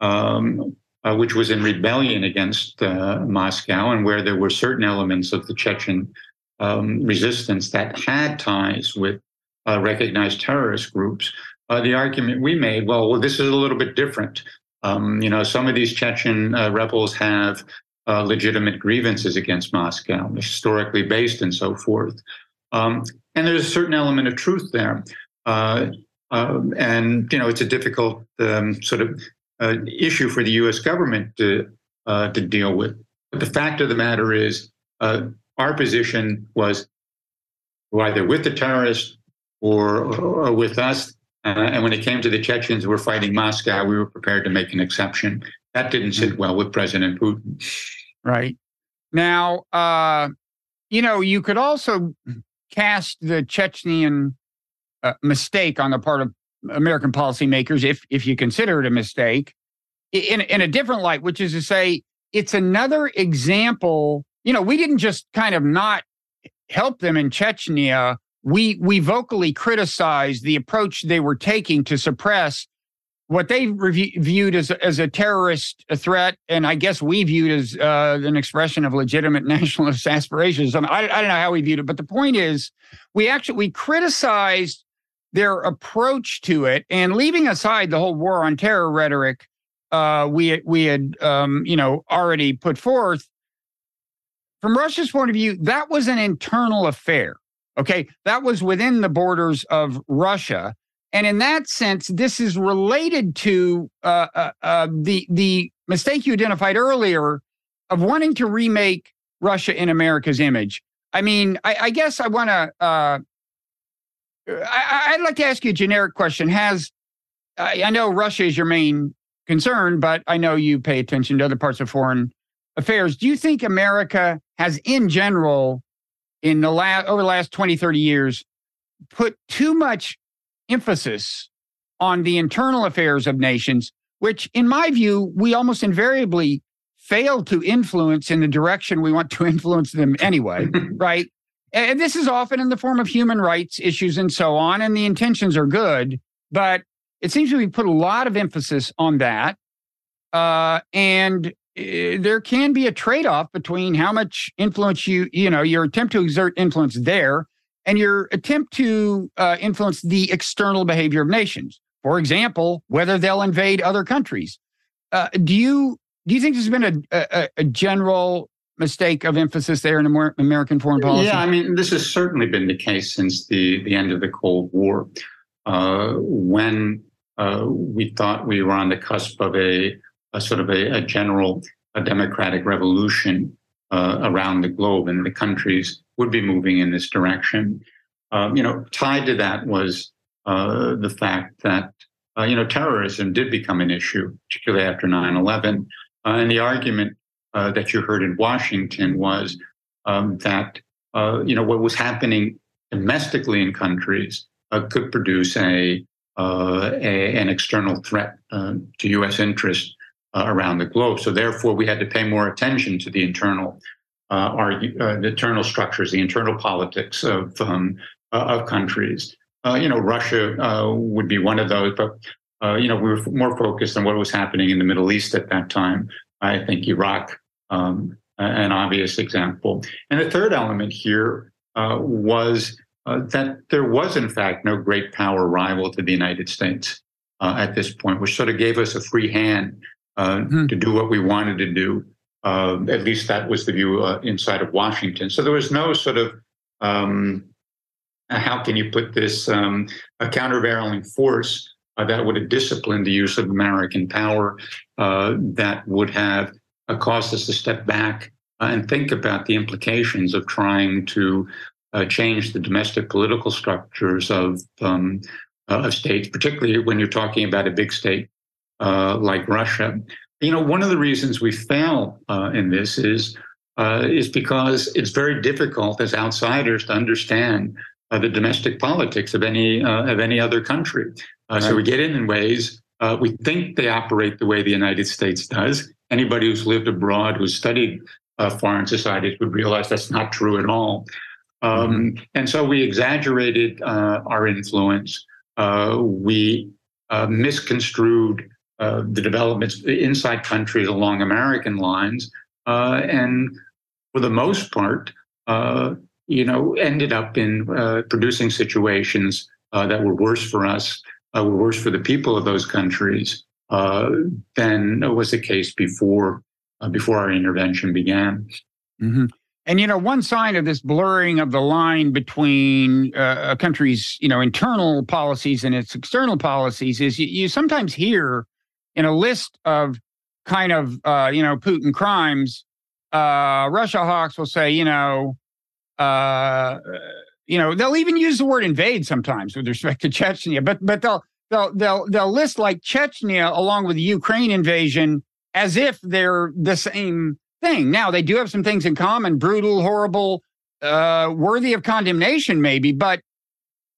um, 0.00 0.76
uh, 1.04 1.16
which 1.16 1.34
was 1.34 1.50
in 1.50 1.62
rebellion 1.62 2.24
against 2.24 2.82
uh, 2.82 3.20
Moscow, 3.20 3.90
and 3.90 4.04
where 4.04 4.22
there 4.22 4.36
were 4.36 4.50
certain 4.50 4.84
elements 4.84 5.32
of 5.32 5.46
the 5.46 5.54
Chechen 5.54 6.12
um, 6.58 7.02
resistance 7.02 7.70
that 7.70 7.98
had 7.98 8.38
ties 8.38 8.94
with 8.94 9.20
uh, 9.66 9.80
recognized 9.80 10.40
terrorist 10.40 10.92
groups, 10.92 11.32
uh, 11.70 11.80
the 11.80 11.94
argument 11.94 12.42
we 12.42 12.54
made, 12.54 12.86
well, 12.86 13.08
well, 13.10 13.20
this 13.20 13.34
is 13.34 13.48
a 13.48 13.56
little 13.56 13.78
bit 13.78 13.94
different. 13.96 14.42
Um, 14.82 15.22
you 15.22 15.30
know, 15.30 15.42
some 15.42 15.66
of 15.66 15.74
these 15.74 15.92
Chechen 15.92 16.54
uh, 16.54 16.70
rebels 16.70 17.14
have 17.16 17.62
uh, 18.06 18.22
legitimate 18.22 18.78
grievances 18.78 19.36
against 19.36 19.72
Moscow, 19.72 20.32
historically 20.34 21.02
based 21.02 21.42
and 21.42 21.54
so 21.54 21.76
forth. 21.76 22.20
Um, 22.72 23.04
and 23.34 23.46
there's 23.46 23.66
a 23.66 23.70
certain 23.70 23.94
element 23.94 24.26
of 24.28 24.36
truth 24.36 24.70
there. 24.72 25.04
Uh, 25.46 25.86
um, 26.30 26.74
and, 26.76 27.32
you 27.32 27.38
know, 27.38 27.48
it's 27.48 27.60
a 27.60 27.66
difficult 27.66 28.24
um, 28.38 28.82
sort 28.82 29.00
of 29.00 29.20
uh, 29.60 29.76
issue 29.86 30.28
for 30.28 30.42
the 30.42 30.50
US 30.52 30.78
government 30.78 31.36
to, 31.36 31.70
uh, 32.06 32.30
to 32.32 32.40
deal 32.40 32.74
with. 32.74 33.02
But 33.30 33.40
the 33.40 33.46
fact 33.46 33.80
of 33.80 33.88
the 33.88 33.94
matter 33.94 34.32
is, 34.32 34.70
uh, 35.00 35.28
our 35.58 35.74
position 35.74 36.48
was 36.54 36.88
either 37.98 38.26
with 38.26 38.44
the 38.44 38.50
terrorists 38.50 39.18
or, 39.60 40.04
or 40.14 40.52
with 40.52 40.78
us. 40.78 41.14
Uh, 41.44 41.48
and 41.48 41.82
when 41.82 41.92
it 41.92 42.02
came 42.02 42.20
to 42.22 42.30
the 42.30 42.40
Chechens 42.40 42.84
who 42.84 42.90
were 42.90 42.98
fighting 42.98 43.34
Moscow, 43.34 43.84
we 43.84 43.96
were 43.96 44.06
prepared 44.06 44.44
to 44.44 44.50
make 44.50 44.72
an 44.72 44.80
exception. 44.80 45.42
That 45.74 45.90
didn't 45.90 46.12
sit 46.12 46.38
well 46.38 46.56
with 46.56 46.72
President 46.72 47.20
Putin. 47.20 47.62
Right. 48.24 48.56
Now, 49.12 49.64
uh, 49.72 50.28
you 50.90 51.02
know, 51.02 51.20
you 51.20 51.40
could 51.42 51.56
also 51.56 52.14
cast 52.70 53.18
the 53.20 53.42
Chechnyan 53.42 54.34
uh, 55.02 55.14
mistake 55.22 55.80
on 55.80 55.92
the 55.92 55.98
part 55.98 56.20
of 56.20 56.32
American 56.68 57.12
policymakers, 57.12 57.84
if 57.84 58.04
if 58.10 58.26
you 58.26 58.36
consider 58.36 58.80
it 58.80 58.86
a 58.86 58.90
mistake, 58.90 59.54
in 60.12 60.40
in 60.42 60.60
a 60.60 60.68
different 60.68 61.02
light, 61.02 61.22
which 61.22 61.40
is 61.40 61.52
to 61.52 61.62
say, 61.62 62.02
it's 62.32 62.54
another 62.54 63.10
example. 63.14 64.24
You 64.44 64.52
know, 64.52 64.62
we 64.62 64.76
didn't 64.76 64.98
just 64.98 65.26
kind 65.34 65.54
of 65.54 65.62
not 65.62 66.04
help 66.68 67.00
them 67.00 67.16
in 67.16 67.30
Chechnya. 67.30 68.16
We 68.42 68.78
we 68.80 68.98
vocally 69.00 69.52
criticized 69.52 70.44
the 70.44 70.56
approach 70.56 71.02
they 71.02 71.20
were 71.20 71.36
taking 71.36 71.84
to 71.84 71.98
suppress 71.98 72.66
what 73.26 73.46
they 73.46 73.66
viewed 73.66 74.56
as 74.56 74.70
as 74.70 74.98
a 74.98 75.06
terrorist 75.06 75.84
threat, 75.94 76.36
and 76.48 76.66
I 76.66 76.74
guess 76.74 77.00
we 77.00 77.22
viewed 77.22 77.52
as 77.52 77.76
uh, 77.76 78.18
an 78.24 78.36
expression 78.36 78.84
of 78.84 78.92
legitimate 78.92 79.44
nationalist 79.46 80.06
aspirations. 80.06 80.74
I, 80.74 80.80
mean, 80.80 80.90
I, 80.90 81.04
I 81.04 81.20
don't 81.20 81.28
know 81.28 81.34
how 81.34 81.52
we 81.52 81.62
viewed 81.62 81.78
it, 81.78 81.86
but 81.86 81.96
the 81.96 82.02
point 82.02 82.36
is, 82.36 82.72
we 83.14 83.28
actually 83.28 83.56
we 83.56 83.70
criticized 83.70 84.84
their 85.32 85.60
approach 85.60 86.40
to 86.42 86.64
it, 86.64 86.84
and 86.90 87.14
leaving 87.14 87.48
aside 87.48 87.90
the 87.90 87.98
whole 87.98 88.14
war 88.14 88.44
on 88.44 88.56
terror 88.56 88.90
rhetoric, 88.90 89.46
uh, 89.92 90.28
we 90.30 90.60
we 90.64 90.84
had 90.84 91.16
um, 91.20 91.62
you 91.64 91.76
know 91.76 92.04
already 92.10 92.52
put 92.52 92.78
forth. 92.78 93.28
From 94.60 94.76
Russia's 94.76 95.10
point 95.10 95.30
of 95.30 95.34
view, 95.34 95.56
that 95.62 95.88
was 95.88 96.06
an 96.06 96.18
internal 96.18 96.86
affair. 96.86 97.36
Okay, 97.78 98.08
that 98.24 98.42
was 98.42 98.62
within 98.62 99.00
the 99.00 99.08
borders 99.08 99.64
of 99.64 100.00
Russia 100.06 100.74
and 101.12 101.26
in 101.26 101.38
that 101.38 101.68
sense, 101.68 102.08
this 102.08 102.38
is 102.38 102.56
related 102.56 103.34
to 103.36 103.90
uh, 104.02 104.28
uh, 104.34 104.50
uh, 104.62 104.88
the 104.92 105.26
the 105.28 105.72
mistake 105.88 106.26
you 106.26 106.32
identified 106.32 106.76
earlier 106.76 107.42
of 107.90 108.02
wanting 108.02 108.34
to 108.34 108.46
remake 108.46 109.12
Russia 109.40 109.74
in 109.74 109.88
America's 109.88 110.38
image. 110.38 110.82
I 111.12 111.22
mean, 111.22 111.58
I, 111.64 111.76
I 111.80 111.90
guess 111.90 112.20
I 112.20 112.28
want 112.28 112.50
to. 112.50 113.24
I, 114.50 115.16
would 115.16 115.24
like 115.24 115.36
to 115.36 115.44
ask 115.44 115.64
you 115.64 115.70
a 115.70 115.74
generic 115.74 116.14
question. 116.14 116.48
Has 116.48 116.90
I, 117.56 117.82
I 117.84 117.90
know 117.90 118.10
Russia 118.10 118.44
is 118.44 118.56
your 118.56 118.66
main 118.66 119.14
concern, 119.46 120.00
but 120.00 120.22
I 120.26 120.36
know 120.36 120.54
you 120.54 120.80
pay 120.80 120.98
attention 120.98 121.38
to 121.38 121.44
other 121.44 121.56
parts 121.56 121.80
of 121.80 121.90
foreign 121.90 122.32
affairs. 122.76 123.16
Do 123.16 123.26
you 123.26 123.36
think 123.36 123.62
America 123.62 124.40
has, 124.58 124.78
in 124.84 125.08
general, 125.08 125.82
in 126.42 126.60
the 126.60 126.70
last 126.70 127.06
over 127.06 127.22
the 127.22 127.28
last 127.28 127.52
20, 127.52 127.76
30 127.76 127.98
years, 127.98 128.44
put 129.10 129.36
too 129.48 129.74
much 129.74 130.18
emphasis 130.68 131.48
on 131.98 132.22
the 132.22 132.38
internal 132.38 132.84
affairs 132.84 133.26
of 133.26 133.38
nations, 133.38 133.92
which, 134.20 134.48
in 134.54 134.66
my 134.66 134.90
view, 134.90 135.32
we 135.34 135.52
almost 135.54 135.82
invariably 135.82 136.62
fail 136.96 137.42
to 137.44 137.62
influence 137.62 138.30
in 138.30 138.40
the 138.40 138.48
direction 138.48 139.02
we 139.02 139.12
want 139.12 139.30
to 139.30 139.46
influence 139.54 139.92
them 139.92 140.16
anyway, 140.20 140.66
right? 140.96 141.26
And 141.72 142.00
this 142.00 142.16
is 142.16 142.26
often 142.26 142.60
in 142.60 142.68
the 142.68 142.76
form 142.76 142.98
of 142.98 143.06
human 143.06 143.40
rights 143.40 143.78
issues 143.80 144.18
and 144.18 144.32
so 144.32 144.56
on, 144.56 144.82
and 144.82 144.96
the 144.96 145.06
intentions 145.06 145.56
are 145.56 145.66
good, 145.66 146.20
but 146.50 146.82
it 147.20 147.30
seems 147.30 147.50
to 147.50 147.58
be 147.58 147.68
put 147.68 147.86
a 147.86 147.92
lot 147.92 148.26
of 148.26 148.36
emphasis 148.36 148.92
on 148.98 149.18
that. 149.18 149.56
Uh, 150.32 150.80
and 150.92 151.48
uh, 151.48 151.52
there 151.76 152.40
can 152.40 152.72
be 152.72 152.86
a 152.86 152.92
trade-off 152.92 153.50
between 153.52 153.94
how 153.94 154.12
much 154.12 154.50
influence 154.58 155.06
you, 155.06 155.28
you 155.32 155.50
know, 155.50 155.62
your 155.62 155.84
attempt 155.84 156.12
to 156.12 156.22
exert 156.22 156.54
influence 156.56 156.98
there 156.98 157.46
and 157.86 157.98
your 157.98 158.28
attempt 158.32 158.72
to 158.74 159.30
uh, 159.36 159.56
influence 159.60 160.02
the 160.02 160.30
external 160.30 160.84
behavior 160.84 161.22
of 161.22 161.28
nations. 161.28 161.80
For 162.02 162.18
example, 162.18 162.82
whether 162.88 163.18
they'll 163.18 163.42
invade 163.42 163.80
other 163.80 164.04
countries. 164.04 164.58
Uh, 165.12 165.28
do 165.44 165.54
you 165.54 165.98
do 166.26 166.34
you 166.34 166.40
think 166.40 166.54
there's 166.54 166.68
been 166.68 167.06
a, 167.10 167.26
a, 167.32 167.48
a, 167.56 167.64
general 167.64 168.48
mistake 168.80 169.24
of 169.24 169.36
emphasis 169.36 169.82
there 169.82 170.00
in 170.00 170.06
American 170.38 170.80
foreign 170.80 171.00
policy? 171.00 171.26
Yeah, 171.26 171.38
I 171.38 171.46
mean, 171.46 171.76
this 171.76 171.90
has 171.90 172.10
certainly 172.10 172.46
been 172.46 172.66
the 172.66 172.76
case 172.76 173.14
since 173.14 173.46
the 173.46 173.84
the 173.84 173.94
end 173.94 174.10
of 174.10 174.20
the 174.20 174.28
Cold 174.28 174.70
War, 174.72 175.08
uh, 175.66 176.14
when 176.16 177.04
uh, 177.38 177.66
we 177.68 178.10
thought 178.16 178.48
we 178.48 178.62
were 178.62 178.72
on 178.72 178.88
the 178.88 178.96
cusp 178.96 179.40
of 179.40 179.54
a, 179.54 179.96
a 180.32 180.40
sort 180.40 180.60
of 180.60 180.70
a, 180.70 180.96
a 180.96 181.00
general 181.00 181.62
a 181.94 182.02
democratic 182.02 182.64
revolution 182.64 183.56
uh, 183.90 184.18
around 184.22 184.62
the 184.62 184.68
globe, 184.68 185.08
and 185.08 185.24
the 185.24 185.30
countries 185.30 186.02
would 186.16 186.30
be 186.30 186.40
moving 186.40 186.78
in 186.78 186.90
this 186.90 187.10
direction. 187.10 187.80
Um, 188.32 188.56
you 188.56 188.62
know, 188.62 188.84
tied 188.92 189.26
to 189.26 189.34
that 189.36 189.66
was 189.66 190.12
uh, 190.46 190.94
the 190.96 191.10
fact 191.10 191.62
that 191.62 191.92
uh, 192.38 192.44
you 192.44 192.56
know 192.56 192.66
terrorism 192.66 193.32
did 193.32 193.50
become 193.50 193.80
an 193.80 193.90
issue, 193.90 194.36
particularly 194.48 194.84
after 194.84 195.06
9/11, 195.06 195.86
uh, 196.24 196.30
and 196.30 196.50
the 196.50 196.60
argument 196.60 197.16
uh, 197.54 197.70
that 197.72 197.92
you 197.92 198.02
heard 198.02 198.22
in 198.22 198.36
Washington 198.36 199.18
was 199.18 199.56
um, 200.06 200.38
that 200.38 200.80
uh, 201.14 201.42
you 201.44 201.54
know 201.54 201.62
what 201.62 201.80
was 201.80 201.94
happening 201.94 202.58
domestically 202.90 203.62
in 203.62 203.72
countries 203.72 204.46
could 204.90 205.10
produce 205.10 205.56
a, 205.56 206.04
a, 206.38 207.36
an 207.36 207.48
external 207.48 208.00
threat 208.02 208.36
to 208.52 209.08
U.S. 209.08 209.40
interests 209.40 209.94
around 210.34 210.78
the 210.78 210.86
globe. 210.86 211.18
So 211.18 211.32
therefore, 211.32 211.74
we 211.74 211.86
had 211.86 211.98
to 212.00 212.06
pay 212.06 212.22
more 212.22 212.46
attention 212.48 212.98
to 213.00 213.10
the 213.10 213.24
internal 213.24 213.80
uh, 214.30 214.34
our 214.54 214.72
uh, 214.74 215.16
the 215.20 215.28
internal 215.28 215.64
structures, 215.64 216.12
the 216.12 216.20
internal 216.20 216.56
politics 216.56 217.24
of 217.24 217.60
um, 217.60 217.96
uh, 218.32 218.60
of 218.60 218.66
countries. 218.68 219.36
you 219.74 219.88
know, 219.88 219.98
Russia 219.98 220.54
would 220.96 221.26
be 221.26 221.38
one 221.38 221.58
of 221.58 221.68
those, 221.68 221.94
but 221.96 222.16
you 222.78 222.86
know, 222.86 222.94
we 222.94 223.10
were 223.10 223.22
more 223.32 223.56
focused 223.58 223.96
on 223.96 224.04
what 224.04 224.16
was 224.16 224.30
happening 224.30 224.70
in 224.70 224.78
the 224.78 224.84
Middle 224.84 225.10
East 225.10 225.34
at 225.34 225.48
that 225.50 225.68
time. 225.68 226.08
I 226.40 226.64
think 226.64 226.86
Iraq, 226.86 227.39
um, 227.70 228.16
an 228.38 228.72
obvious 228.72 229.18
example. 229.18 229.84
And 230.10 230.20
the 230.20 230.30
third 230.30 230.52
element 230.52 230.92
here 230.92 231.52
was 231.86 232.78
that 233.06 233.58
there 233.70 233.88
was, 233.88 234.16
in 234.16 234.28
fact, 234.28 234.64
no 234.64 234.76
great 234.76 235.12
power 235.12 235.46
rival 235.48 235.90
to 235.92 236.02
the 236.02 236.12
United 236.12 236.48
States 236.48 237.00
at 237.42 237.74
this 237.74 237.92
point, 237.94 238.20
which 238.20 238.36
sort 238.36 238.48
of 238.48 238.58
gave 238.58 238.78
us 238.78 238.94
a 238.94 239.00
free 239.00 239.30
hand 239.30 239.80
mm-hmm. 240.18 240.66
to 240.66 240.76
do 240.76 240.92
what 240.92 241.10
we 241.10 241.18
wanted 241.18 241.58
to 241.58 241.72
do 241.72 242.04
uh, 242.42 242.78
at 242.88 243.02
least 243.02 243.28
that 243.28 243.48
was 243.48 243.66
the 243.66 243.72
view 243.72 244.02
uh, 244.02 244.18
inside 244.22 244.62
of 244.62 244.72
Washington. 244.72 245.28
So 245.28 245.42
there 245.42 245.52
was 245.52 245.70
no 245.70 245.92
sort 245.92 246.16
of 246.16 246.32
um, 246.80 247.44
how 248.30 248.62
can 248.62 248.76
you 248.76 248.90
put 248.90 249.12
this 249.12 249.48
um, 249.48 249.88
a 250.20 250.28
countervailing 250.28 251.02
force 251.02 251.68
uh, 251.96 252.04
that 252.04 252.24
would 252.24 252.36
have 252.36 252.48
disciplined 252.48 253.04
the 253.04 253.12
use 253.12 253.36
of 253.36 253.50
American 253.50 254.08
power 254.08 254.56
uh, 254.98 255.34
that 255.38 255.86
would 255.86 256.10
have 256.10 256.48
uh, 256.48 256.52
caused 256.98 257.34
us 257.34 257.46
to 257.46 257.52
step 257.52 257.86
back 257.86 258.32
uh, 258.60 258.68
and 258.70 258.88
think 258.88 259.12
about 259.12 259.46
the 259.46 259.54
implications 259.54 260.34
of 260.34 260.46
trying 260.46 261.06
to 261.06 261.48
change 262.08 262.52
the 262.52 262.60
domestic 262.60 263.10
political 263.10 263.50
structures 263.50 264.30
of 264.30 264.60
um, 264.80 265.20
of 265.66 265.92
states, 265.92 266.28
particularly 266.28 266.78
when 266.78 267.00
you're 267.00 267.08
talking 267.08 267.46
about 267.46 267.66
a 267.66 267.70
big 267.70 267.92
state 267.92 268.28
like 268.80 269.48
Russia. 269.48 269.98
You 270.40 270.52
know, 270.52 270.62
one 270.62 270.82
of 270.82 270.88
the 270.88 270.96
reasons 270.96 271.40
we 271.40 271.52
fail 271.52 272.18
uh, 272.28 272.50
in 272.54 272.70
this 272.70 272.96
is 272.96 273.36
uh, 273.80 274.06
is 274.06 274.28
because 274.28 274.88
it's 274.94 275.10
very 275.10 275.40
difficult 275.40 276.00
as 276.00 276.14
outsiders 276.14 276.84
to 276.86 276.92
understand 276.92 277.76
uh, 278.10 278.18
the 278.18 278.28
domestic 278.28 278.78
politics 278.78 279.32
of 279.32 279.42
any 279.42 279.82
uh, 279.82 280.04
of 280.04 280.20
any 280.20 280.38
other 280.38 280.60
country. 280.60 281.06
Right. 281.06 281.24
Uh, 281.48 281.60
so 281.60 281.74
we 281.74 281.82
get 281.82 282.00
in 282.00 282.14
in 282.14 282.26
ways 282.26 282.80
uh, 283.00 283.16
we 283.20 283.30
think 283.38 283.76
they 283.76 283.88
operate 283.88 284.38
the 284.38 284.46
way 284.46 284.62
the 284.62 284.70
United 284.70 285.06
States 285.06 285.46
does. 285.46 285.92
Anybody 286.10 286.48
who's 286.48 286.66
lived 286.66 286.88
abroad, 286.88 287.36
who's 287.36 287.56
studied 287.56 288.00
foreign 288.58 288.86
societies, 288.86 289.38
would 289.38 289.52
realize 289.52 289.88
that's 289.88 290.10
not 290.10 290.32
true 290.32 290.58
at 290.58 290.66
all. 290.66 291.06
Um, 291.62 291.90
mm-hmm. 291.90 292.24
And 292.34 292.48
so 292.48 292.64
we 292.64 292.82
exaggerated 292.82 293.82
our 293.82 294.46
influence. 294.46 295.24
we 295.98 296.70
misconstrued 297.28 298.48
uh, 298.80 299.02
the 299.12 299.20
developments 299.20 299.82
inside 299.84 300.42
countries 300.42 300.88
along 300.88 301.20
American 301.20 301.76
lines, 301.76 302.30
uh, 302.66 303.02
and 303.04 303.54
for 304.12 304.20
the 304.20 304.30
most 304.30 304.72
part, 304.72 305.12
uh, 305.46 305.94
you 306.28 306.46
know, 306.46 306.72
ended 306.74 307.12
up 307.12 307.36
in 307.36 307.68
uh, 307.76 308.00
producing 308.08 308.48
situations 308.48 309.46
uh, 309.74 309.86
that 309.86 310.02
were 310.02 310.14
worse 310.14 310.50
for 310.50 310.64
us, 310.64 311.02
were 311.34 311.56
worse 311.56 311.80
for 311.80 311.90
the 311.90 311.98
people 311.98 312.36
of 312.36 312.44
those 312.44 312.66
countries 312.66 313.44
than 313.68 315.14
was 315.14 315.30
the 315.30 315.40
case 315.40 315.74
before 315.74 316.42
before 316.90 317.18
our 317.18 317.30
intervention 317.30 317.92
began. 317.92 318.48
Mm-hmm. 319.02 319.26
And 319.66 319.80
you 319.80 319.86
know, 319.86 319.98
one 319.98 320.22
sign 320.22 320.56
of 320.56 320.64
this 320.64 320.80
blurring 320.80 321.38
of 321.38 321.52
the 321.52 321.60
line 321.60 322.12
between 322.12 323.14
uh, 323.14 323.50
a 323.50 323.56
country's 323.56 324.16
you 324.20 324.28
know 324.28 324.40
internal 324.40 325.04
policies 325.04 325.64
and 325.64 325.74
its 325.74 325.94
external 325.94 326.36
policies 326.36 327.00
is 327.00 327.18
you, 327.18 327.26
you 327.26 327.48
sometimes 327.48 327.94
hear 327.94 328.46
in 328.96 329.04
a 329.04 329.16
list 329.16 329.58
of 329.64 329.98
kind 330.46 330.72
of 330.72 330.98
uh, 331.04 331.30
you 331.32 331.42
know 331.42 331.56
Putin 331.56 331.92
crimes, 331.92 332.64
uh, 333.12 333.68
Russia 333.70 333.98
hawks 333.98 334.38
will 334.38 334.46
say, 334.46 334.70
you 334.70 334.84
know, 334.84 335.36
uh, 335.98 336.78
you 337.50 337.58
know, 337.58 337.74
they'll 337.74 337.96
even 337.96 338.16
use 338.16 338.38
the 338.38 338.44
word 338.44 338.62
invade 338.62 339.04
sometimes 339.04 339.56
with 339.56 339.66
respect 339.66 340.00
to 340.02 340.08
Chechnya, 340.08 340.64
but 340.64 340.78
but 340.80 341.02
they'll 341.02 341.24
they'll 341.50 341.74
they'll 341.74 342.06
they'll 342.06 342.32
list 342.32 342.60
like 342.60 342.80
Chechnya 342.80 343.50
along 343.52 343.86
with 343.86 343.96
the 343.96 344.02
Ukraine 344.02 344.52
invasion 344.52 345.24
as 345.52 345.76
if 345.76 345.98
they're 346.00 346.52
the 346.56 346.76
same 346.76 347.40
thing. 347.60 347.90
Now 347.90 348.12
they 348.12 348.22
do 348.22 348.36
have 348.36 348.52
some 348.52 348.62
things 348.62 348.86
in 348.86 348.94
common: 348.94 349.36
brutal, 349.36 349.82
horrible, 349.82 350.44
uh, 350.80 351.34
worthy 351.36 351.72
of 351.72 351.82
condemnation, 351.82 352.60
maybe, 352.60 352.92
but 352.92 353.20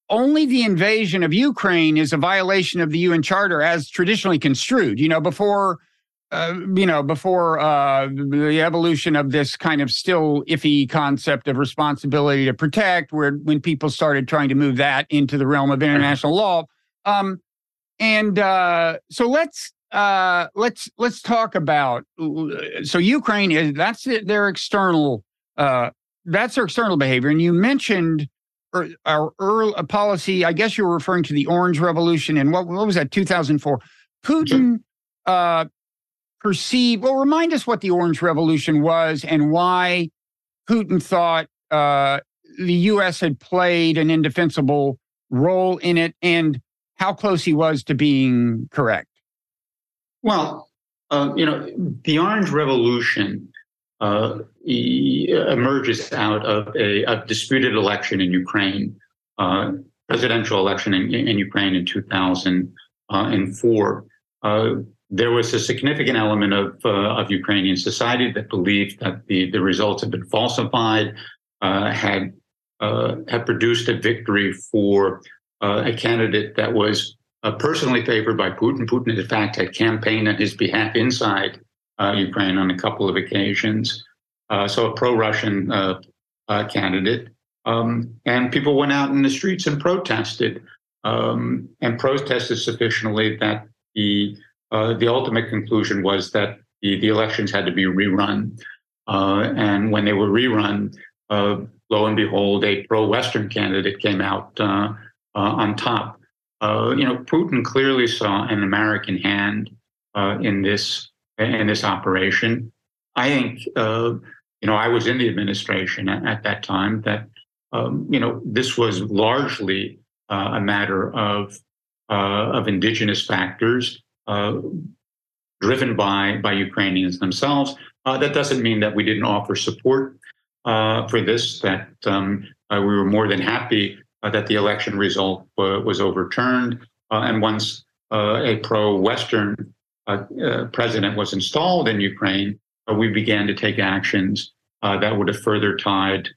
only 0.09 0.47
the 0.47 0.63
invasion 0.63 1.23
of 1.23 1.35
Ukraine 1.35 1.99
is 1.99 2.15
a 2.15 2.17
violation 2.17 2.81
of 2.81 2.91
the 2.91 3.01
UN 3.01 3.21
Charter 3.21 3.61
as 3.61 3.91
traditionally 3.91 4.39
construed. 4.39 4.99
You 4.99 5.11
know, 5.11 5.21
before 5.21 5.79
uh, 6.33 6.55
you 6.75 6.87
know, 6.87 7.03
before 7.03 7.61
uh, 7.61 8.07
the 8.07 8.63
evolution 8.63 9.15
of 9.17 9.33
this 9.33 9.55
kind 9.55 9.83
of 9.83 9.91
still 9.91 10.43
iffy 10.49 10.89
concept 10.89 11.47
of 11.47 11.59
responsibility 11.59 12.47
to 12.47 12.55
protect, 12.55 13.13
where 13.13 13.33
when 13.33 13.61
people 13.61 13.91
started 13.91 14.27
trying 14.27 14.49
to 14.49 14.55
move 14.55 14.77
that 14.77 15.07
into 15.11 15.37
the 15.37 15.47
realm 15.47 15.71
of 15.71 15.83
international 15.83 16.35
law, 16.35 16.65
um, 17.05 17.39
and 17.99 18.39
uh, 18.39 18.97
so 19.11 19.29
let's 19.29 19.73
uh, 19.93 20.47
let's 20.55 20.89
let's 20.97 21.21
talk 21.21 21.55
about 21.55 22.07
so 22.83 22.97
Ukraine 22.97 23.53
is 23.53 23.75
that's 23.75 24.05
their 24.25 24.49
external 24.49 25.23
uh, 25.59 25.91
that's 26.25 26.55
their 26.55 26.65
external 26.65 26.97
behavior, 26.97 27.29
and 27.29 27.43
you 27.43 27.53
mentioned 27.53 28.27
our 29.05 29.33
early 29.39 29.75
policy. 29.91 30.47
I 30.47 30.55
guess 30.55 30.79
you 30.79 30.87
were 30.87 30.95
referring 30.95 31.25
to 31.25 31.35
the 31.35 31.45
Orange 31.45 31.79
Revolution 31.79 32.39
and 32.39 32.53
what 32.53 32.67
what 32.69 32.87
was 32.87 32.95
that 32.95 33.11
2004? 33.11 33.81
Putin 34.25 34.79
uh, 35.27 35.67
perceive, 36.43 37.03
well, 37.03 37.17
remind 37.17 37.53
us 37.53 37.67
what 37.67 37.81
the 37.81 37.91
Orange 37.91 38.21
Revolution 38.21 38.83
was 38.83 39.25
and 39.25 39.51
why 39.51 40.11
Putin 40.69 41.03
thought 41.03 41.49
uh, 41.71 42.21
the 42.59 42.73
U.S. 42.73 43.21
had 43.21 43.41
played 43.41 43.97
an 43.97 44.11
indefensible 44.11 44.99
role 45.31 45.79
in 45.79 45.97
it 45.97 46.15
and 46.21 46.61
how 46.97 47.15
close 47.15 47.45
he 47.45 47.55
was 47.55 47.85
to 47.85 47.95
being 47.95 48.69
correct. 48.71 49.09
Well, 50.23 50.69
uh, 51.11 51.33
you 51.37 51.47
know, 51.47 51.71
the 52.05 52.19
Orange 52.19 52.51
Revolution 52.51 53.49
uh, 54.01 54.41
emerges 54.65 56.13
out 56.13 56.45
of 56.45 56.75
a, 56.77 57.05
a, 57.05 57.25
disputed 57.27 57.75
election 57.75 58.21
in 58.21 58.33
Ukraine, 58.33 58.97
uh, 59.39 59.73
presidential 60.09 60.59
election 60.59 60.93
in, 60.95 61.15
in, 61.15 61.39
Ukraine 61.39 61.77
in 61.77 61.87
2004. 61.87 64.05
There 65.15 65.31
was 65.31 65.53
a 65.53 65.61
significant 65.61 66.17
element 66.17 66.55
of, 66.55 66.81
uh, 66.85 67.21
of 67.21 67.31
Ukrainian 67.31 67.77
society 67.77 68.33
that 68.33 68.49
believed 68.49 68.99
that 69.01 69.27
the, 69.27 69.51
the 69.51 69.61
results 69.61 70.03
had 70.03 70.11
been 70.11 70.25
falsified, 70.25 71.15
uh, 71.61 71.93
had 71.93 72.33
uh, 72.81 73.17
had 73.29 73.47
produced 73.47 73.89
a 73.89 73.97
victory 73.97 74.53
for 74.53 75.23
uh, 75.63 75.85
a 75.87 75.93
candidate 75.93 76.57
that 76.57 76.73
was 76.73 77.17
uh, 77.45 77.53
personally 77.53 78.05
favored 78.05 78.37
by 78.37 78.51
Putin. 78.51 78.89
Putin, 78.89 79.17
in 79.17 79.27
fact, 79.29 79.55
had 79.55 79.73
campaigned 79.73 80.27
on 80.27 80.35
his 80.35 80.57
behalf 80.57 80.97
inside 80.97 81.61
uh, 82.01 82.13
Ukraine 82.17 82.59
on 82.59 82.73
a 82.73 82.77
couple 82.77 83.09
of 83.09 83.15
occasions. 83.15 84.03
so 84.67 84.91
a 84.91 84.95
pro-Russian 84.95 85.71
candidate, 86.71 87.29
um, 87.65 88.13
and 88.27 88.51
people 88.51 88.77
went 88.77 88.93
out 88.93 89.11
in 89.11 89.23
the 89.23 89.31
streets 89.31 89.69
and 89.69 89.81
protested, 89.81 90.63
um, 91.05 91.69
and 91.81 92.01
protested 92.01 92.59
sufficiently 92.59 93.37
that 93.37 93.69
the 93.95 94.37
uh, 94.73 94.95
the 94.95 95.07
ultimate 95.07 95.51
conclusion 95.51 96.03
was 96.03 96.31
that 96.33 96.59
the, 96.81 96.99
the 96.99 97.09
elections 97.09 97.53
had 97.53 97.67
to 97.67 97.73
be 97.73 97.85
rerun. 97.85 98.59
Uh, 99.07 99.53
and 99.55 99.93
when 99.93 100.05
they 100.05 100.15
were 100.15 100.29
rerun, 100.29 100.97
uh, 101.29 101.59
lo 101.91 102.07
and 102.07 102.17
behold, 102.17 102.65
a 102.65 102.83
pro-Western 102.85 103.49
candidate 103.49 104.01
came 104.01 104.23
out 104.23 104.59
uh, 104.59 104.89
uh, 105.35 105.39
on 105.39 105.77
top. 105.77 106.19
you 106.63 107.05
know, 107.05 107.19
Putin 107.25 107.63
clearly 107.63 108.07
saw 108.07 108.47
an 108.47 108.63
American 108.63 109.19
hand 109.19 109.71
in 110.41 110.63
this 110.63 111.11
in 111.39 111.67
this 111.67 111.85
operation. 111.85 112.73
I 113.17 113.29
think, 113.29 113.67
you 113.67 114.69
know, 114.69 114.75
I 114.75 114.89
was 114.89 115.07
in 115.07 115.19
the 115.19 115.29
administration 115.29 116.09
at, 116.09 116.25
at 116.25 116.43
that 116.45 116.63
time. 116.63 117.03
That 117.03 117.29
um, 117.73 118.07
you 118.11 118.21
know, 118.21 118.41
this 118.45 118.79
was 118.79 119.03
largely 119.03 119.99
a 120.29 120.61
matter 120.61 121.13
of 121.15 121.59
of 122.09 122.69
indigenous 122.69 123.27
factors 123.27 124.03
Uh, 124.27 124.61
driven 125.61 125.95
by 125.95 126.39
by 126.43 126.53
Ukrainians 126.53 127.19
themselves. 127.21 127.77
Uh, 128.05 128.19
that 128.19 128.35
doesn't 128.35 128.63
mean 128.63 128.81
that 128.81 128.95
we 128.95 129.05
didn't 129.05 129.23
offer 129.23 129.55
support 129.55 130.19
uh, 130.65 131.07
for 131.07 131.21
this. 131.21 131.61
That 131.61 131.89
um, 132.05 132.47
uh, 132.71 132.81
we 132.81 132.97
were 132.97 133.05
more 133.05 133.29
than 133.29 133.41
happy 133.41 133.99
uh, 134.23 134.31
that 134.31 134.49
the 134.49 134.57
election 134.57 134.99
result 134.99 135.47
was 135.57 136.01
overturned. 136.01 136.81
and 137.11 137.41
once 137.41 137.85
a 138.11 138.59
pro-Western 138.63 139.73
president 140.73 141.17
was 141.17 141.33
installed 141.33 141.89
in 141.89 142.01
Ukraine, 142.01 142.59
we 142.97 143.09
began 143.09 143.47
to 143.47 143.55
take 143.55 143.79
actions 143.79 144.53
that 144.83 145.17
would 145.17 145.29
have 145.29 145.41
further 145.41 145.77
tied 145.77 146.29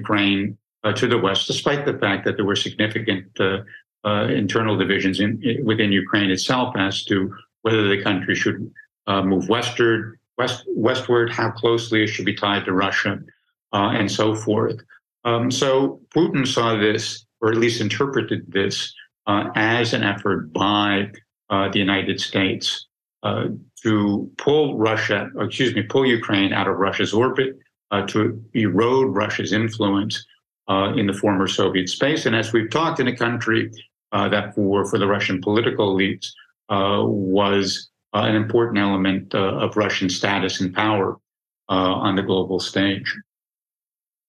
Ukraine 0.00 0.56
to 1.00 1.06
the 1.06 1.18
West, 1.18 1.46
despite 1.46 1.84
the 1.84 1.98
fact 1.98 2.24
that 2.24 2.36
there 2.36 2.44
were 2.44 2.56
significant 2.56 3.28
uh, 3.40 3.58
internal 4.04 4.76
divisions 4.76 5.20
in, 5.20 5.40
within 5.64 5.90
Ukraine 5.92 6.30
itself 6.30 6.74
as 6.76 7.04
to 7.04 7.34
whether 7.62 7.88
the 7.88 8.02
country 8.02 8.34
should 8.34 8.70
uh, 9.06 9.22
move 9.22 9.48
westward, 9.48 10.18
west, 10.38 10.64
westward, 10.68 11.30
how 11.30 11.50
closely 11.50 12.04
it 12.04 12.08
should 12.08 12.26
be 12.26 12.34
tied 12.34 12.64
to 12.64 12.72
Russia, 12.72 13.18
uh, 13.72 13.90
and 13.94 14.10
so 14.10 14.34
forth. 14.34 14.76
Um, 15.24 15.50
so 15.50 16.00
Putin 16.14 16.46
saw 16.46 16.76
this, 16.76 17.24
or 17.40 17.50
at 17.50 17.56
least 17.56 17.80
interpreted 17.80 18.44
this, 18.48 18.92
uh, 19.26 19.48
as 19.54 19.94
an 19.94 20.02
effort 20.02 20.52
by 20.52 21.10
uh, 21.48 21.70
the 21.70 21.78
United 21.78 22.20
States 22.20 22.86
uh, 23.22 23.46
to 23.82 24.30
pull 24.36 24.76
Russia, 24.76 25.30
excuse 25.40 25.74
me, 25.74 25.82
pull 25.82 26.06
Ukraine 26.06 26.52
out 26.52 26.68
of 26.68 26.76
Russia's 26.76 27.12
orbit, 27.12 27.58
to 28.08 28.42
erode 28.54 29.14
Russia's 29.14 29.52
influence 29.52 30.26
in 30.96 31.06
the 31.06 31.12
former 31.12 31.46
Soviet 31.46 31.88
space. 31.88 32.26
And 32.26 32.34
as 32.34 32.52
we've 32.52 32.68
talked 32.68 32.98
in 32.98 33.06
a 33.06 33.16
country 33.16 33.70
uh, 33.70 33.93
that 34.14 34.54
for, 34.54 34.86
for 34.86 34.98
the 34.98 35.06
Russian 35.06 35.40
political 35.42 35.94
elites 35.94 36.28
uh, 36.68 37.02
was 37.04 37.90
uh, 38.14 38.20
an 38.20 38.36
important 38.36 38.78
element 38.78 39.34
of 39.34 39.76
Russian 39.76 40.08
status 40.08 40.60
and 40.60 40.72
power 40.72 41.16
on 41.68 42.14
the 42.16 42.22
global 42.22 42.60
stage. 42.60 43.12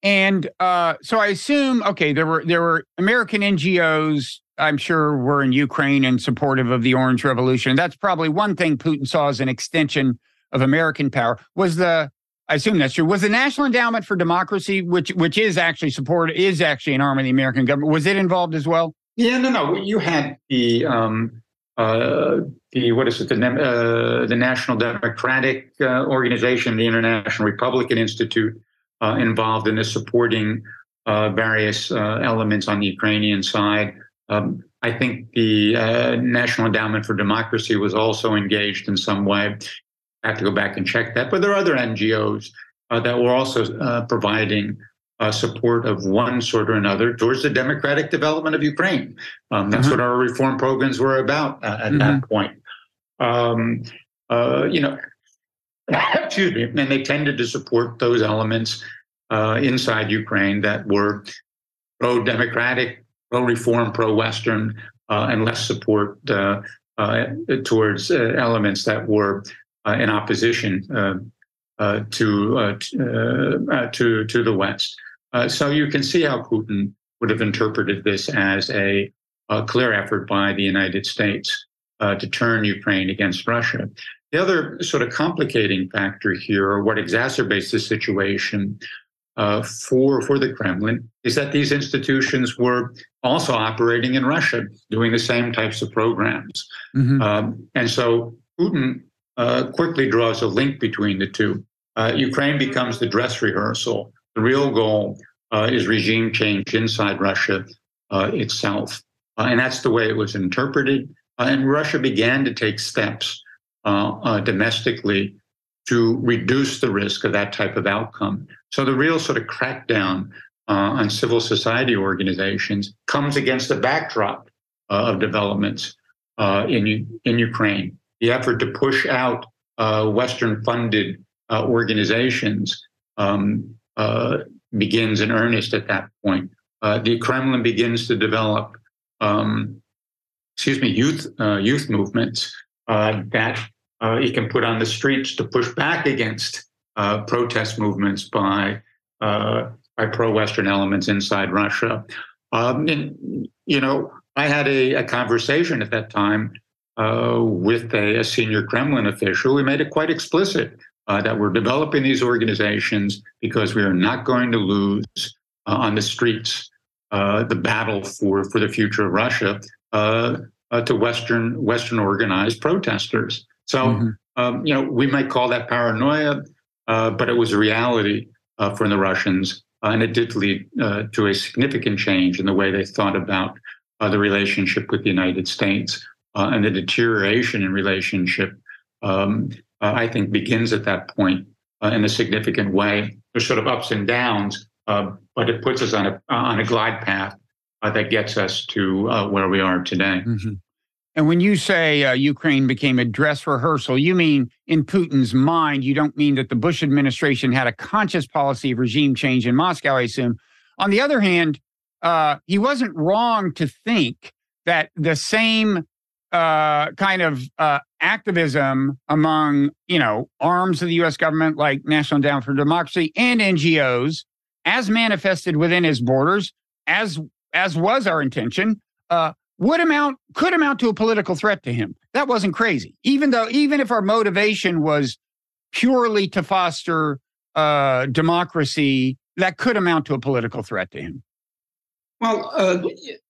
And 0.05 0.47
uh, 0.59 0.95
so 1.01 1.19
I 1.19 1.27
assume, 1.27 1.81
okay, 1.81 2.13
there 2.13 2.27
were 2.27 2.45
there 2.45 2.61
were 2.61 2.85
American 2.99 3.41
NGOs, 3.41 4.39
I'm 4.59 4.77
sure, 4.77 5.17
were 5.17 5.41
in 5.41 5.51
Ukraine 5.51 6.05
and 6.05 6.21
supportive 6.21 6.69
of 6.69 6.83
the 6.83 6.93
Orange 6.93 7.23
Revolution. 7.23 7.75
That's 7.75 7.95
probably 7.95 8.29
one 8.29 8.55
thing 8.55 8.77
Putin 8.77 9.07
saw 9.07 9.29
as 9.29 9.39
an 9.39 9.49
extension 9.49 10.19
of 10.51 10.61
American 10.61 11.09
power. 11.09 11.39
Was 11.55 11.77
the 11.77 12.11
I 12.47 12.55
assume 12.55 12.77
that's 12.77 12.93
true. 12.93 13.05
Was 13.05 13.21
the 13.21 13.29
National 13.29 13.65
Endowment 13.65 14.05
for 14.05 14.15
Democracy, 14.15 14.83
which 14.83 15.09
which 15.13 15.39
is 15.39 15.57
actually 15.57 15.89
support, 15.89 16.31
is 16.31 16.61
actually 16.61 16.93
an 16.93 17.01
arm 17.01 17.17
of 17.17 17.23
the 17.23 17.31
American 17.31 17.65
government, 17.65 17.91
was 17.91 18.05
it 18.05 18.15
involved 18.15 18.53
as 18.53 18.67
well? 18.67 18.93
Yeah, 19.15 19.37
no, 19.37 19.49
no. 19.49 19.75
You 19.75 19.99
had 19.99 20.37
the 20.49 20.85
um, 20.85 21.41
uh, 21.77 22.41
the 22.71 22.91
what 22.91 23.07
is 23.07 23.21
it? 23.21 23.29
The 23.29 23.35
uh, 23.35 24.25
the 24.25 24.35
National 24.35 24.77
Democratic 24.77 25.73
uh, 25.79 26.05
Organization, 26.05 26.77
the 26.77 26.85
International 26.85 27.49
Republican 27.49 27.97
Institute, 27.97 28.59
uh, 29.01 29.15
involved 29.19 29.67
in 29.67 29.75
the 29.75 29.83
supporting 29.83 30.63
uh, 31.05 31.29
various 31.29 31.91
uh, 31.91 32.19
elements 32.23 32.67
on 32.67 32.79
the 32.79 32.87
Ukrainian 32.87 33.41
side. 33.41 33.95
Um, 34.27 34.63
I 34.81 34.91
think 34.91 35.31
the 35.33 35.73
National 36.21 36.67
Endowment 36.67 37.05
for 37.05 37.15
Democracy 37.15 37.75
was 37.75 37.93
also 37.93 38.35
engaged 38.35 38.87
in 38.87 38.97
some 38.97 39.25
way. 39.25 39.57
I 40.23 40.27
have 40.29 40.37
to 40.37 40.43
go 40.43 40.51
back 40.51 40.77
and 40.77 40.85
check 40.85 41.15
that, 41.15 41.31
but 41.31 41.41
there 41.41 41.51
are 41.51 41.55
other 41.55 41.75
NGOs 41.75 42.49
that 42.91 43.17
were 43.19 43.33
also 43.33 44.05
providing 44.07 44.77
uh, 45.19 45.31
support 45.31 45.85
of 45.85 46.05
one 46.05 46.41
sort 46.41 46.69
or 46.69 46.73
another 46.73 47.13
towards 47.13 47.43
the 47.43 47.49
democratic 47.49 48.11
development 48.11 48.55
of 48.55 48.63
Ukraine. 48.63 49.15
Um, 49.51 49.69
that's 49.69 49.87
mm-hmm. 49.87 49.91
what 49.91 49.99
our 50.01 50.17
reform 50.17 50.57
programs 50.57 50.99
were 50.99 51.19
about 51.19 51.63
uh, 51.63 51.77
at 51.81 51.91
mm-hmm. 51.91 51.97
that 51.99 52.29
point. 52.29 52.61
Um, 53.19 53.83
uh, 54.29 54.67
you 54.69 54.81
know, 54.81 54.97
excuse 55.87 56.53
me, 56.53 56.63
and 56.63 56.91
they 56.91 57.03
tended 57.03 57.37
to 57.37 57.47
support 57.47 57.99
those 57.99 58.21
elements 58.21 58.83
uh, 59.31 59.59
inside 59.61 60.11
Ukraine 60.11 60.61
that 60.61 60.85
were 60.85 61.23
pro-democratic, 61.99 63.03
pro-reform, 63.31 63.91
pro-Western, 63.93 64.75
uh, 65.09 65.27
and 65.29 65.45
less 65.45 65.65
support 65.65 66.19
uh, 66.29 66.61
towards 67.63 68.11
elements 68.11 68.83
that 68.83 69.07
were 69.07 69.43
in 69.87 70.09
opposition 70.09 70.85
to 71.77 72.05
to 73.91 74.25
to 74.25 74.43
the 74.43 74.53
West. 74.53 74.97
Uh, 75.35 75.49
so 75.49 75.69
you 75.69 75.87
can 75.87 76.01
see 76.01 76.21
how 76.21 76.41
Putin 76.41 76.93
would 77.19 77.29
have 77.29 77.41
interpreted 77.41 78.05
this 78.05 78.29
as 78.29 78.69
a, 78.69 79.11
a 79.49 79.63
clear 79.63 79.91
effort 79.91 80.29
by 80.29 80.53
the 80.53 80.63
United 80.63 81.05
States 81.05 81.65
uh, 81.99 82.15
to 82.15 82.27
turn 82.29 82.63
Ukraine 82.63 83.09
against 83.09 83.45
Russia. 83.45 83.89
the 84.31 84.41
other 84.41 84.81
sort 84.81 85.03
of 85.03 85.09
complicating 85.09 85.89
factor 85.89 86.33
here, 86.33 86.69
or 86.71 86.83
what 86.83 86.97
exacerbates 86.97 87.69
the 87.69 87.79
situation 87.79 88.79
uh, 89.35 89.61
for 89.61 90.21
for 90.21 90.39
the 90.39 90.53
Kremlin, 90.53 90.97
is 91.25 91.35
that 91.35 91.51
these 91.51 91.73
institutions 91.73 92.57
were 92.57 92.93
also 93.21 93.53
operating 93.53 94.13
in 94.15 94.25
Russia, 94.25 94.63
doing 94.89 95.11
the 95.11 95.19
same 95.19 95.51
types 95.51 95.81
of 95.81 95.91
programs, 95.91 96.65
mm-hmm. 96.95 97.21
um, 97.21 97.67
and 97.75 97.89
so 97.89 98.33
Putin 98.57 99.01
uh, 99.35 99.67
quickly 99.77 100.09
draws 100.09 100.41
a 100.41 100.47
link 100.47 100.79
between 100.79 101.19
the 101.19 101.27
two. 101.27 101.65
Uh, 101.97 102.13
Ukraine 102.15 102.57
becomes 102.57 102.99
the 102.99 103.07
dress 103.15 103.41
rehearsal. 103.41 104.13
The 104.35 104.41
real 104.41 104.71
goal 104.71 105.17
uh, 105.51 105.69
is 105.71 105.87
regime 105.87 106.33
change 106.33 106.75
inside 106.75 107.21
Russia 107.21 107.65
uh, 108.11 108.31
itself. 108.33 109.01
Uh, 109.37 109.47
and 109.49 109.59
that's 109.59 109.81
the 109.81 109.89
way 109.89 110.09
it 110.09 110.15
was 110.15 110.35
interpreted. 110.35 111.13
Uh, 111.37 111.47
and 111.49 111.69
Russia 111.69 111.99
began 111.99 112.45
to 112.45 112.53
take 112.53 112.79
steps 112.79 113.41
domestically 113.85 115.35
to 115.87 116.17
reduce 116.17 116.81
the 116.81 116.91
risk 116.91 117.23
of 117.23 117.31
that 117.31 117.53
type 117.53 117.77
of 117.77 117.85
outcome. 117.85 118.47
So 118.71 118.83
the 118.83 118.95
real 118.95 119.19
sort 119.19 119.37
of 119.37 119.45
crackdown 119.45 120.29
on 120.67 121.09
civil 121.09 121.39
society 121.39 121.95
organizations 121.95 122.93
comes 123.07 123.35
against 123.35 123.69
the 123.69 123.75
backdrop 123.75 124.49
of 124.89 125.19
developments 125.19 125.95
in, 126.39 127.07
in 127.25 127.37
Ukraine. 127.37 127.97
The 128.19 128.31
effort 128.31 128.57
to 128.59 128.71
push 128.71 129.05
out 129.05 129.45
Western 129.77 130.63
funded 130.63 131.23
uh, 131.51 131.65
organizations 131.65 132.83
um, 133.17 133.75
uh, 133.75 133.84
begins 134.77 135.21
in 135.21 135.31
earnest 135.31 135.73
at 135.73 135.87
that 135.87 136.09
point. 136.23 136.51
Uh, 136.81 136.99
the 136.99 137.17
Kremlin 137.17 137.63
begins 137.63 138.07
to 138.07 138.15
develop, 138.15 138.77
um, 139.21 139.81
excuse 140.55 140.79
me, 140.81 140.89
youth 140.89 141.27
uh, 141.39 141.57
youth 141.57 141.89
movements 141.89 142.55
uh, 142.87 143.23
that 143.31 143.59
uh, 144.01 144.19
it 144.21 144.33
can 144.33 144.49
put 144.49 144.63
on 144.63 144.79
the 144.79 144.85
streets 144.85 145.35
to 145.35 145.43
push 145.43 145.73
back 145.75 146.05
against 146.05 146.65
protest 147.27 147.79
movements 147.79 148.29
by 148.29 148.81
by 149.19 150.05
pro-Western 150.11 150.67
elements 150.67 151.07
inside 151.07 151.51
Russia. 151.51 152.05
Um, 152.51 152.87
and 152.87 153.47
you 153.65 153.81
know, 153.81 154.11
I 154.35 154.47
had 154.47 154.67
a, 154.67 154.93
a 154.95 155.03
conversation 155.03 155.81
at 155.81 155.91
that 155.91 156.09
time 156.09 156.53
uh, 156.97 157.39
with 157.41 157.93
a, 157.93 158.19
a, 158.19 158.23
senior 158.23 158.63
Kremlin 158.63 159.07
official 159.07 159.57
who 159.57 159.63
made 159.63 159.81
it 159.81 159.89
quite 159.89 160.09
explicit 160.09 160.77
uh, 161.07 161.21
that 161.21 161.39
we're 161.39 161.49
developing 161.49 162.03
these 162.03 162.23
organizations 162.23 163.21
because 163.41 163.75
we 163.75 163.83
are 163.83 163.93
not 163.93 164.25
going 164.25 164.51
to 164.51 164.57
lose 164.57 165.05
uh, 165.67 165.75
on 165.75 165.95
the 165.95 166.01
streets 166.01 166.69
uh, 167.11 167.43
the 167.43 167.55
battle 167.55 168.03
for, 168.03 168.43
for 168.49 168.59
the 168.59 168.67
future 168.67 169.05
of 169.05 169.11
Russia 169.11 169.61
uh, 169.93 170.37
uh, 170.71 170.81
to 170.81 170.95
Western 170.95 171.63
Western 171.63 171.99
organized 171.99 172.59
protesters. 172.59 173.45
So 173.65 173.85
mm-hmm. 173.85 174.09
um, 174.35 174.65
you 174.65 174.73
know 174.73 174.81
we 174.81 175.07
might 175.07 175.29
call 175.29 175.47
that 175.49 175.69
paranoia, 175.69 176.41
uh, 176.87 177.11
but 177.11 177.29
it 177.29 177.33
was 177.33 177.53
a 177.53 177.57
reality 177.57 178.27
for 178.77 178.87
the 178.87 178.97
Russians, 178.97 179.63
and 179.83 180.01
it 180.01 180.13
did 180.13 180.35
lead 180.35 180.67
to 180.77 181.27
a 181.27 181.33
significant 181.33 181.99
change 181.99 182.39
in 182.39 182.45
the 182.45 182.53
way 182.53 182.71
they 182.71 182.85
thought 182.85 183.15
about 183.15 183.57
the 183.99 184.17
relationship 184.17 184.91
with 184.91 185.03
the 185.03 185.09
United 185.09 185.47
States 185.47 186.05
and 186.35 186.65
the 186.65 186.71
deterioration 186.71 187.63
in 187.63 187.71
relationship 187.71 188.57
um, 189.03 189.51
uh, 189.85 189.93
I 189.93 190.07
think, 190.07 190.31
begins 190.31 190.73
at 190.73 190.83
that 190.85 191.15
point 191.15 191.47
uh, 191.81 191.91
in 191.93 192.03
a 192.03 192.09
significant 192.09 192.73
way. 192.73 193.17
There's 193.33 193.47
sort 193.47 193.59
of 193.59 193.67
ups 193.67 193.91
and 193.91 194.07
downs, 194.07 194.67
uh, 194.87 195.11
but 195.35 195.49
it 195.49 195.61
puts 195.61 195.81
us 195.81 195.93
on 195.93 196.05
a 196.07 196.21
on 196.29 196.59
a 196.59 196.63
glide 196.63 197.01
path 197.01 197.35
that 197.83 198.09
gets 198.09 198.35
us 198.35 198.65
to 198.65 199.03
where 199.29 199.47
we 199.47 199.59
are 199.59 199.83
today. 199.83 200.23
Mm-hmm. 200.25 200.53
And 201.15 201.27
when 201.27 201.39
you 201.39 201.55
say 201.55 202.03
uh, 202.03 202.13
Ukraine 202.13 202.67
became 202.67 202.99
a 202.99 203.05
dress 203.05 203.47
rehearsal, 203.47 203.97
you 203.97 204.15
mean 204.15 204.49
in 204.67 204.83
Putin's 204.83 205.33
mind, 205.33 205.83
you 205.83 205.93
don't 205.93 206.17
mean 206.17 206.35
that 206.35 206.49
the 206.49 206.55
Bush 206.55 206.83
administration 206.83 207.51
had 207.53 207.67
a 207.67 207.71
conscious 207.71 208.27
policy 208.27 208.71
of 208.71 208.79
regime 208.79 209.15
change 209.15 209.47
in 209.47 209.55
Moscow, 209.55 209.95
I 209.95 210.01
assume. 210.01 210.37
On 210.77 210.89
the 210.89 210.99
other 210.99 211.21
hand, 211.21 211.59
uh, 212.01 212.37
he 212.47 212.57
wasn't 212.57 212.93
wrong 212.95 213.53
to 213.53 213.67
think 213.67 214.33
that 214.65 214.89
the 214.95 215.15
same 215.15 215.85
uh, 216.33 216.91
kind 216.93 217.21
of 217.21 217.41
uh, 217.57 217.79
activism 218.05 218.99
among 219.09 219.71
you 219.87 219.99
know 219.99 220.29
arms 220.39 220.81
of 220.81 220.87
the 220.87 220.93
U.S. 220.95 221.17
government 221.17 221.57
like 221.57 221.81
National 221.85 222.17
Endowment 222.17 222.45
for 222.45 222.53
Democracy 222.53 223.11
and 223.15 223.41
NGOs, 223.41 224.23
as 224.63 224.89
manifested 224.89 225.57
within 225.57 225.83
his 225.83 225.99
borders, 225.99 226.53
as 226.87 227.19
as 227.53 227.75
was 227.75 228.05
our 228.05 228.21
intention, 228.21 228.79
uh, 229.09 229.33
would 229.57 229.79
amount 229.79 230.17
could 230.35 230.53
amount 230.53 230.79
to 230.79 230.89
a 230.89 230.93
political 230.93 231.35
threat 231.35 231.63
to 231.63 231.73
him. 231.73 231.95
That 232.13 232.27
wasn't 232.27 232.53
crazy, 232.53 232.95
even 233.03 233.31
though 233.31 233.49
even 233.49 233.81
if 233.81 233.91
our 233.91 234.03
motivation 234.03 234.81
was 234.81 235.17
purely 235.71 236.27
to 236.29 236.43
foster 236.43 237.19
uh, 237.55 238.05
democracy, 238.05 239.17
that 239.37 239.57
could 239.57 239.77
amount 239.77 240.05
to 240.05 240.13
a 240.13 240.19
political 240.19 240.61
threat 240.61 240.91
to 240.91 241.01
him. 241.01 241.23
Well, 242.21 242.51
uh, 242.55 242.81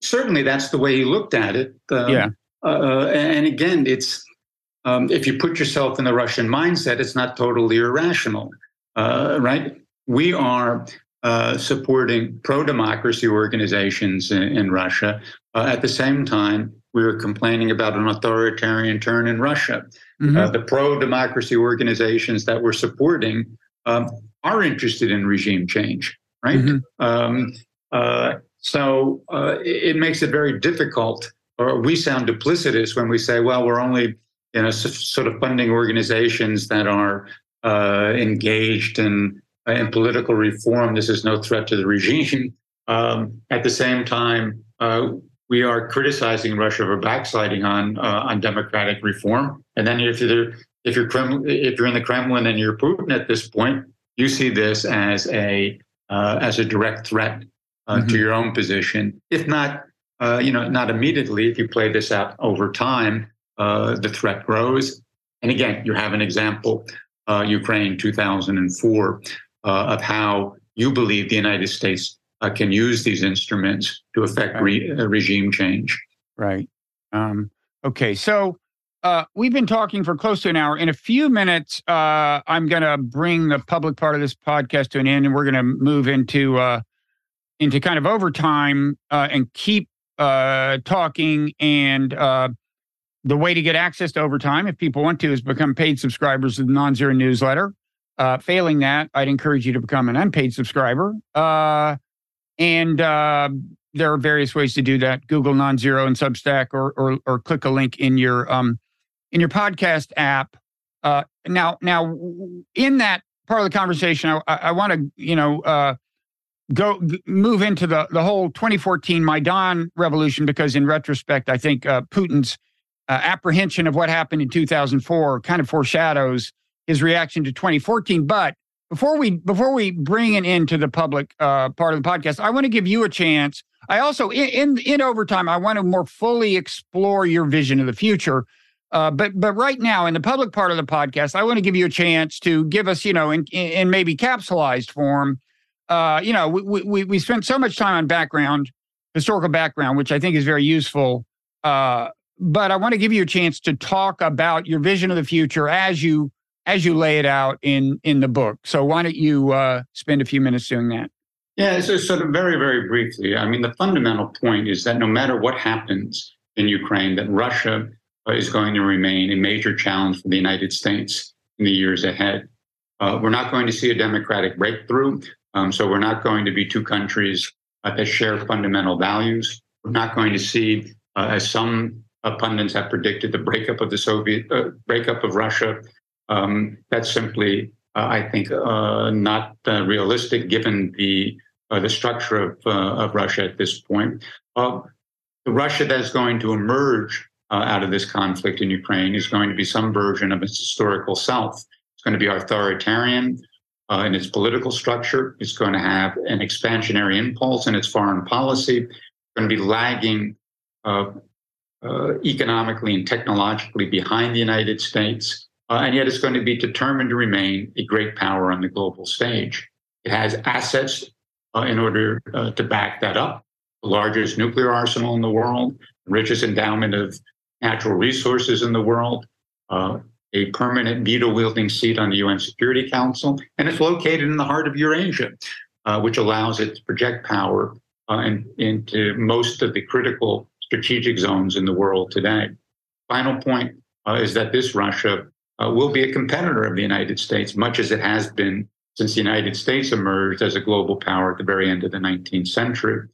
certainly 0.02 0.44
that's 0.44 0.70
the 0.70 0.78
way 0.78 0.98
he 0.98 1.06
looked 1.06 1.34
at 1.34 1.56
it. 1.56 1.76
Um, 1.92 2.10
yeah. 2.10 2.28
Uh, 2.64 3.08
and 3.08 3.46
again, 3.46 3.88
it's 3.88 4.24
um, 4.86 5.10
if 5.12 5.26
you 5.26 5.38
put 5.38 5.60
yourself 5.60 6.00
in 6.00 6.06
the 6.06 6.14
Russian 6.14 6.48
mindset, 6.48 7.00
it's 7.00 7.16
not 7.16 7.36
totally 7.36 7.78
irrational, 7.78 8.52
uh, 8.96 9.40
right? 9.42 9.76
We 10.08 10.32
are 10.32 10.86
uh, 11.24 11.58
supporting 11.58 12.40
pro-democracy 12.44 13.28
organizations 13.28 14.32
in, 14.32 14.44
in 14.44 14.72
Russia. 14.72 15.20
Uh, 15.56 15.66
at 15.68 15.82
the 15.82 15.88
same 15.88 16.24
time, 16.24 16.72
we 16.94 17.04
were 17.04 17.16
complaining 17.16 17.72
about 17.72 17.96
an 17.96 18.08
authoritarian 18.08 19.00
turn 19.00 19.28
in 19.28 19.42
Russia. 19.42 19.86
Mm-hmm. 20.22 20.38
Uh, 20.38 20.50
the 20.52 20.62
pro-democracy 20.62 21.56
organizations 21.58 22.46
that 22.46 22.62
we're 22.62 22.74
supporting 22.74 23.58
um, 23.88 24.10
are 24.44 24.62
interested 24.62 25.12
in 25.12 25.26
regime 25.26 25.66
change, 25.68 26.18
right? 26.44 26.60
Mm-hmm. 26.60 27.04
Um, 27.04 27.54
uh, 27.92 28.36
so 28.60 29.24
it, 29.66 29.96
it 29.96 29.96
makes 29.96 30.22
it 30.22 30.30
very 30.30 30.60
difficult 30.60 31.32
or 31.58 31.82
we 31.82 31.96
sound 31.96 32.28
duplicitous 32.28 32.96
when 32.96 33.08
we 33.08 33.18
say, 33.18 33.40
well, 33.40 33.66
we're 33.66 33.80
only 33.80 34.16
you 34.56 34.62
know 34.62 34.72
sort 34.72 35.28
of 35.28 35.40
funding 35.40 35.70
organizations 35.70 36.68
that 36.70 36.88
are 36.88 37.28
uh, 37.64 38.14
engaged 38.16 38.98
in 38.98 39.42
in 39.68 39.92
political 39.92 40.34
reform. 40.34 40.96
This 40.96 41.10
is 41.10 41.26
no 41.26 41.42
threat 41.42 41.68
to 41.68 41.76
the 41.76 41.86
regime. 41.86 42.54
Um, 42.88 43.42
at 43.50 43.64
the 43.64 43.70
same 43.72 44.06
time, 44.06 44.64
uh, 44.80 45.14
we 45.50 45.64
are 45.64 45.90
criticizing 45.90 46.56
Russia 46.56 46.84
for 46.84 46.98
backsliding 46.98 47.64
on 47.64 47.98
uh, 47.98 48.22
on 48.30 48.40
democratic 48.40 49.04
reform. 49.04 49.66
And 49.76 49.88
then 49.88 50.00
if 50.00 50.22
you're 50.22 50.52
if 50.84 50.96
you're 50.96 51.10
Kremlin, 51.10 51.50
if 51.50 51.80
you're 51.80 51.88
in 51.88 51.96
the 51.96 52.02
Kremlin 52.02 52.46
and 52.46 52.60
you're 52.60 52.78
Putin 52.78 53.12
at 53.12 53.28
this 53.28 53.50
point, 53.50 53.86
you 54.18 54.30
see 54.30 54.52
this 54.52 54.86
as 54.86 55.28
a 55.32 55.80
uh, 56.12 56.38
as 56.44 56.60
a 56.60 56.64
direct 56.64 57.08
threat 57.08 57.42
uh, 57.88 57.96
mm-hmm. 57.96 58.08
to 58.08 58.18
your 58.20 58.34
own 58.34 58.54
position, 58.54 59.20
if 59.32 59.48
not 59.48 59.86
uh, 60.20 60.40
you 60.42 60.52
know, 60.52 60.68
not 60.70 60.90
immediately. 60.90 61.50
If 61.50 61.58
you 61.58 61.68
play 61.68 61.92
this 61.92 62.12
out 62.12 62.36
over 62.40 62.72
time, 62.72 63.32
uh, 63.58 63.96
the 63.96 64.10
threat 64.10 64.46
grows. 64.46 65.02
And 65.42 65.52
again, 65.52 65.84
you 65.86 65.94
have 65.94 66.14
an 66.14 66.22
example, 66.22 66.86
uh, 67.28 67.44
Ukraine 67.48 67.98
2004, 67.98 69.22
uh, 69.64 69.68
of 69.68 70.02
how 70.02 70.56
you 70.76 70.92
believe 70.92 71.30
the 71.30 71.36
United 71.36 71.68
States 71.68 72.18
uh, 72.42 72.50
can 72.50 72.72
use 72.72 73.04
these 73.04 73.24
instruments 73.24 74.04
to 74.14 74.24
affect 74.24 74.62
re- 74.62 74.90
regime 74.92 75.52
change. 75.52 75.98
Right. 76.38 76.70
Um, 77.12 77.50
okay. 77.84 78.14
So 78.16 78.58
we've 79.36 79.54
been 79.54 79.68
talking 79.68 80.04
for 80.04 80.16
close 80.16 80.42
to 80.42 80.50
an 80.50 80.56
hour. 80.56 80.78
In 80.78 80.90
a 80.90 80.94
few 80.94 81.30
minutes, 81.30 81.82
I'm 81.88 82.68
going 82.68 82.82
to 82.82 82.98
bring 82.98 83.50
the 83.50 83.60
public 83.60 83.96
part 83.96 84.16
of 84.16 84.22
this 84.22 84.36
podcast 84.36 84.90
to 84.90 85.00
an 85.00 85.08
end, 85.08 85.26
and 85.26 85.34
we're 85.34 85.50
going 85.50 85.54
to 85.54 85.64
move 85.64 86.08
into 86.08 86.82
into 87.60 87.80
kind 87.80 87.98
of 87.98 88.06
overtime 88.06 88.98
and 89.10 89.52
keep 89.54 89.88
uh, 90.18 90.78
talking. 90.86 91.54
And 91.60 92.14
uh, 92.14 92.50
the 93.26 93.36
way 93.36 93.54
to 93.54 93.62
get 93.62 93.76
access 93.76 94.14
to 94.14 94.22
overtime, 94.22 94.68
if 94.68 94.78
people 94.78 95.04
want 95.04 95.20
to, 95.20 95.34
is 95.34 95.42
become 95.42 95.76
paid 95.76 96.00
subscribers 96.00 96.60
of 96.60 96.68
the 96.68 96.74
Non 96.74 96.96
Zero 96.96 97.12
newsletter. 97.14 97.74
Uh, 98.18 98.38
failing 98.38 98.80
that, 98.80 99.10
I'd 99.14 99.28
encourage 99.28 99.68
you 99.68 99.74
to 99.74 99.82
become 99.82 100.08
an 100.08 100.16
unpaid 100.16 100.54
subscriber. 100.54 101.14
Uh, 101.34 101.98
and 102.58 103.02
uh, 103.02 103.50
there 103.94 104.14
are 104.14 104.18
various 104.18 104.56
ways 104.56 104.74
to 104.76 104.82
do 104.82 104.98
that: 105.00 105.28
Google 105.28 105.54
Non-Zero 105.54 106.06
and 106.06 106.16
Substack, 106.16 106.68
or 106.74 106.94
or, 106.98 107.18
or 107.26 107.40
click 107.40 107.66
a 107.66 107.70
link 107.70 107.98
in 107.98 108.18
your 108.18 108.52
um, 108.52 108.80
in 109.32 109.40
your 109.40 109.50
podcast 109.50 110.12
app. 110.16 110.56
Uh, 111.04 111.24
now, 111.48 111.78
now, 111.82 112.18
in 112.74 112.98
that 112.98 113.22
part 113.48 113.62
of 113.62 113.66
the 113.66 113.78
conversation, 113.78 114.30
I, 114.48 114.56
I 114.56 114.72
want 114.72 114.94
to 114.94 115.12
you 115.18 115.36
know 115.36 115.62
uh, 115.62 115.96
go 116.74 117.02
move 117.26 117.62
into 117.62 117.88
the 117.88 118.08
the 118.12 118.24
whole 118.24 118.50
2014 118.52 119.24
Maidan 119.24 119.92
revolution 119.96 120.46
because 120.46 120.76
in 120.76 120.86
retrospect, 120.86 121.50
I 121.50 121.58
think 121.58 121.86
uh, 121.86 122.02
Putin's 122.04 122.58
uh, 123.08 123.20
apprehension 123.24 123.88
of 123.88 123.96
what 123.96 124.10
happened 124.10 124.42
in 124.42 124.50
2004 124.50 125.42
kind 125.42 125.60
of 125.60 125.70
foreshadows 125.70 126.52
his 126.88 127.02
reaction 127.02 127.44
to 127.44 127.52
2014. 127.52 128.26
But 128.26 128.56
before 128.90 129.18
we 129.18 129.32
before 129.32 129.74
we 129.74 129.92
bring 129.92 130.36
it 130.36 130.46
into 130.46 130.78
the 130.78 130.88
public 130.88 131.34
uh, 131.40 131.70
part 131.70 131.94
of 131.94 132.02
the 132.02 132.08
podcast, 132.08 132.40
I 132.40 132.50
want 132.50 132.66
to 132.66 132.70
give 132.70 132.88
you 132.88 133.04
a 133.04 133.10
chance. 133.10 133.64
I 133.90 134.00
also 134.00 134.30
in, 134.30 134.50
in 134.50 134.78
in 134.80 135.02
overtime, 135.02 135.50
I 135.50 135.58
want 135.58 135.78
to 135.78 135.84
more 135.84 136.06
fully 136.06 136.56
explore 136.56 137.26
your 137.26 137.46
vision 137.46 137.80
of 137.80 137.86
the 137.86 137.94
future. 137.94 138.46
Uh, 138.92 139.12
but 139.12 139.40
but 139.40 139.54
right 139.54 139.80
now 139.80 140.06
in 140.06 140.14
the 140.14 140.20
public 140.20 140.52
part 140.52 140.72
of 140.72 140.78
the 140.78 140.84
podcast, 140.84 141.36
I 141.36 141.44
want 141.44 141.58
to 141.58 141.62
give 141.62 141.76
you 141.76 141.86
a 141.86 141.90
chance 141.90 142.40
to 142.42 142.66
give 142.66 142.88
us, 142.88 143.04
you 143.04 143.14
know, 143.14 143.32
in 143.32 143.46
in 143.52 143.90
maybe 143.90 144.16
capsulized 144.16 144.92
form. 144.92 145.40
Uh, 145.90 146.22
you 146.24 146.34
know, 146.34 146.48
we 146.48 146.82
we 146.84 147.04
we 147.04 147.20
spent 147.20 147.46
so 147.46 147.58
much 147.58 147.76
time 147.76 147.96
on 147.96 148.08
background, 148.08 148.72
historical 149.14 149.50
background, 149.50 149.98
which 149.98 150.12
I 150.12 150.20
think 150.20 150.36
is 150.36 150.46
very 150.46 150.64
useful. 150.64 151.26
Uh, 151.64 152.10
but 152.40 152.72
I 152.72 152.76
want 152.76 152.94
to 152.94 152.98
give 152.98 153.14
you 153.14 153.24
a 153.24 153.26
chance 153.26 153.60
to 153.62 153.74
talk 153.74 154.22
about 154.22 154.66
your 154.66 154.80
vision 154.80 155.12
of 155.12 155.18
the 155.18 155.24
future 155.24 155.68
as 155.70 156.04
you 156.04 156.32
as 156.66 156.84
you 156.84 156.96
lay 156.96 157.20
it 157.20 157.26
out 157.26 157.60
in 157.62 158.00
in 158.04 158.20
the 158.20 158.28
book. 158.28 158.60
So 158.64 158.84
why 158.84 159.04
don't 159.04 159.16
you 159.16 159.52
uh, 159.52 159.84
spend 159.94 160.22
a 160.22 160.26
few 160.26 160.42
minutes 160.42 160.68
doing 160.68 160.90
that? 160.90 161.12
Yeah, 161.56 161.80
so 161.80 161.98
sort 161.98 162.22
of 162.22 162.30
very 162.30 162.58
very 162.58 162.88
briefly. 162.88 163.36
I 163.36 163.48
mean, 163.48 163.62
the 163.62 163.74
fundamental 163.74 164.28
point 164.42 164.68
is 164.68 164.84
that 164.84 164.98
no 164.98 165.08
matter 165.08 165.40
what 165.40 165.56
happens 165.58 166.36
in 166.56 166.68
Ukraine, 166.68 167.16
that 167.16 167.30
Russia 167.30 167.88
is 168.28 168.50
going 168.50 168.74
to 168.74 168.82
remain 168.82 169.32
a 169.32 169.36
major 169.36 169.76
challenge 169.76 170.22
for 170.22 170.30
the 170.30 170.36
United 170.36 170.74
States 170.74 171.34
in 171.60 171.66
the 171.66 171.72
years 171.72 172.04
ahead. 172.04 172.48
Uh, 173.00 173.20
we're 173.22 173.30
not 173.30 173.52
going 173.52 173.66
to 173.68 173.72
see 173.72 173.92
a 173.92 173.96
democratic 173.96 174.58
breakthrough. 174.58 175.22
Um, 175.54 175.72
so 175.72 175.88
we're 175.88 176.00
not 176.00 176.24
going 176.24 176.46
to 176.46 176.52
be 176.52 176.66
two 176.66 176.84
countries 176.84 177.52
uh, 177.84 177.96
that 177.96 178.06
share 178.06 178.40
fundamental 178.46 178.98
values. 178.98 179.62
We're 179.84 179.92
not 179.92 180.16
going 180.16 180.34
to 180.34 180.40
see, 180.40 180.94
uh, 181.16 181.28
as 181.32 181.50
some 181.50 182.04
uh, 182.26 182.36
pundits 182.38 182.74
have 182.74 182.90
predicted, 182.90 183.32
the 183.32 183.38
breakup 183.38 183.80
of 183.82 183.90
the 183.90 183.98
Soviet 183.98 184.52
uh, 184.52 184.72
breakup 184.88 185.24
of 185.24 185.36
Russia. 185.36 185.82
Um, 186.28 186.78
that's 186.90 187.12
simply, 187.12 187.72
uh, 187.96 188.08
I 188.08 188.30
think, 188.30 188.50
not 188.50 189.56
realistic 189.66 190.50
given 190.50 190.94
the 190.98 191.38
the 191.70 191.90
structure 191.90 192.38
of 192.38 192.58
of 192.66 193.16
Russia 193.16 193.44
at 193.44 193.58
this 193.58 193.80
point. 193.82 194.24
the 194.56 195.52
Russia 195.64 195.86
that's 195.86 196.12
going 196.12 196.40
to 196.40 196.54
emerge 196.54 197.14
uh, 197.52 197.64
out 197.66 197.84
of 197.84 197.92
this 197.92 198.06
conflict 198.06 198.62
in 198.62 198.70
Ukraine 198.70 199.16
is 199.16 199.28
going 199.28 199.50
to 199.50 199.56
be 199.56 199.66
some 199.66 199.94
version 199.94 200.32
of 200.32 200.42
its 200.42 200.58
historical 200.58 201.16
self. 201.16 201.56
It's 201.56 202.04
going 202.04 202.14
to 202.14 202.20
be 202.20 202.28
authoritarian 202.28 203.40
uh, 203.92 204.04
in 204.06 204.16
its 204.16 204.28
political 204.28 204.72
structure. 204.72 205.36
It's 205.40 205.58
going 205.58 205.74
to 205.74 205.80
have 205.80 206.18
an 206.18 206.40
expansionary 206.40 207.18
impulse 207.18 207.68
in 207.68 207.76
its 207.76 207.88
foreign 207.88 208.26
policy. 208.26 208.78
It's 208.80 209.34
going 209.38 209.48
to 209.48 209.56
be 209.56 209.62
lagging 209.62 210.36
uh, 210.86 211.12
uh 211.86 212.20
economically 212.24 212.96
and 212.96 213.08
technologically 213.08 213.86
behind 213.86 214.36
the 214.36 214.40
United 214.40 214.82
States. 214.82 215.48
Uh, 215.70 215.82
and 215.84 215.96
yet 215.96 216.08
it's 216.08 216.20
going 216.20 216.34
to 216.34 216.44
be 216.44 216.58
determined 216.58 217.10
to 217.10 217.16
remain 217.16 217.72
a 217.78 217.86
great 217.86 218.16
power 218.16 218.52
on 218.52 218.62
the 218.62 218.70
global 218.70 219.06
stage. 219.06 219.68
It 220.04 220.12
has 220.12 220.36
assets 220.46 221.06
uh, 221.56 221.62
in 221.62 221.80
order 221.80 222.22
to 222.56 222.64
back 222.64 223.02
that 223.02 223.18
up. 223.18 223.44
The 223.82 223.90
largest 223.90 224.38
nuclear 224.38 224.72
arsenal 224.72 225.16
in 225.16 225.22
the 225.22 225.30
world, 225.30 225.76
richest 226.06 226.44
endowment 226.44 226.94
of 226.94 227.20
natural 227.62 227.96
resources 227.96 228.62
in 228.62 228.74
the 228.74 228.82
world, 228.82 229.26
uh, 229.70 230.00
a 230.34 230.48
permanent 230.48 231.06
veto 231.06 231.32
wielding 231.34 231.70
seat 231.70 231.98
on 231.98 232.10
the 232.10 232.18
UN 232.18 232.40
Security 232.40 232.90
Council, 232.90 233.40
and 233.58 233.68
it's 233.68 233.80
located 233.80 234.24
in 234.24 234.38
the 234.38 234.44
heart 234.44 234.68
of 234.68 234.76
Eurasia, 234.76 235.32
uh, 235.86 236.00
which 236.02 236.18
allows 236.18 236.60
it 236.60 236.76
to 236.76 236.84
project 236.84 237.26
power 237.26 237.74
uh, 238.10 238.20
in, 238.20 238.46
into 238.58 239.16
most 239.16 239.62
of 239.62 239.74
the 239.74 239.82
critical 239.82 240.48
strategic 240.66 241.18
zones 241.18 241.56
in 241.56 241.66
the 241.66 241.74
world 241.74 242.12
today. 242.12 242.50
Final 243.08 243.42
point 243.42 243.76
uh, 244.08 244.16
is 244.16 244.34
that 244.34 244.52
this 244.52 244.76
Russia 244.76 245.28
uh, 245.64 245.70
will 245.70 245.92
be 245.92 246.04
a 246.04 246.14
competitor 246.14 246.64
of 246.64 246.76
the 246.76 246.82
United 246.82 247.20
States, 247.20 247.56
much 247.56 247.80
as 247.80 247.92
it 247.92 248.00
has 248.00 248.32
been 248.32 248.68
since 248.96 249.14
the 249.14 249.22
United 249.22 249.56
States 249.56 249.92
emerged 249.92 250.42
as 250.42 250.56
a 250.56 250.62
global 250.62 250.96
power 250.96 251.32
at 251.32 251.38
the 251.38 251.44
very 251.44 251.70
end 251.70 251.84
of 251.84 251.92
the 251.92 251.98
19th 251.98 252.48
century. 252.48 253.08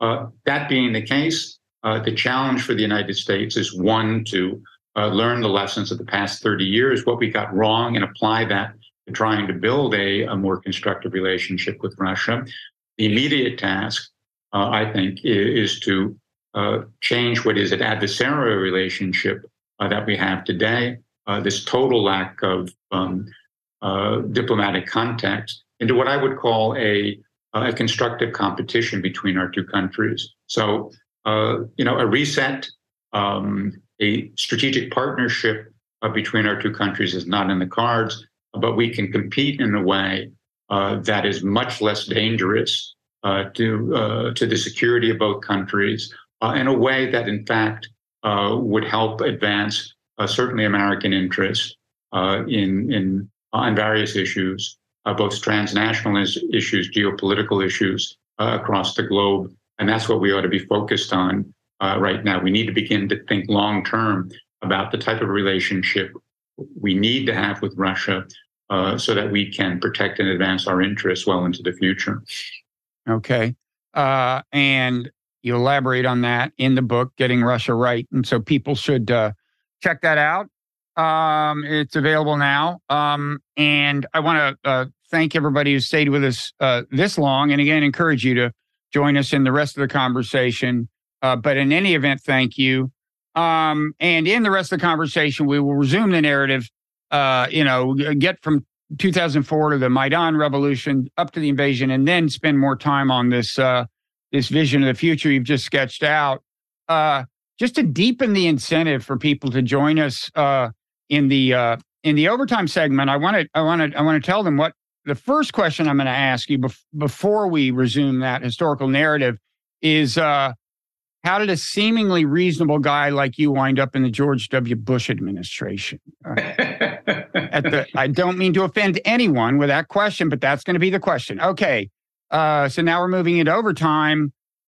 Uh, 0.00 0.26
that 0.44 0.68
being 0.68 0.92
the 0.92 1.02
case, 1.02 1.58
uh, 1.82 2.00
the 2.00 2.14
challenge 2.14 2.62
for 2.62 2.74
the 2.74 2.82
United 2.82 3.14
States 3.14 3.56
is 3.56 3.74
one 3.74 4.24
to 4.24 4.62
uh, 4.96 5.06
learn 5.06 5.40
the 5.40 5.48
lessons 5.48 5.92
of 5.92 5.98
the 5.98 6.04
past 6.04 6.42
30 6.42 6.64
years, 6.64 7.06
what 7.06 7.18
we 7.18 7.30
got 7.30 7.54
wrong, 7.54 7.96
and 7.96 8.04
apply 8.04 8.44
that 8.44 8.74
to 9.06 9.12
trying 9.12 9.46
to 9.46 9.52
build 9.52 9.94
a, 9.94 10.24
a 10.24 10.36
more 10.36 10.60
constructive 10.60 11.12
relationship 11.12 11.78
with 11.80 11.94
Russia. 11.98 12.44
The 12.98 13.06
immediate 13.06 13.58
task, 13.58 14.10
uh, 14.52 14.68
I 14.68 14.92
think, 14.92 15.20
is, 15.24 15.80
to 15.80 16.16
change 17.00 17.44
what 17.44 17.56
is 17.58 17.72
an 17.72 17.80
adversarial 17.80 18.60
relationship 18.60 19.44
uh, 19.78 19.88
that 19.88 20.06
we 20.06 20.16
have 20.16 20.44
today, 20.44 20.98
uh, 21.26 21.40
this 21.40 21.64
total 21.64 22.02
lack 22.02 22.38
of 22.42 22.70
um, 22.90 23.26
diplomatic 24.32 24.86
context, 24.86 25.62
into 25.78 25.94
what 25.94 26.08
I 26.08 26.16
would 26.16 26.36
call 26.36 26.76
a, 26.76 27.18
a 27.54 27.72
constructive 27.72 28.32
competition 28.32 29.00
between 29.00 29.38
our 29.38 29.48
two 29.48 29.64
countries. 29.64 30.28
So 30.46 30.90
uh, 31.24 31.60
you 31.76 31.84
know, 31.84 31.98
a 31.98 32.06
reset, 32.06 32.68
um, 33.12 33.72
a 34.00 34.30
strategic 34.36 34.90
partnership 34.90 35.72
uh, 36.02 36.08
between 36.08 36.46
our 36.46 36.60
two 36.60 36.72
countries 36.72 37.14
is 37.14 37.26
not 37.26 37.50
in 37.50 37.58
the 37.58 37.66
cards, 37.66 38.26
but 38.54 38.76
we 38.76 38.92
can 38.92 39.12
compete 39.12 39.60
in 39.60 39.74
a 39.74 39.82
way 39.82 40.30
uh, 40.70 40.96
that 41.00 41.26
is 41.26 41.42
much 41.42 41.80
less 41.80 42.06
dangerous 42.06 42.94
uh, 43.22 43.44
to 43.54 43.94
uh, 43.94 44.34
to 44.34 44.46
the 44.46 44.56
security 44.56 45.10
of 45.10 45.18
both 45.18 45.42
countries, 45.42 46.14
Uh, 46.42 46.54
in 46.54 46.66
a 46.66 46.72
way 46.72 47.10
that, 47.10 47.28
in 47.28 47.44
fact, 47.44 47.88
uh, 48.22 48.56
would 48.58 48.84
help 48.84 49.20
advance 49.20 49.94
uh, 50.18 50.26
certainly 50.26 50.64
American 50.64 51.12
interests 51.12 51.76
in 52.12 52.92
in 52.92 53.30
on 53.52 53.74
various 53.74 54.16
issues, 54.16 54.78
both 55.16 55.40
transnational 55.42 56.16
issues, 56.52 56.90
geopolitical 56.90 57.64
issues 57.64 58.16
across 58.38 58.94
the 58.94 59.02
globe. 59.02 59.52
And 59.78 59.88
that's 59.88 60.08
what 60.08 60.20
we 60.20 60.32
ought 60.32 60.42
to 60.42 60.48
be 60.48 60.60
focused 60.66 61.12
on 61.12 61.52
uh, 61.80 61.96
right 61.98 62.22
now. 62.22 62.40
We 62.40 62.50
need 62.50 62.66
to 62.66 62.72
begin 62.72 63.08
to 63.08 63.24
think 63.24 63.48
long 63.48 63.84
term 63.84 64.30
about 64.62 64.92
the 64.92 64.98
type 64.98 65.22
of 65.22 65.28
relationship 65.28 66.12
we 66.78 66.94
need 66.94 67.26
to 67.26 67.34
have 67.34 67.62
with 67.62 67.74
Russia 67.76 68.26
uh, 68.68 68.98
so 68.98 69.14
that 69.14 69.30
we 69.30 69.50
can 69.50 69.80
protect 69.80 70.18
and 70.20 70.28
advance 70.28 70.66
our 70.66 70.82
interests 70.82 71.26
well 71.26 71.44
into 71.44 71.62
the 71.62 71.72
future. 71.72 72.22
Okay. 73.08 73.56
Uh, 73.94 74.42
and 74.52 75.10
you 75.42 75.56
elaborate 75.56 76.06
on 76.06 76.20
that 76.22 76.52
in 76.58 76.74
the 76.74 76.82
book, 76.82 77.12
Getting 77.16 77.42
Russia 77.42 77.74
Right. 77.74 78.06
And 78.12 78.26
so 78.26 78.40
people 78.40 78.74
should 78.74 79.10
uh, 79.10 79.32
check 79.82 80.02
that 80.02 80.18
out. 80.18 80.48
Um, 80.96 81.64
it's 81.64 81.96
available 81.96 82.36
now. 82.36 82.80
Um, 82.88 83.40
and 83.56 84.06
I 84.12 84.20
want 84.20 84.58
to 84.62 84.68
uh, 84.68 84.84
thank 85.10 85.34
everybody 85.34 85.72
who 85.72 85.80
stayed 85.80 86.08
with 86.08 86.24
us 86.24 86.52
uh, 86.60 86.82
this 86.90 87.16
long. 87.16 87.52
And 87.52 87.60
again, 87.60 87.82
encourage 87.82 88.24
you 88.24 88.34
to 88.34 88.52
join 88.92 89.16
us 89.16 89.32
in 89.32 89.44
the 89.44 89.52
rest 89.52 89.76
of 89.76 89.80
the 89.80 89.88
conversation. 89.88 90.88
Uh, 91.22 91.36
but 91.36 91.56
in 91.56 91.72
any 91.72 91.94
event, 91.94 92.20
thank 92.20 92.58
you. 92.58 92.90
Um, 93.34 93.92
and 94.00 94.26
in 94.26 94.42
the 94.42 94.50
rest 94.50 94.72
of 94.72 94.80
the 94.80 94.84
conversation, 94.84 95.46
we 95.46 95.60
will 95.60 95.74
resume 95.74 96.10
the 96.10 96.20
narrative. 96.20 96.68
Uh, 97.10 97.46
you 97.50 97.64
know, 97.64 97.94
get 97.94 98.40
from 98.42 98.64
2004 98.98 99.70
to 99.70 99.78
the 99.78 99.90
Maidan 99.90 100.36
revolution 100.36 101.08
up 101.16 101.30
to 101.32 101.40
the 101.40 101.48
invasion, 101.48 101.90
and 101.90 102.06
then 102.06 102.28
spend 102.28 102.58
more 102.58 102.76
time 102.76 103.10
on 103.10 103.28
this 103.28 103.58
uh, 103.58 103.84
this 104.32 104.48
vision 104.48 104.82
of 104.82 104.86
the 104.86 104.98
future 104.98 105.30
you've 105.30 105.44
just 105.44 105.64
sketched 105.64 106.02
out. 106.02 106.42
Uh, 106.88 107.24
just 107.58 107.74
to 107.74 107.82
deepen 107.82 108.32
the 108.32 108.46
incentive 108.46 109.04
for 109.04 109.16
people 109.16 109.50
to 109.50 109.62
join 109.62 109.98
us 109.98 110.30
uh, 110.34 110.70
in 111.08 111.28
the 111.28 111.54
uh, 111.54 111.76
in 112.02 112.16
the 112.16 112.28
overtime 112.28 112.66
segment, 112.66 113.10
I 113.10 113.16
want 113.16 113.36
to 113.36 113.48
I 113.54 113.60
want 113.62 113.92
to 113.92 113.98
I 113.98 114.02
want 114.02 114.22
to 114.22 114.26
tell 114.26 114.42
them 114.42 114.56
what 114.56 114.72
the 115.04 115.14
first 115.14 115.52
question 115.52 115.88
I'm 115.88 115.96
going 115.96 116.06
to 116.06 116.12
ask 116.12 116.48
you 116.48 116.58
bef- 116.58 116.84
before 116.96 117.48
we 117.48 117.70
resume 117.70 118.20
that 118.20 118.42
historical 118.42 118.88
narrative 118.88 119.38
is 119.82 120.16
uh, 120.16 120.52
how 121.24 121.38
did 121.38 121.50
a 121.50 121.56
seemingly 121.56 122.24
reasonable 122.24 122.78
guy 122.78 123.10
like 123.10 123.38
you 123.38 123.50
wind 123.50 123.78
up 123.78 123.94
in 123.94 124.02
the 124.02 124.10
George 124.10 124.48
W. 124.48 124.76
Bush 124.76 125.10
administration? 125.10 126.00
Uh, 126.24 126.34
the, 126.34 127.86
I 127.94 128.06
don't 128.06 128.38
mean 128.38 128.52
to 128.54 128.62
offend 128.62 129.00
anyone 129.04 129.58
with 129.58 129.68
that 129.68 129.88
question, 129.88 130.28
but 130.28 130.40
that's 130.40 130.64
going 130.64 130.74
to 130.74 130.80
be 130.80 130.90
the 130.90 131.00
question. 131.00 131.40
Okay. 131.40 131.90
Uh, 132.30 132.68
so 132.68 132.82
now 132.82 133.00
we're 133.00 133.08
moving 133.08 133.38
into 133.38 133.52
overtime. 133.52 134.32